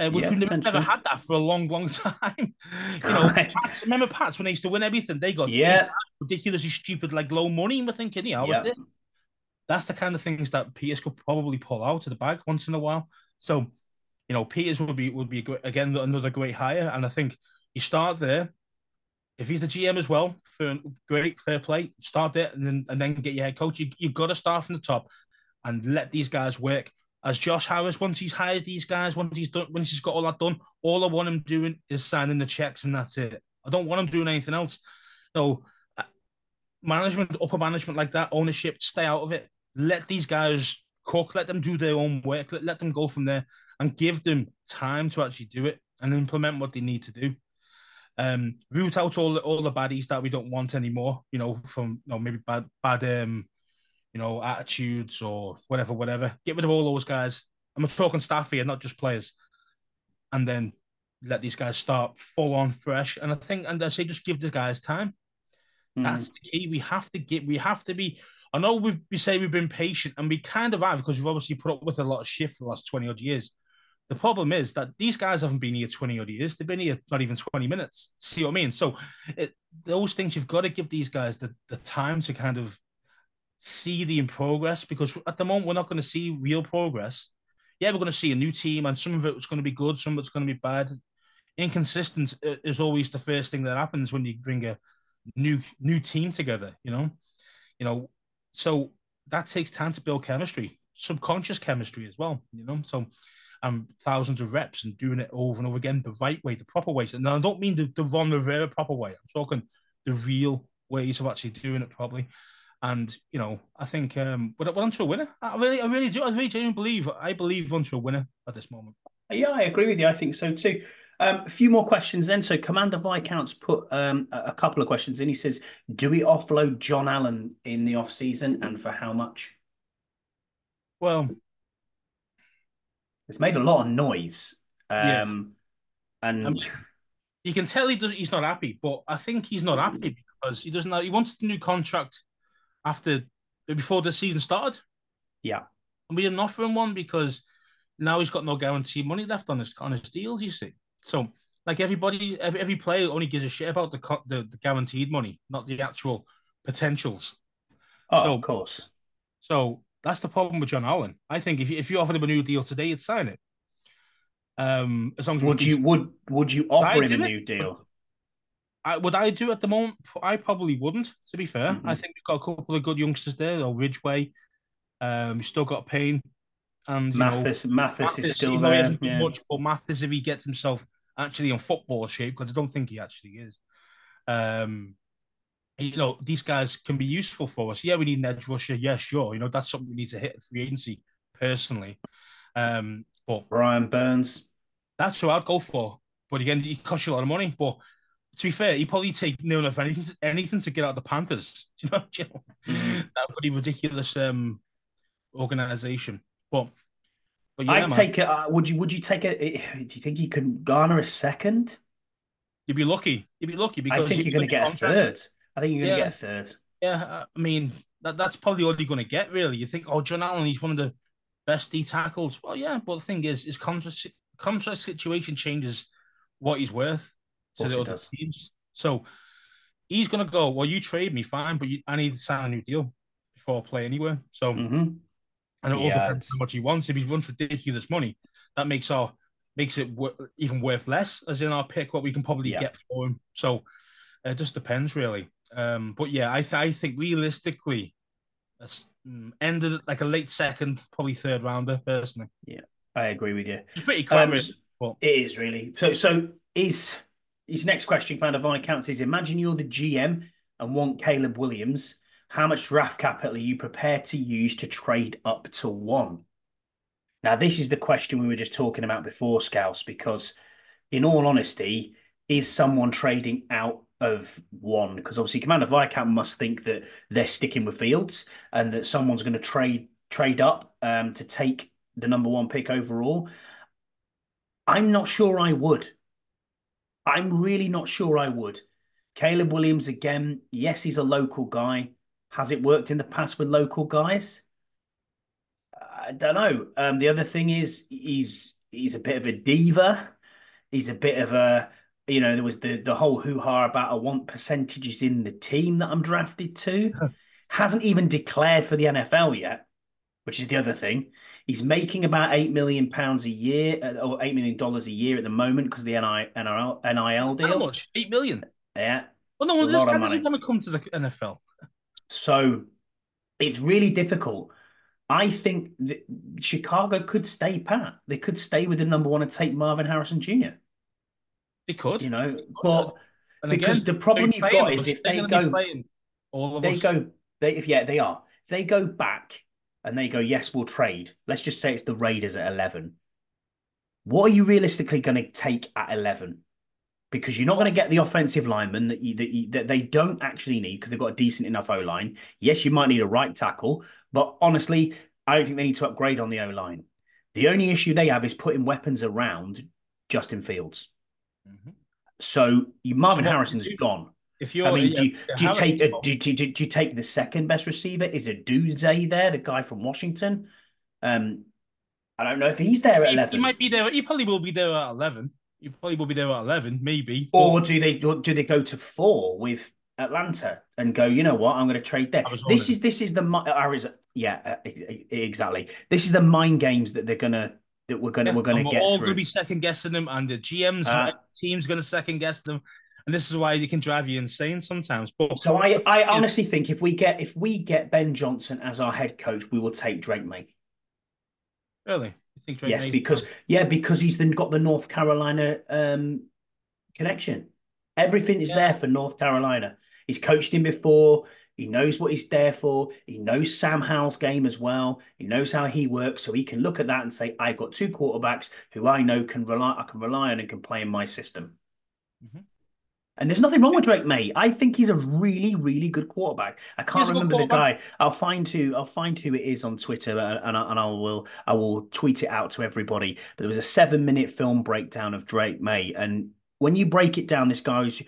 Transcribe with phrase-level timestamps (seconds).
[0.00, 2.14] Uh, which yeah, we've never, had that for a long, long time.
[2.38, 5.18] you know, Pats, remember Pats when they used to win everything?
[5.18, 5.88] They got yeah.
[6.20, 7.78] ridiculously stupid, like low money.
[7.78, 8.62] And we're thinking, yeah, yeah.
[9.66, 12.68] that's the kind of things that Peters could probably pull out of the bag once
[12.68, 13.08] in a while.
[13.40, 13.72] So,
[14.28, 17.36] you know, Peters would be would be again another great hire, and I think
[17.74, 18.52] you start there
[19.38, 20.34] if he's the GM as well,
[21.08, 21.92] great, fair play.
[22.00, 23.78] Start there and then and then get your head coach.
[23.78, 25.08] You, you've got to start from the top
[25.64, 26.90] and let these guys work.
[27.24, 30.22] As Josh Harris, once he's hired these guys, once he's done, once he's got all
[30.22, 33.42] that done, all I want him doing is signing the checks and that's it.
[33.64, 34.78] I don't want him doing anything else.
[35.36, 35.64] So,
[35.96, 36.04] uh,
[36.82, 39.48] management, upper management like that, ownership, stay out of it.
[39.74, 41.34] Let these guys cook.
[41.34, 42.52] Let them do their own work.
[42.52, 43.46] Let, let them go from there
[43.80, 47.34] and give them time to actually do it and implement what they need to do
[48.18, 51.22] um, root out all the, all the baddies that we don't want anymore.
[51.32, 53.46] You know, from you know maybe bad bad um,
[54.12, 56.36] you know attitudes or whatever, whatever.
[56.44, 57.44] Get rid of all those guys.
[57.76, 59.34] I'm talking staff here, not just players.
[60.32, 60.72] And then
[61.24, 63.18] let these guys start full on fresh.
[63.20, 65.14] And I think, and I say, just give the guys time.
[65.96, 66.02] Mm.
[66.02, 66.68] That's the key.
[66.68, 67.46] We have to get.
[67.46, 68.18] We have to be.
[68.52, 71.26] I know we we say we've been patient, and we kind of have because we've
[71.26, 73.52] obviously put up with a lot of shit for the last twenty odd years.
[74.08, 76.56] The problem is that these guys haven't been here 20 odd years.
[76.56, 78.12] They've been here not even 20 minutes.
[78.16, 78.72] See what I mean?
[78.72, 78.96] So
[79.36, 79.52] it,
[79.84, 82.78] those things, you've got to give these guys the, the time to kind of
[83.58, 87.28] see the in progress because at the moment, we're not going to see real progress.
[87.80, 89.72] Yeah, we're going to see a new team and some of it's going to be
[89.72, 90.90] good, some of it's going to be bad.
[91.58, 94.78] Inconsistent uh, is always the first thing that happens when you bring a
[95.36, 97.10] new new team together, you know?
[97.78, 98.10] You know,
[98.52, 98.92] so
[99.28, 102.80] that takes time to build chemistry, subconscious chemistry as well, you know?
[102.84, 103.06] So
[103.62, 106.64] and thousands of reps and doing it over and over again the right way, the
[106.64, 107.14] proper ways.
[107.14, 109.10] And I don't mean the, the Ron Rivera proper way.
[109.10, 109.62] I'm talking
[110.06, 112.28] the real ways of actually doing it properly.
[112.82, 115.28] And you know, I think um, we're, we're onto a winner.
[115.42, 116.22] I really, I really do.
[116.22, 117.08] I really genuinely believe.
[117.08, 118.96] I believe onto a winner at this moment.
[119.30, 120.06] Yeah, I agree with you.
[120.06, 120.82] I think so too.
[121.20, 122.42] Um, a few more questions then.
[122.42, 125.26] So Commander Viscount's put um, a couple of questions in.
[125.26, 125.60] He says,
[125.92, 129.54] "Do we offload John Allen in the off season, and for how much?"
[131.00, 131.28] Well,
[133.28, 134.56] it's made a lot of noise.
[134.90, 135.54] Um,
[136.22, 136.28] yeah.
[136.28, 136.64] and I mean,
[137.44, 140.62] you can tell he does, he's not happy, but I think he's not happy because
[140.62, 140.90] he doesn't.
[140.90, 142.22] Know, he wanted a new contract
[142.84, 143.22] after
[143.66, 144.80] before the season started.
[145.42, 145.62] Yeah,
[146.08, 147.42] and we didn't offer him one because
[147.98, 150.42] now he's got no guarantee money left on his on his deals.
[150.42, 151.28] You see, so
[151.68, 155.38] like everybody, every, every player only gives a shit about the, the, the guaranteed money,
[155.50, 156.26] not the actual
[156.64, 157.36] potentials.
[158.10, 158.88] Oh, so, of course.
[159.40, 161.16] So that's the problem with John Allen.
[161.28, 163.40] I think if you, if you offered him a new deal today, he'd sign it.
[164.56, 167.86] Um, as long as would you would would you offer him a new deal?
[168.84, 169.96] I, would I do at the moment?
[170.22, 171.12] I probably wouldn't.
[171.30, 171.88] To be fair, mm-hmm.
[171.88, 174.32] I think we've got a couple of good youngsters there, or Ridgeway.
[175.00, 176.22] Um, still got Payne.
[176.86, 178.90] And Mathis, know, Mathis, Mathis is still there.
[178.90, 179.18] He yeah.
[179.18, 180.86] much, but Mathis, if he gets himself
[181.18, 183.58] actually in football shape, because I don't think he actually is.
[184.26, 184.94] Um,
[185.78, 187.84] you know, these guys can be useful for us.
[187.84, 188.74] Yeah, we need an edge rusher.
[188.74, 189.34] Yeah, sure.
[189.34, 191.00] You know, that's something we need to hit at free agency
[191.38, 191.98] personally.
[192.56, 194.44] Um, but Brian Burns.
[194.98, 196.00] That's what I'd go for.
[196.30, 197.54] But again, he costs you a lot of money.
[197.56, 197.76] But
[198.36, 200.96] to be fair, he probably take no enough anything to, anything to get out of
[200.96, 201.70] the Panthers.
[201.78, 202.42] Do you know, you know?
[202.66, 203.10] Mm.
[203.14, 204.60] that pretty ridiculous um
[205.34, 206.20] organization.
[206.50, 206.68] But,
[207.56, 207.90] but yeah, I'd man.
[207.90, 208.28] take it.
[208.28, 208.76] Uh, would you?
[208.78, 209.38] Would you take it?
[209.40, 211.76] Do you think you can garner a second?
[212.66, 213.28] You'd be lucky.
[213.38, 215.18] You'd be lucky because I think you're going to get a third.
[215.58, 216.04] I think you're going to yeah.
[216.04, 216.54] get a third.
[216.80, 219.32] Yeah, I mean that, that's probably all you're going to get.
[219.32, 220.94] Really, you think, oh, John Allen, he's one of the
[221.46, 222.40] best D tackles.
[222.42, 224.06] Well, yeah, but the thing is, his contract
[224.36, 225.86] contract situation changes
[226.38, 227.12] what he's worth
[227.56, 228.08] to the other does.
[228.08, 228.52] teams.
[228.72, 229.04] So
[229.88, 230.50] he's going to go.
[230.50, 232.92] Well, you trade me, fine, but you, I need to sign a new deal
[233.34, 234.20] before I play anywhere.
[234.30, 234.74] So, mm-hmm.
[234.74, 236.88] and it all yeah, depends how much he wants.
[236.88, 238.16] If he wants ridiculous money,
[238.56, 239.12] that makes our
[239.56, 239.90] makes it
[240.36, 242.60] even worth less, as in our pick what we can probably yeah.
[242.60, 243.18] get for him.
[243.34, 243.64] So
[244.24, 245.28] it just depends, really.
[245.54, 247.94] Um, but yeah, I th- I think realistically,
[248.60, 252.28] mm, ended like a late second, probably third rounder, personally.
[252.46, 252.60] Yeah,
[252.94, 253.60] I agree with you.
[253.74, 254.36] It's pretty clever.
[254.36, 254.42] Um,
[254.80, 254.94] but...
[255.00, 255.74] It is really.
[255.76, 256.96] So so is
[257.46, 260.24] his next question kind of counts is imagine you're the GM
[260.60, 261.96] and want Caleb Williams.
[262.28, 266.24] How much draft capital are you prepared to use to trade up to one?
[267.22, 270.34] Now, this is the question we were just talking about before, Scouse, because
[270.92, 271.94] in all honesty,
[272.28, 274.96] is someone trading out of one?
[274.96, 279.32] Because obviously, Commander Viscount must think that they're sticking with Fields and that someone's going
[279.34, 283.28] to trade trade up um, to take the number one pick overall.
[284.66, 285.88] I'm not sure I would.
[287.04, 288.60] I'm really not sure I would.
[289.14, 291.90] Caleb Williams, again, yes, he's a local guy.
[292.30, 294.42] Has it worked in the past with local guys?
[295.74, 296.66] I don't know.
[296.76, 300.10] Um, the other thing is he's he's a bit of a diva.
[300.70, 301.70] He's a bit of a
[302.08, 305.32] you know there was the the whole hoo ha about I want percentages in the
[305.32, 306.92] team that I'm drafted to.
[307.48, 309.66] Hasn't even declared for the NFL yet,
[310.24, 311.12] which is the other thing.
[311.46, 315.16] He's making about eight million pounds a year uh, or eight million dollars a year
[315.16, 317.48] at the moment because of the NIL, NIL deal.
[317.48, 317.88] How much?
[317.94, 318.44] Eight million.
[318.76, 319.04] Yeah.
[319.40, 321.38] Well, no, this guy doesn't want to come to the NFL.
[322.10, 322.64] So
[323.38, 324.50] it's really difficult.
[325.08, 325.70] I think
[326.40, 327.94] Chicago could stay pat.
[328.08, 330.56] They could stay with the number one and take Marvin Harrison Jr.
[331.68, 332.94] They could, you know, but
[333.46, 335.52] because again, the problem you've got is if they go,
[336.32, 336.80] all they us.
[336.80, 337.06] go,
[337.42, 338.22] they if yeah they are.
[338.44, 339.44] If they go back
[339.84, 341.12] and they go, yes, we'll trade.
[341.26, 342.94] Let's just say it's the Raiders at eleven.
[344.04, 346.38] What are you realistically going to take at eleven?
[347.10, 349.82] Because you're not going to get the offensive lineman that you, that, you, that they
[349.82, 352.16] don't actually need because they've got a decent enough O line.
[352.40, 354.94] Yes, you might need a right tackle, but honestly,
[355.26, 356.84] I don't think they need to upgrade on the O line.
[357.34, 359.68] The only issue they have is putting weapons around
[360.08, 360.88] Justin Fields.
[361.48, 361.70] Mm-hmm.
[362.20, 364.10] So you Marvin so Harrison's you, gone.
[364.40, 366.94] If you're, I mean, do you, do you take a, do, do, do, you take
[366.94, 368.04] the second best receiver?
[368.04, 370.48] Is it Duze there, the guy from Washington?
[371.02, 371.44] Um,
[372.18, 373.38] I don't know if he's there at he, eleven.
[373.38, 373.90] He might be there.
[373.90, 375.30] He probably will be there at eleven.
[375.60, 377.30] He probably will be there at eleven, maybe.
[377.32, 381.06] Or do they do they go to four with Atlanta and go?
[381.06, 381.56] You know what?
[381.56, 382.24] I'm going to trade there.
[382.48, 383.94] This is this is the Arizona.
[384.14, 385.68] Yeah, exactly.
[385.90, 387.54] This is the mind games that they're gonna
[387.88, 388.74] that we're gonna yeah, we're gonna get.
[388.74, 392.40] We're all gonna be second guessing them, and the GMs uh, team's gonna second guess
[392.40, 392.62] them,
[393.06, 395.10] and this is why they can drive you insane sometimes.
[395.10, 398.80] But so I I honestly think if we get if we get Ben Johnson as
[398.80, 400.48] our head coach, we will take Drake Maye.
[401.86, 402.08] Really?
[402.08, 406.24] You think Drake yes, because yeah, because he's then got the North Carolina um,
[406.94, 407.48] connection.
[407.96, 408.56] Everything is yeah.
[408.56, 409.78] there for North Carolina.
[410.06, 411.24] He's coached him before.
[411.58, 412.90] He knows what he's there for.
[413.04, 415.02] He knows Sam Howell's game as well.
[415.16, 417.72] He knows how he works, so he can look at that and say, "I've got
[417.72, 420.88] two quarterbacks who I know can rely, I can rely on and can play in
[420.88, 421.54] my system."
[422.24, 422.38] Mm-hmm.
[423.18, 424.30] And there's nothing wrong with Drake Maye.
[424.36, 426.60] I think he's a really, really good quarterback.
[426.78, 427.80] I can't remember the guy.
[427.98, 430.86] I'll find who I'll find who it is on Twitter, uh, and I, and I
[430.86, 433.18] will I will tweet it out to everybody.
[433.36, 437.18] But there was a seven minute film breakdown of Drake Maye, and when you break
[437.18, 438.02] it down, this guy's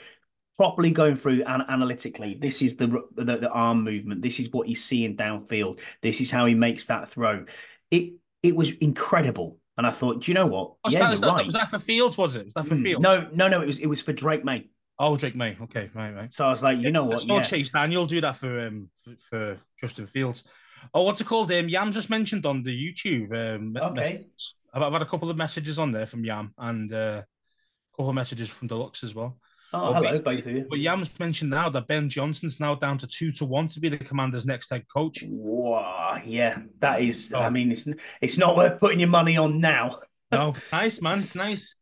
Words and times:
properly 0.61 0.91
going 0.91 1.17
through 1.17 1.43
and 1.45 1.63
analytically. 1.71 2.37
This 2.39 2.61
is 2.61 2.77
the, 2.77 3.03
the 3.15 3.39
the 3.39 3.49
arm 3.49 3.83
movement. 3.83 4.21
This 4.21 4.39
is 4.39 4.51
what 4.51 4.67
he's 4.67 4.85
seeing 4.85 5.17
downfield. 5.17 5.81
This 6.03 6.21
is 6.21 6.31
how 6.31 6.45
he 6.45 6.53
makes 6.53 6.85
that 6.87 7.09
throw. 7.09 7.47
It 7.91 8.17
it 8.43 8.55
was 8.55 8.73
incredible. 8.73 9.57
And 9.79 9.87
I 9.87 9.91
thought, 9.91 10.21
do 10.21 10.31
you 10.31 10.35
know 10.35 10.45
what? 10.45 10.75
What's 10.83 10.93
yeah, 10.93 11.01
that, 11.01 11.13
you're 11.13 11.21
that, 11.21 11.27
right. 11.29 11.45
Was 11.47 11.55
that 11.55 11.71
for 11.71 11.79
Fields? 11.79 12.19
Was 12.19 12.37
it? 12.37 12.45
Was 12.45 12.53
that 12.53 12.67
for 12.67 12.75
mm, 12.75 12.83
Fields? 12.83 13.03
No, 13.03 13.27
no, 13.33 13.49
no. 13.49 13.63
It 13.63 13.67
was 13.69 13.79
it 13.79 13.87
was 13.87 14.03
for 14.03 14.13
Drake 14.13 14.45
Maye. 14.45 14.69
Oh, 14.99 15.17
Drake 15.17 15.35
Maye. 15.35 15.57
Okay, 15.63 15.89
right, 15.95 16.15
right. 16.15 16.35
So 16.35 16.45
I 16.45 16.51
was 16.51 16.63
like, 16.63 16.79
you 16.79 16.91
know 16.91 17.05
what? 17.05 17.23
Saw 17.23 17.37
yeah. 17.37 17.43
Chase 17.43 17.71
Daniel 17.71 18.05
do 18.05 18.21
that 18.21 18.37
for 18.37 18.61
um 18.61 18.91
for 19.19 19.59
Justin 19.81 20.09
Fields. 20.09 20.45
Oh, 20.93 21.05
what's 21.05 21.23
it 21.23 21.27
called? 21.27 21.51
Um, 21.53 21.71
Yam 21.71 21.91
just 21.91 22.11
mentioned 22.11 22.45
on 22.45 22.63
the 22.63 22.77
YouTube. 22.85 23.33
Um, 23.33 23.75
okay. 23.79 24.27
I've, 24.75 24.83
I've 24.83 24.93
had 24.93 25.01
a 25.01 25.07
couple 25.07 25.31
of 25.31 25.39
messages 25.39 25.79
on 25.79 25.91
there 25.91 26.07
from 26.07 26.23
Yam 26.23 26.53
and 26.59 26.93
uh, 26.93 27.23
a 27.23 27.97
couple 27.97 28.11
of 28.11 28.15
messages 28.15 28.51
from 28.51 28.69
Deluxe 28.69 29.03
as 29.05 29.15
well. 29.15 29.39
Oh, 29.73 29.93
hello, 29.93 30.11
both 30.23 30.47
of 30.47 30.53
you. 30.53 30.67
But 30.69 30.81
Yams 30.81 31.19
mentioned 31.21 31.51
now 31.51 31.69
that 31.69 31.87
Ben 31.87 32.09
Johnson's 32.09 32.59
now 32.59 32.75
down 32.75 32.99
to 32.99 33.07
two 33.07 33.31
to 33.33 33.45
one 33.45 33.69
to 33.69 33.81
be 33.81 33.89
the 33.89 33.99
Commanders' 33.99 34.45
next 34.45 34.71
head 34.71 34.85
coach. 34.93 35.25
Wow, 35.29 36.21
yeah, 36.25 36.59
that 36.81 37.03
is. 37.03 37.33
Oh. 37.35 37.41
I 37.41 37.51
mean, 37.51 37.71
it's 37.71 37.87
it's 38.21 38.37
not 38.37 38.57
worth 38.57 38.81
putting 38.81 38.99
your 38.99 39.09
money 39.09 39.37
on 39.37 39.61
now. 39.61 40.01
No, 40.33 40.55
nice 40.73 41.01
man, 41.01 41.19
it's 41.19 41.37
nice. 41.37 41.77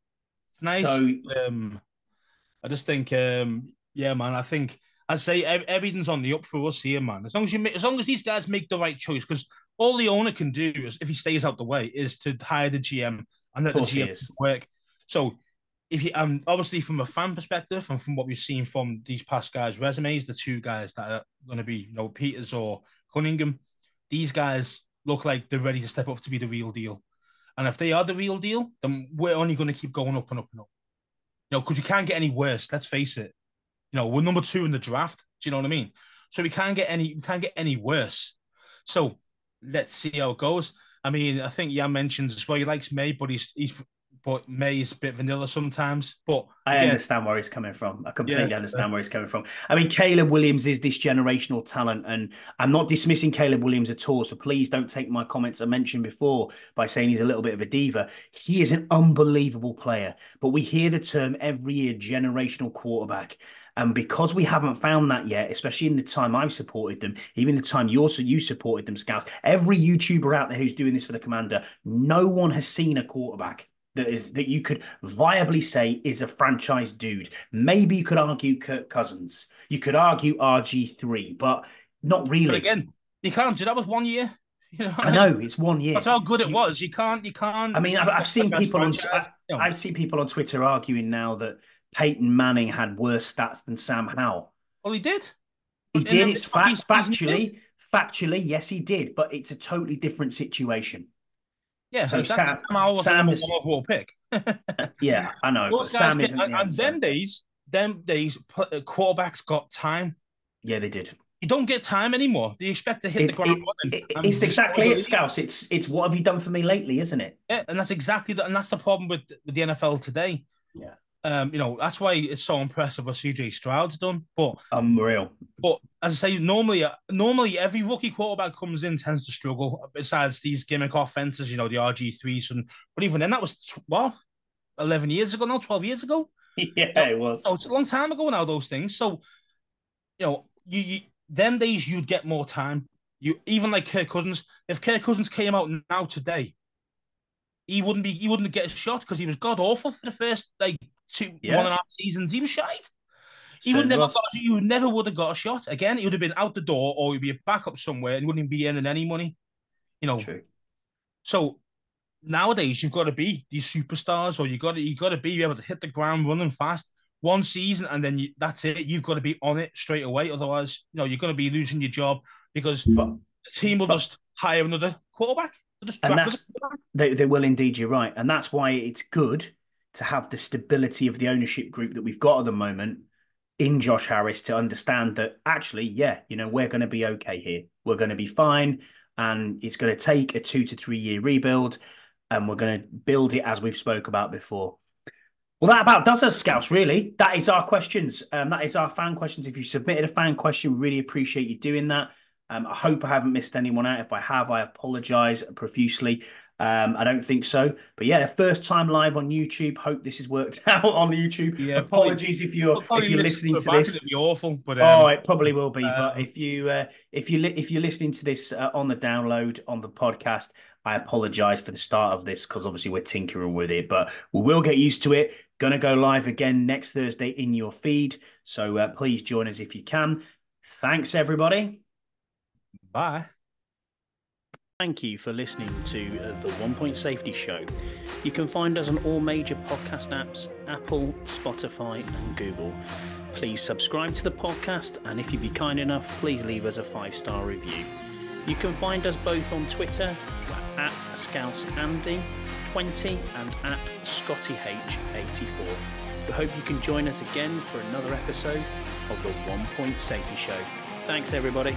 It's 0.51 0.62
nice. 0.62 0.82
So 0.82 1.11
um, 1.47 1.80
I 2.62 2.68
just 2.68 2.84
think, 2.84 3.12
um, 3.12 3.72
yeah, 3.95 4.12
man. 4.14 4.34
I 4.34 4.43
think 4.43 4.78
I'd 5.09 5.20
say 5.20 5.45
everything's 5.45 6.11
on 6.11 6.20
the 6.20 6.34
up 6.34 6.45
for 6.45 6.68
us 6.68 6.82
here, 6.82 7.01
man. 7.01 7.24
As 7.24 7.34
long 7.34 7.45
as 7.45 7.53
you, 7.53 7.59
make, 7.59 7.74
as 7.74 7.84
long 7.84 7.99
as 7.99 8.05
these 8.05 8.22
guys 8.22 8.49
make 8.49 8.68
the 8.68 8.78
right 8.78 8.99
choice, 8.99 9.24
because 9.24 9.47
all 9.78 9.97
the 9.97 10.09
owner 10.09 10.32
can 10.32 10.51
do 10.51 10.72
is, 10.74 10.99
if 11.01 11.09
he 11.09 11.14
stays 11.14 11.45
out 11.45 11.57
the 11.57 11.64
way, 11.64 11.86
is 11.86 12.18
to 12.18 12.36
hire 12.43 12.68
the 12.68 12.78
GM 12.78 13.24
and 13.55 13.64
let 13.64 13.74
the 13.74 13.80
GM 13.80 14.14
work. 14.39 14.66
So, 15.07 15.39
if 15.91 16.05
you, 16.05 16.11
um, 16.14 16.43
obviously 16.47 16.80
from 16.80 17.01
a 17.01 17.07
fan 17.07 17.34
perspective 17.34 17.89
and 17.91 18.01
from 18.01 18.14
what 18.14 18.26
we've 18.26 18.39
seen 18.39 18.64
from 18.64 19.03
these 19.07 19.22
past 19.22 19.53
guys' 19.53 19.78
resumes, 19.78 20.26
the 20.26 20.34
two 20.34 20.61
guys 20.61 20.93
that 20.95 21.11
are 21.11 21.24
going 21.47 21.59
to 21.59 21.64
be, 21.64 21.89
you 21.89 21.95
know, 21.95 22.09
Peters 22.09 22.53
or 22.53 22.82
Cunningham, 23.12 23.59
these 24.11 24.32
guys 24.32 24.80
look 25.07 25.24
like 25.24 25.49
they're 25.49 25.61
ready 25.61 25.80
to 25.80 25.89
step 25.89 26.09
up 26.09 26.20
to 26.20 26.30
be 26.30 26.39
the 26.39 26.47
real 26.47 26.70
deal. 26.70 27.03
And 27.57 27.66
if 27.66 27.78
they 27.78 27.93
are 27.93 28.05
the 28.05 28.14
real 28.14 28.39
deal, 28.39 28.70
then 28.82 29.09
we're 29.14 29.34
only 29.34 29.57
going 29.57 29.68
to 29.68 29.72
keep 29.72 29.93
going 29.93 30.16
up 30.16 30.30
and 30.30 30.41
up 30.41 30.49
and 30.53 30.61
up. 30.61 30.68
You 31.51 31.57
know, 31.57 31.61
because 31.62 31.78
we 31.78 31.82
can't 31.82 32.07
get 32.07 32.16
any 32.16 32.30
worse. 32.30 32.70
Let's 32.70 32.86
face 32.86 33.16
it. 33.16 33.32
You 33.93 33.97
know, 33.97 34.09
we're 34.09 34.22
number 34.22 34.43
two 34.43 34.64
in 34.64 34.70
the 34.70 34.78
draft. 34.78 35.24
Do 35.41 35.49
you 35.49 35.51
know 35.51 35.57
what 35.57 35.66
I 35.66 35.70
mean? 35.70 35.93
So 36.30 36.43
we 36.43 36.51
can't 36.51 36.76
get 36.76 36.91
any. 36.91 37.14
We 37.14 37.22
can't 37.22 37.41
get 37.41 37.55
any 37.57 37.76
worse. 37.76 38.36
So 38.84 39.18
let's 39.62 39.93
see 39.93 40.18
how 40.18 40.32
it 40.32 40.39
goes. 40.39 40.74
I 41.03 41.11
mean, 41.11 41.41
I 41.41 41.49
think 41.49 41.72
Jan 41.72 41.91
mentions 41.91 42.36
as 42.36 42.47
well. 42.47 42.59
He 42.59 42.66
likes 42.66 42.93
Maye, 42.93 43.12
but 43.12 43.30
he's 43.30 43.51
he's 43.55 43.82
but 44.24 44.48
Maye 44.48 44.80
is 44.80 44.92
a 44.92 44.96
bit 44.96 45.14
vanilla 45.14 45.48
sometimes. 45.48 46.16
But 46.26 46.46
I 46.66 46.78
understand 46.78 47.24
where 47.26 47.36
he's 47.36 47.48
coming 47.48 47.72
from. 47.72 48.04
I 48.06 48.10
completely 48.10 48.50
Yeah. 48.50 48.56
understand 48.56 48.92
where 48.92 48.98
he's 48.98 49.08
coming 49.08 49.28
from. 49.28 49.44
I 49.68 49.74
mean, 49.74 49.88
Caleb 49.88 50.30
Williams 50.30 50.66
is 50.66 50.80
this 50.80 50.98
generational 50.98 51.64
talent, 51.64 52.04
and 52.06 52.32
I'm 52.58 52.72
not 52.72 52.88
dismissing 52.88 53.30
Caleb 53.30 53.62
Williams 53.62 53.90
at 53.90 54.08
all. 54.08 54.24
So 54.24 54.36
please 54.36 54.68
don't 54.68 54.88
take 54.88 55.08
my 55.08 55.24
comments 55.24 55.60
I 55.60 55.66
mentioned 55.66 56.02
before 56.02 56.50
by 56.74 56.86
saying 56.86 57.10
he's 57.10 57.20
a 57.20 57.24
little 57.24 57.42
bit 57.42 57.54
of 57.54 57.60
a 57.60 57.66
diva. 57.66 58.10
He 58.32 58.60
is 58.60 58.72
an 58.72 58.86
unbelievable 58.90 59.74
player, 59.74 60.14
but 60.40 60.50
we 60.50 60.60
hear 60.60 60.90
the 60.90 61.00
term 61.00 61.36
every 61.40 61.74
year 61.74 61.94
generational 61.94 62.72
quarterback. 62.72 63.38
And 63.78 63.94
because 63.94 64.34
we 64.34 64.42
haven't 64.42 64.74
found 64.74 65.08
that 65.12 65.28
yet, 65.28 65.52
especially 65.52 65.86
in 65.86 65.94
the 65.94 66.02
time 66.02 66.34
I've 66.34 66.52
supported 66.52 67.00
them, 67.00 67.14
even 67.36 67.54
the 67.54 67.62
time 67.62 67.86
you 67.86 68.00
also 68.00 68.22
you 68.22 68.40
supported 68.40 68.86
them, 68.86 68.96
Scouse, 68.96 69.24
every 69.44 69.78
YouTuber 69.78 70.36
out 70.36 70.48
there 70.48 70.58
who's 70.58 70.74
doing 70.74 70.92
this 70.92 71.06
for 71.06 71.12
the 71.12 71.20
commander, 71.20 71.64
no 71.84 72.26
one 72.26 72.50
has 72.50 72.66
seen 72.66 72.98
a 72.98 73.04
quarterback 73.04 73.68
that 73.99 74.09
is 74.09 74.32
that 74.32 74.49
you 74.49 74.62
could 74.62 74.82
viably 75.05 75.62
say 75.62 76.01
is 76.05 76.22
a 76.22 76.28
franchise 76.28 76.92
dude. 76.92 77.28
Maybe 77.53 77.96
you 77.96 78.05
could 78.05 78.18
argue 78.18 78.59
Kirk 78.59 78.88
Cousins. 78.88 79.46
You 79.68 79.78
could 79.78 79.94
argue 79.94 80.36
RG3, 80.38 81.36
but 81.36 81.66
not 82.03 82.30
really. 82.30 82.46
but 82.46 82.55
again, 82.57 82.92
you 83.22 83.30
can't 83.30 83.57
do 83.59 83.64
that 83.66 83.76
with 83.76 83.86
one 83.86 84.07
year. 84.07 84.32
You 84.70 84.84
know, 84.84 84.94
I 84.99 85.11
know 85.11 85.38
it's 85.38 85.57
one 85.57 85.80
year. 85.80 85.94
that's 85.94 86.05
how 86.05 86.18
good 86.18 86.42
it 86.42 86.49
You- 86.51 86.55
was. 86.55 86.78
You 86.78 86.90
can't. 86.90 87.24
You 87.24 87.32
can't. 87.32 87.74
I 87.74 87.80
mean, 87.80 87.96
I've, 87.96 88.09
I've 88.11 88.26
seen 88.28 88.51
people 88.51 88.82
on 88.82 88.92
franchise. 88.92 89.32
I've 89.51 89.74
seen 89.74 89.94
people 89.94 90.20
on 90.20 90.26
Twitter 90.26 90.62
arguing 90.62 91.09
now 91.09 91.36
that 91.36 91.57
Peyton 91.96 92.36
Manning 92.36 92.68
had 92.68 92.99
worse 92.99 93.32
stats 93.32 93.64
than 93.64 93.76
Sam 93.76 94.07
Howell. 94.09 94.53
well, 94.84 94.92
he 94.92 95.01
did. 95.01 95.30
He 95.94 96.05
did. 96.05 96.28
It's 96.28 96.44
fact, 96.44 96.86
season, 96.86 97.12
he 97.12 97.26
did. 97.26 97.53
factually, 97.55 97.59
factually, 97.94 98.42
yes, 98.44 98.68
he 98.68 98.80
did. 98.80 99.14
But 99.14 99.32
it's 99.32 99.53
a 99.53 99.57
totally 99.57 99.96
different 99.96 100.34
situation. 100.34 101.07
Yeah. 101.91 102.05
So 102.05 102.18
exactly. 102.18 102.64
Sam- 102.70 102.97
Sam 102.97 102.97
Sam 102.97 103.28
is- 103.30 103.43
one 103.43 103.61
overall 103.61 103.82
pick. 103.82 104.12
Yeah, 105.01 105.32
I 105.43 105.51
know. 105.51 105.70
Those 105.70 105.91
Sam 105.93 106.18
get- 106.18 106.24
isn't. 106.24 106.39
the 106.39 106.45
and, 106.45 106.55
and 106.55 106.62
answer. 106.64 106.82
them 106.82 107.01
days, 107.01 107.45
them 107.70 108.03
days, 108.05 108.36
uh, 108.57 108.64
quarterbacks 108.80 109.45
got 109.45 109.70
time. 109.70 110.16
yeah, 110.62 110.78
they 110.78 110.89
did. 110.89 111.16
You 111.41 111.47
don't 111.49 111.66
get 111.66 111.84
time 111.84 112.14
anymore. 112.14 112.57
Do 112.59 112.64
You 112.64 112.72
expect 112.72 113.03
to 113.03 113.09
hit 113.09 113.22
It- 113.22 113.26
the 113.28 113.32
ground 113.34 113.59
it- 113.59 113.64
running. 113.93 114.07
it- 114.11 114.26
it's 114.26 114.43
exactly 114.43 114.89
it, 114.91 114.99
Scouse. 115.01 115.39
It's 115.39 115.66
it's 115.70 115.89
what 115.89 116.11
have 116.11 116.18
you 116.18 116.24
done 116.24 116.41
for 116.41 116.51
me 116.51 116.62
lately, 116.62 116.99
isn't 117.01 117.20
it? 117.20 117.39
Yeah, 117.49 117.62
and 117.68 117.78
that's 117.78 117.91
exactly 117.93 118.34
the, 118.34 118.45
and 118.45 118.55
that's 118.55 118.68
the 118.68 118.76
problem 118.76 119.09
with, 119.09 119.22
with 119.47 119.55
the 119.55 119.61
NFL 119.62 120.01
today. 120.03 120.45
Yeah. 120.74 120.95
Um, 121.24 121.51
you 121.53 121.59
know, 121.59 121.76
that's 121.80 122.01
why 122.01 122.14
it's 122.14 122.43
so 122.45 122.59
impressive 122.61 123.07
what 123.07 123.14
CJ 123.16 123.53
Stroud's 123.53 123.99
done. 123.99 124.24
But 124.36 124.57
Unreal. 124.72 125.32
but 125.59 125.78
as 126.03 126.12
I 126.12 126.28
say, 126.30 126.38
normally 126.38 126.84
normally 127.11 127.59
every 127.59 127.82
rookie 127.82 128.11
quarterback 128.11 128.57
comes 128.57 128.84
in 128.84 128.96
tends 128.96 129.26
to 129.26 129.32
struggle. 129.32 129.90
Besides 129.94 130.40
these 130.40 130.64
gimmick 130.64 130.94
offenses, 130.94 131.51
you 131.51 131.57
know, 131.57 131.68
the 131.68 131.76
RG 131.76 132.20
threes 132.20 132.51
and 132.51 132.68
but 132.94 133.05
even 133.05 133.20
then 133.20 133.30
that 133.30 133.40
was 133.40 133.59
tw- 133.59 133.82
what 133.86 134.14
eleven 134.78 135.11
years 135.11 135.34
ago, 135.34 135.44
now 135.44 135.59
twelve 135.59 135.84
years 135.84 136.03
ago. 136.03 136.28
Yeah, 136.57 137.09
it 137.09 137.18
was. 137.18 137.44
Oh, 137.46 137.55
it's 137.55 137.66
a 137.66 137.72
long 137.72 137.86
time 137.86 138.11
ago 138.11 138.28
now. 138.30 138.44
Those 138.44 138.66
things. 138.66 138.96
So, 138.96 139.20
you 140.18 140.26
know, 140.26 140.49
you, 140.66 140.80
you 140.80 141.01
them 141.28 141.59
days 141.59 141.86
you'd 141.86 142.09
get 142.09 142.24
more 142.24 142.44
time. 142.44 142.88
You 143.20 143.40
even 143.46 143.70
like 143.70 143.86
Kirk 143.86 144.09
Cousins. 144.09 144.44
If 144.66 144.80
Kirk 144.80 145.03
Cousins 145.03 145.28
came 145.28 145.55
out 145.55 145.68
now 145.88 146.05
today, 146.07 146.55
he 147.68 147.80
wouldn't 147.82 148.03
be. 148.03 148.12
He 148.12 148.26
wouldn't 148.28 148.51
get 148.51 148.66
a 148.66 148.68
shot 148.70 149.01
because 149.03 149.18
he 149.20 149.26
was 149.26 149.36
god 149.36 149.61
awful 149.61 149.92
for 149.92 150.07
the 150.07 150.12
first 150.12 150.51
like 150.59 150.76
two 151.09 151.38
Yeah. 151.42 151.57
one 151.57 151.66
and 151.66 151.74
a 151.74 151.76
half 151.76 151.90
seasons. 151.90 152.32
He 152.32 152.40
was 152.40 152.51
shite. 152.51 152.88
He 153.62 153.74
would 153.74 153.86
never 153.88 154.06
got. 154.09 154.22
You 154.34 154.61
never 154.61 154.88
would 154.88 155.06
have 155.06 155.14
got 155.14 155.32
a 155.32 155.34
shot 155.34 155.66
again. 155.68 155.98
He 155.98 156.04
would 156.04 156.12
have 156.12 156.20
been 156.20 156.34
out 156.36 156.54
the 156.54 156.61
door, 156.61 156.94
or 156.96 157.12
he'd 157.12 157.22
be 157.22 157.30
a 157.30 157.38
backup 157.46 157.78
somewhere, 157.78 158.16
and 158.16 158.26
wouldn't 158.26 158.50
be 158.50 158.68
earning 158.68 158.86
any 158.86 159.04
money. 159.06 159.36
You 160.00 160.06
know, 160.09 160.18
True. 160.20 160.42
so 161.22 161.59
nowadays 162.22 162.82
you've 162.82 162.92
got 162.92 163.04
to 163.04 163.12
be 163.12 163.46
these 163.50 163.66
superstars, 163.66 164.38
or 164.40 164.46
you 164.46 164.59
got 164.59 164.72
to 164.72 164.80
you 164.80 164.96
got 164.96 165.11
to 165.11 165.16
be 165.16 165.42
able 165.42 165.54
to 165.54 165.62
hit 165.62 165.80
the 165.80 165.86
ground 165.88 166.26
running 166.28 166.50
fast 166.50 166.90
one 167.20 167.42
season, 167.42 167.86
and 167.90 168.04
then 168.04 168.18
you, 168.18 168.28
that's 168.38 168.64
it. 168.64 168.78
You've 168.86 169.02
got 169.02 169.14
to 169.14 169.20
be 169.20 169.38
on 169.42 169.59
it 169.59 169.72
straight 169.74 170.04
away. 170.04 170.30
Otherwise, 170.30 170.84
you 170.92 170.98
know 170.98 171.04
you're 171.04 171.18
going 171.18 171.32
to 171.32 171.36
be 171.36 171.50
losing 171.50 171.80
your 171.80 171.90
job 171.90 172.18
because 172.54 172.84
But 172.84 173.09
the 173.44 173.50
team 173.61 173.78
will 173.78 173.86
but- 173.88 173.94
just 173.94 174.18
hire 174.34 174.64
another 174.64 174.96
quarterback. 175.12 175.52
Just 175.84 176.00
And 176.04 176.12
that's- 176.18 176.36
quarterback. 176.61 176.80
they, 176.94 177.14
they 177.14 177.26
will 177.26 177.44
indeed, 177.44 177.78
you're 177.78 177.88
right. 177.88 178.12
And 178.16 178.28
that's 178.28 178.52
why 178.52 178.70
it's 178.70 179.02
good 179.02 179.48
to 179.94 180.04
have 180.04 180.28
the 180.30 180.36
stability 180.36 181.06
of 181.09 181.18
the 181.18 181.28
ownership 181.28 181.70
group 181.70 181.94
that 181.94 182.02
we've 182.02 182.18
got 182.20 182.40
at 182.40 182.44
the 182.44 182.52
moment 182.52 183.00
in 183.59 183.80
Josh 183.80 184.06
Harris 184.06 184.42
to 184.42 184.56
understand 184.56 185.16
that 185.16 185.38
actually, 185.44 185.88
yeah, 185.88 186.20
you 186.28 186.36
know, 186.36 186.48
we're 186.48 186.68
going 186.68 186.80
to 186.80 186.86
be 186.86 187.04
okay 187.04 187.40
here. 187.40 187.62
We're 187.84 187.96
going 187.96 188.11
to 188.11 188.16
be 188.16 188.26
fine. 188.26 188.80
And 189.16 189.62
it's 189.64 189.76
going 189.76 189.94
to 189.94 190.02
take 190.02 190.34
a 190.34 190.40
two 190.40 190.64
to 190.64 190.76
three 190.76 190.98
year 190.98 191.20
rebuild. 191.20 191.78
And 192.30 192.48
we're 192.48 192.56
going 192.56 192.80
to 192.80 192.86
build 192.86 193.34
it 193.34 193.40
as 193.40 193.61
we've 193.61 193.76
spoke 193.76 194.06
about 194.06 194.30
before. 194.30 194.76
Well, 195.61 195.72
that 195.72 195.82
about 195.82 196.04
does 196.04 196.22
us, 196.22 196.38
Scouse, 196.38 196.70
really. 196.70 197.14
That 197.18 197.36
is 197.36 197.48
our 197.48 197.66
questions. 197.66 198.22
Um, 198.30 198.50
that 198.50 198.64
is 198.64 198.76
our 198.76 198.88
fan 198.88 199.16
questions. 199.16 199.48
If 199.48 199.56
you 199.56 199.64
submitted 199.64 200.04
a 200.04 200.09
fan 200.09 200.36
question, 200.36 200.72
we 200.72 200.78
really 200.78 200.98
appreciate 201.00 201.48
you 201.48 201.59
doing 201.59 201.88
that. 201.88 202.12
Um, 202.48 202.66
I 202.66 202.74
hope 202.74 203.04
I 203.04 203.09
haven't 203.09 203.32
missed 203.32 203.56
anyone 203.56 203.84
out. 203.84 204.00
If 204.00 204.12
I 204.12 204.20
have, 204.20 204.52
I 204.52 204.61
apologize 204.62 205.42
profusely. 205.56 206.22
Um, 206.61 206.96
I 206.96 207.04
don't 207.04 207.24
think 207.24 207.44
so. 207.44 207.76
But 207.96 208.06
yeah, 208.09 208.26
first 208.26 208.64
time 208.64 208.88
live 208.88 209.16
on 209.16 209.28
YouTube. 209.30 209.78
Hope 209.78 210.02
this 210.02 210.18
has 210.18 210.28
worked 210.28 210.61
out 210.66 210.84
on 210.84 211.11
YouTube. 211.11 211.59
Yeah, 211.59 211.82
probably- 211.82 212.09
Apologies 212.09 212.40
if 212.40 212.54
you're 212.56 212.82
if 212.82 213.09
you're 213.09 213.22
listening 213.22 213.54
to 213.54 213.61
back, 213.62 213.84
this. 213.84 213.94
It'll 213.96 214.06
be 214.09 214.14
awful, 214.14 214.59
but 214.66 214.78
Oh, 214.80 215.06
um, 215.06 215.11
it 215.12 215.22
probably 215.24 215.52
will 215.52 215.70
be. 215.70 215.82
but 215.82 216.16
um, 216.16 216.18
if 216.18 216.36
you 216.36 216.68
uh, 216.68 216.86
if 217.12 217.30
you 217.30 217.38
li- 217.38 217.54
if 217.56 217.70
you're 217.70 217.82
listening 217.82 218.11
to 218.12 218.24
this 218.24 218.52
uh, 218.52 218.70
on 218.74 218.89
the 218.89 218.97
download 218.97 219.60
on 219.68 219.80
the 219.80 219.89
podcast, 219.89 220.51
I 220.85 220.97
apologize 220.97 221.60
for 221.60 221.70
the 221.70 221.78
start 221.78 222.14
of 222.14 222.24
this 222.24 222.44
because 222.47 222.66
obviously 222.66 222.90
we're 222.90 223.02
tinkering 223.02 223.55
with 223.55 223.70
it, 223.70 223.89
but 223.89 224.10
we 224.32 224.40
will 224.43 224.62
get 224.62 224.76
used 224.78 225.02
to 225.05 225.12
it. 225.12 225.35
Gonna 225.59 225.78
go 225.78 225.94
live 225.94 226.26
again 226.26 226.66
next 226.66 226.90
Thursday 226.93 227.28
in 227.28 227.55
your 227.55 227.70
feed, 227.72 228.16
so 228.44 228.76
uh, 228.78 228.89
please 228.89 229.22
join 229.22 229.47
us 229.48 229.60
if 229.60 229.74
you 229.76 229.82
can. 229.85 230.22
Thanks, 230.80 231.14
everybody. 231.14 231.82
bye. 232.93 233.26
Thank 234.80 235.02
you 235.02 235.18
for 235.18 235.32
listening 235.32 235.74
to 235.86 236.20
uh, 236.20 236.40
the 236.40 236.52
One 236.52 236.72
Point 236.72 236.96
Safety 236.96 237.32
Show. 237.32 237.64
You 238.22 238.30
can 238.30 238.46
find 238.46 238.78
us 238.78 238.88
on 238.88 238.98
all 238.98 239.18
major 239.18 239.56
podcast 239.66 240.10
apps 240.10 240.50
Apple, 240.68 241.12
Spotify, 241.24 242.06
and 242.06 242.36
Google. 242.36 242.72
Please 243.34 243.60
subscribe 243.60 244.14
to 244.14 244.22
the 244.22 244.30
podcast, 244.30 244.98
and 245.05 245.18
if 245.18 245.32
you'd 245.32 245.42
be 245.42 245.50
kind 245.50 245.80
enough, 245.80 246.20
please 246.20 246.44
leave 246.44 246.64
us 246.64 246.78
a 246.78 246.84
five 246.84 247.16
star 247.16 247.44
review. 247.44 247.84
You 248.46 248.55
can 248.55 248.72
find 248.74 249.05
us 249.05 249.16
both 249.16 249.52
on 249.52 249.66
Twitter 249.66 250.16
at 250.76 250.92
ScouseAndy20 251.10 253.18
and 253.34 253.55
at 253.64 253.94
ScottyH84. 254.05 255.74
We 256.28 256.32
hope 256.32 256.56
you 256.56 256.62
can 256.62 256.80
join 256.82 257.09
us 257.09 257.20
again 257.20 257.60
for 257.62 257.80
another 257.80 258.14
episode 258.14 258.62
of 259.10 259.20
the 259.24 259.32
One 259.50 259.66
Point 259.76 259.98
Safety 259.98 260.36
Show. 260.36 260.60
Thanks, 261.09 261.32
everybody. 261.32 261.74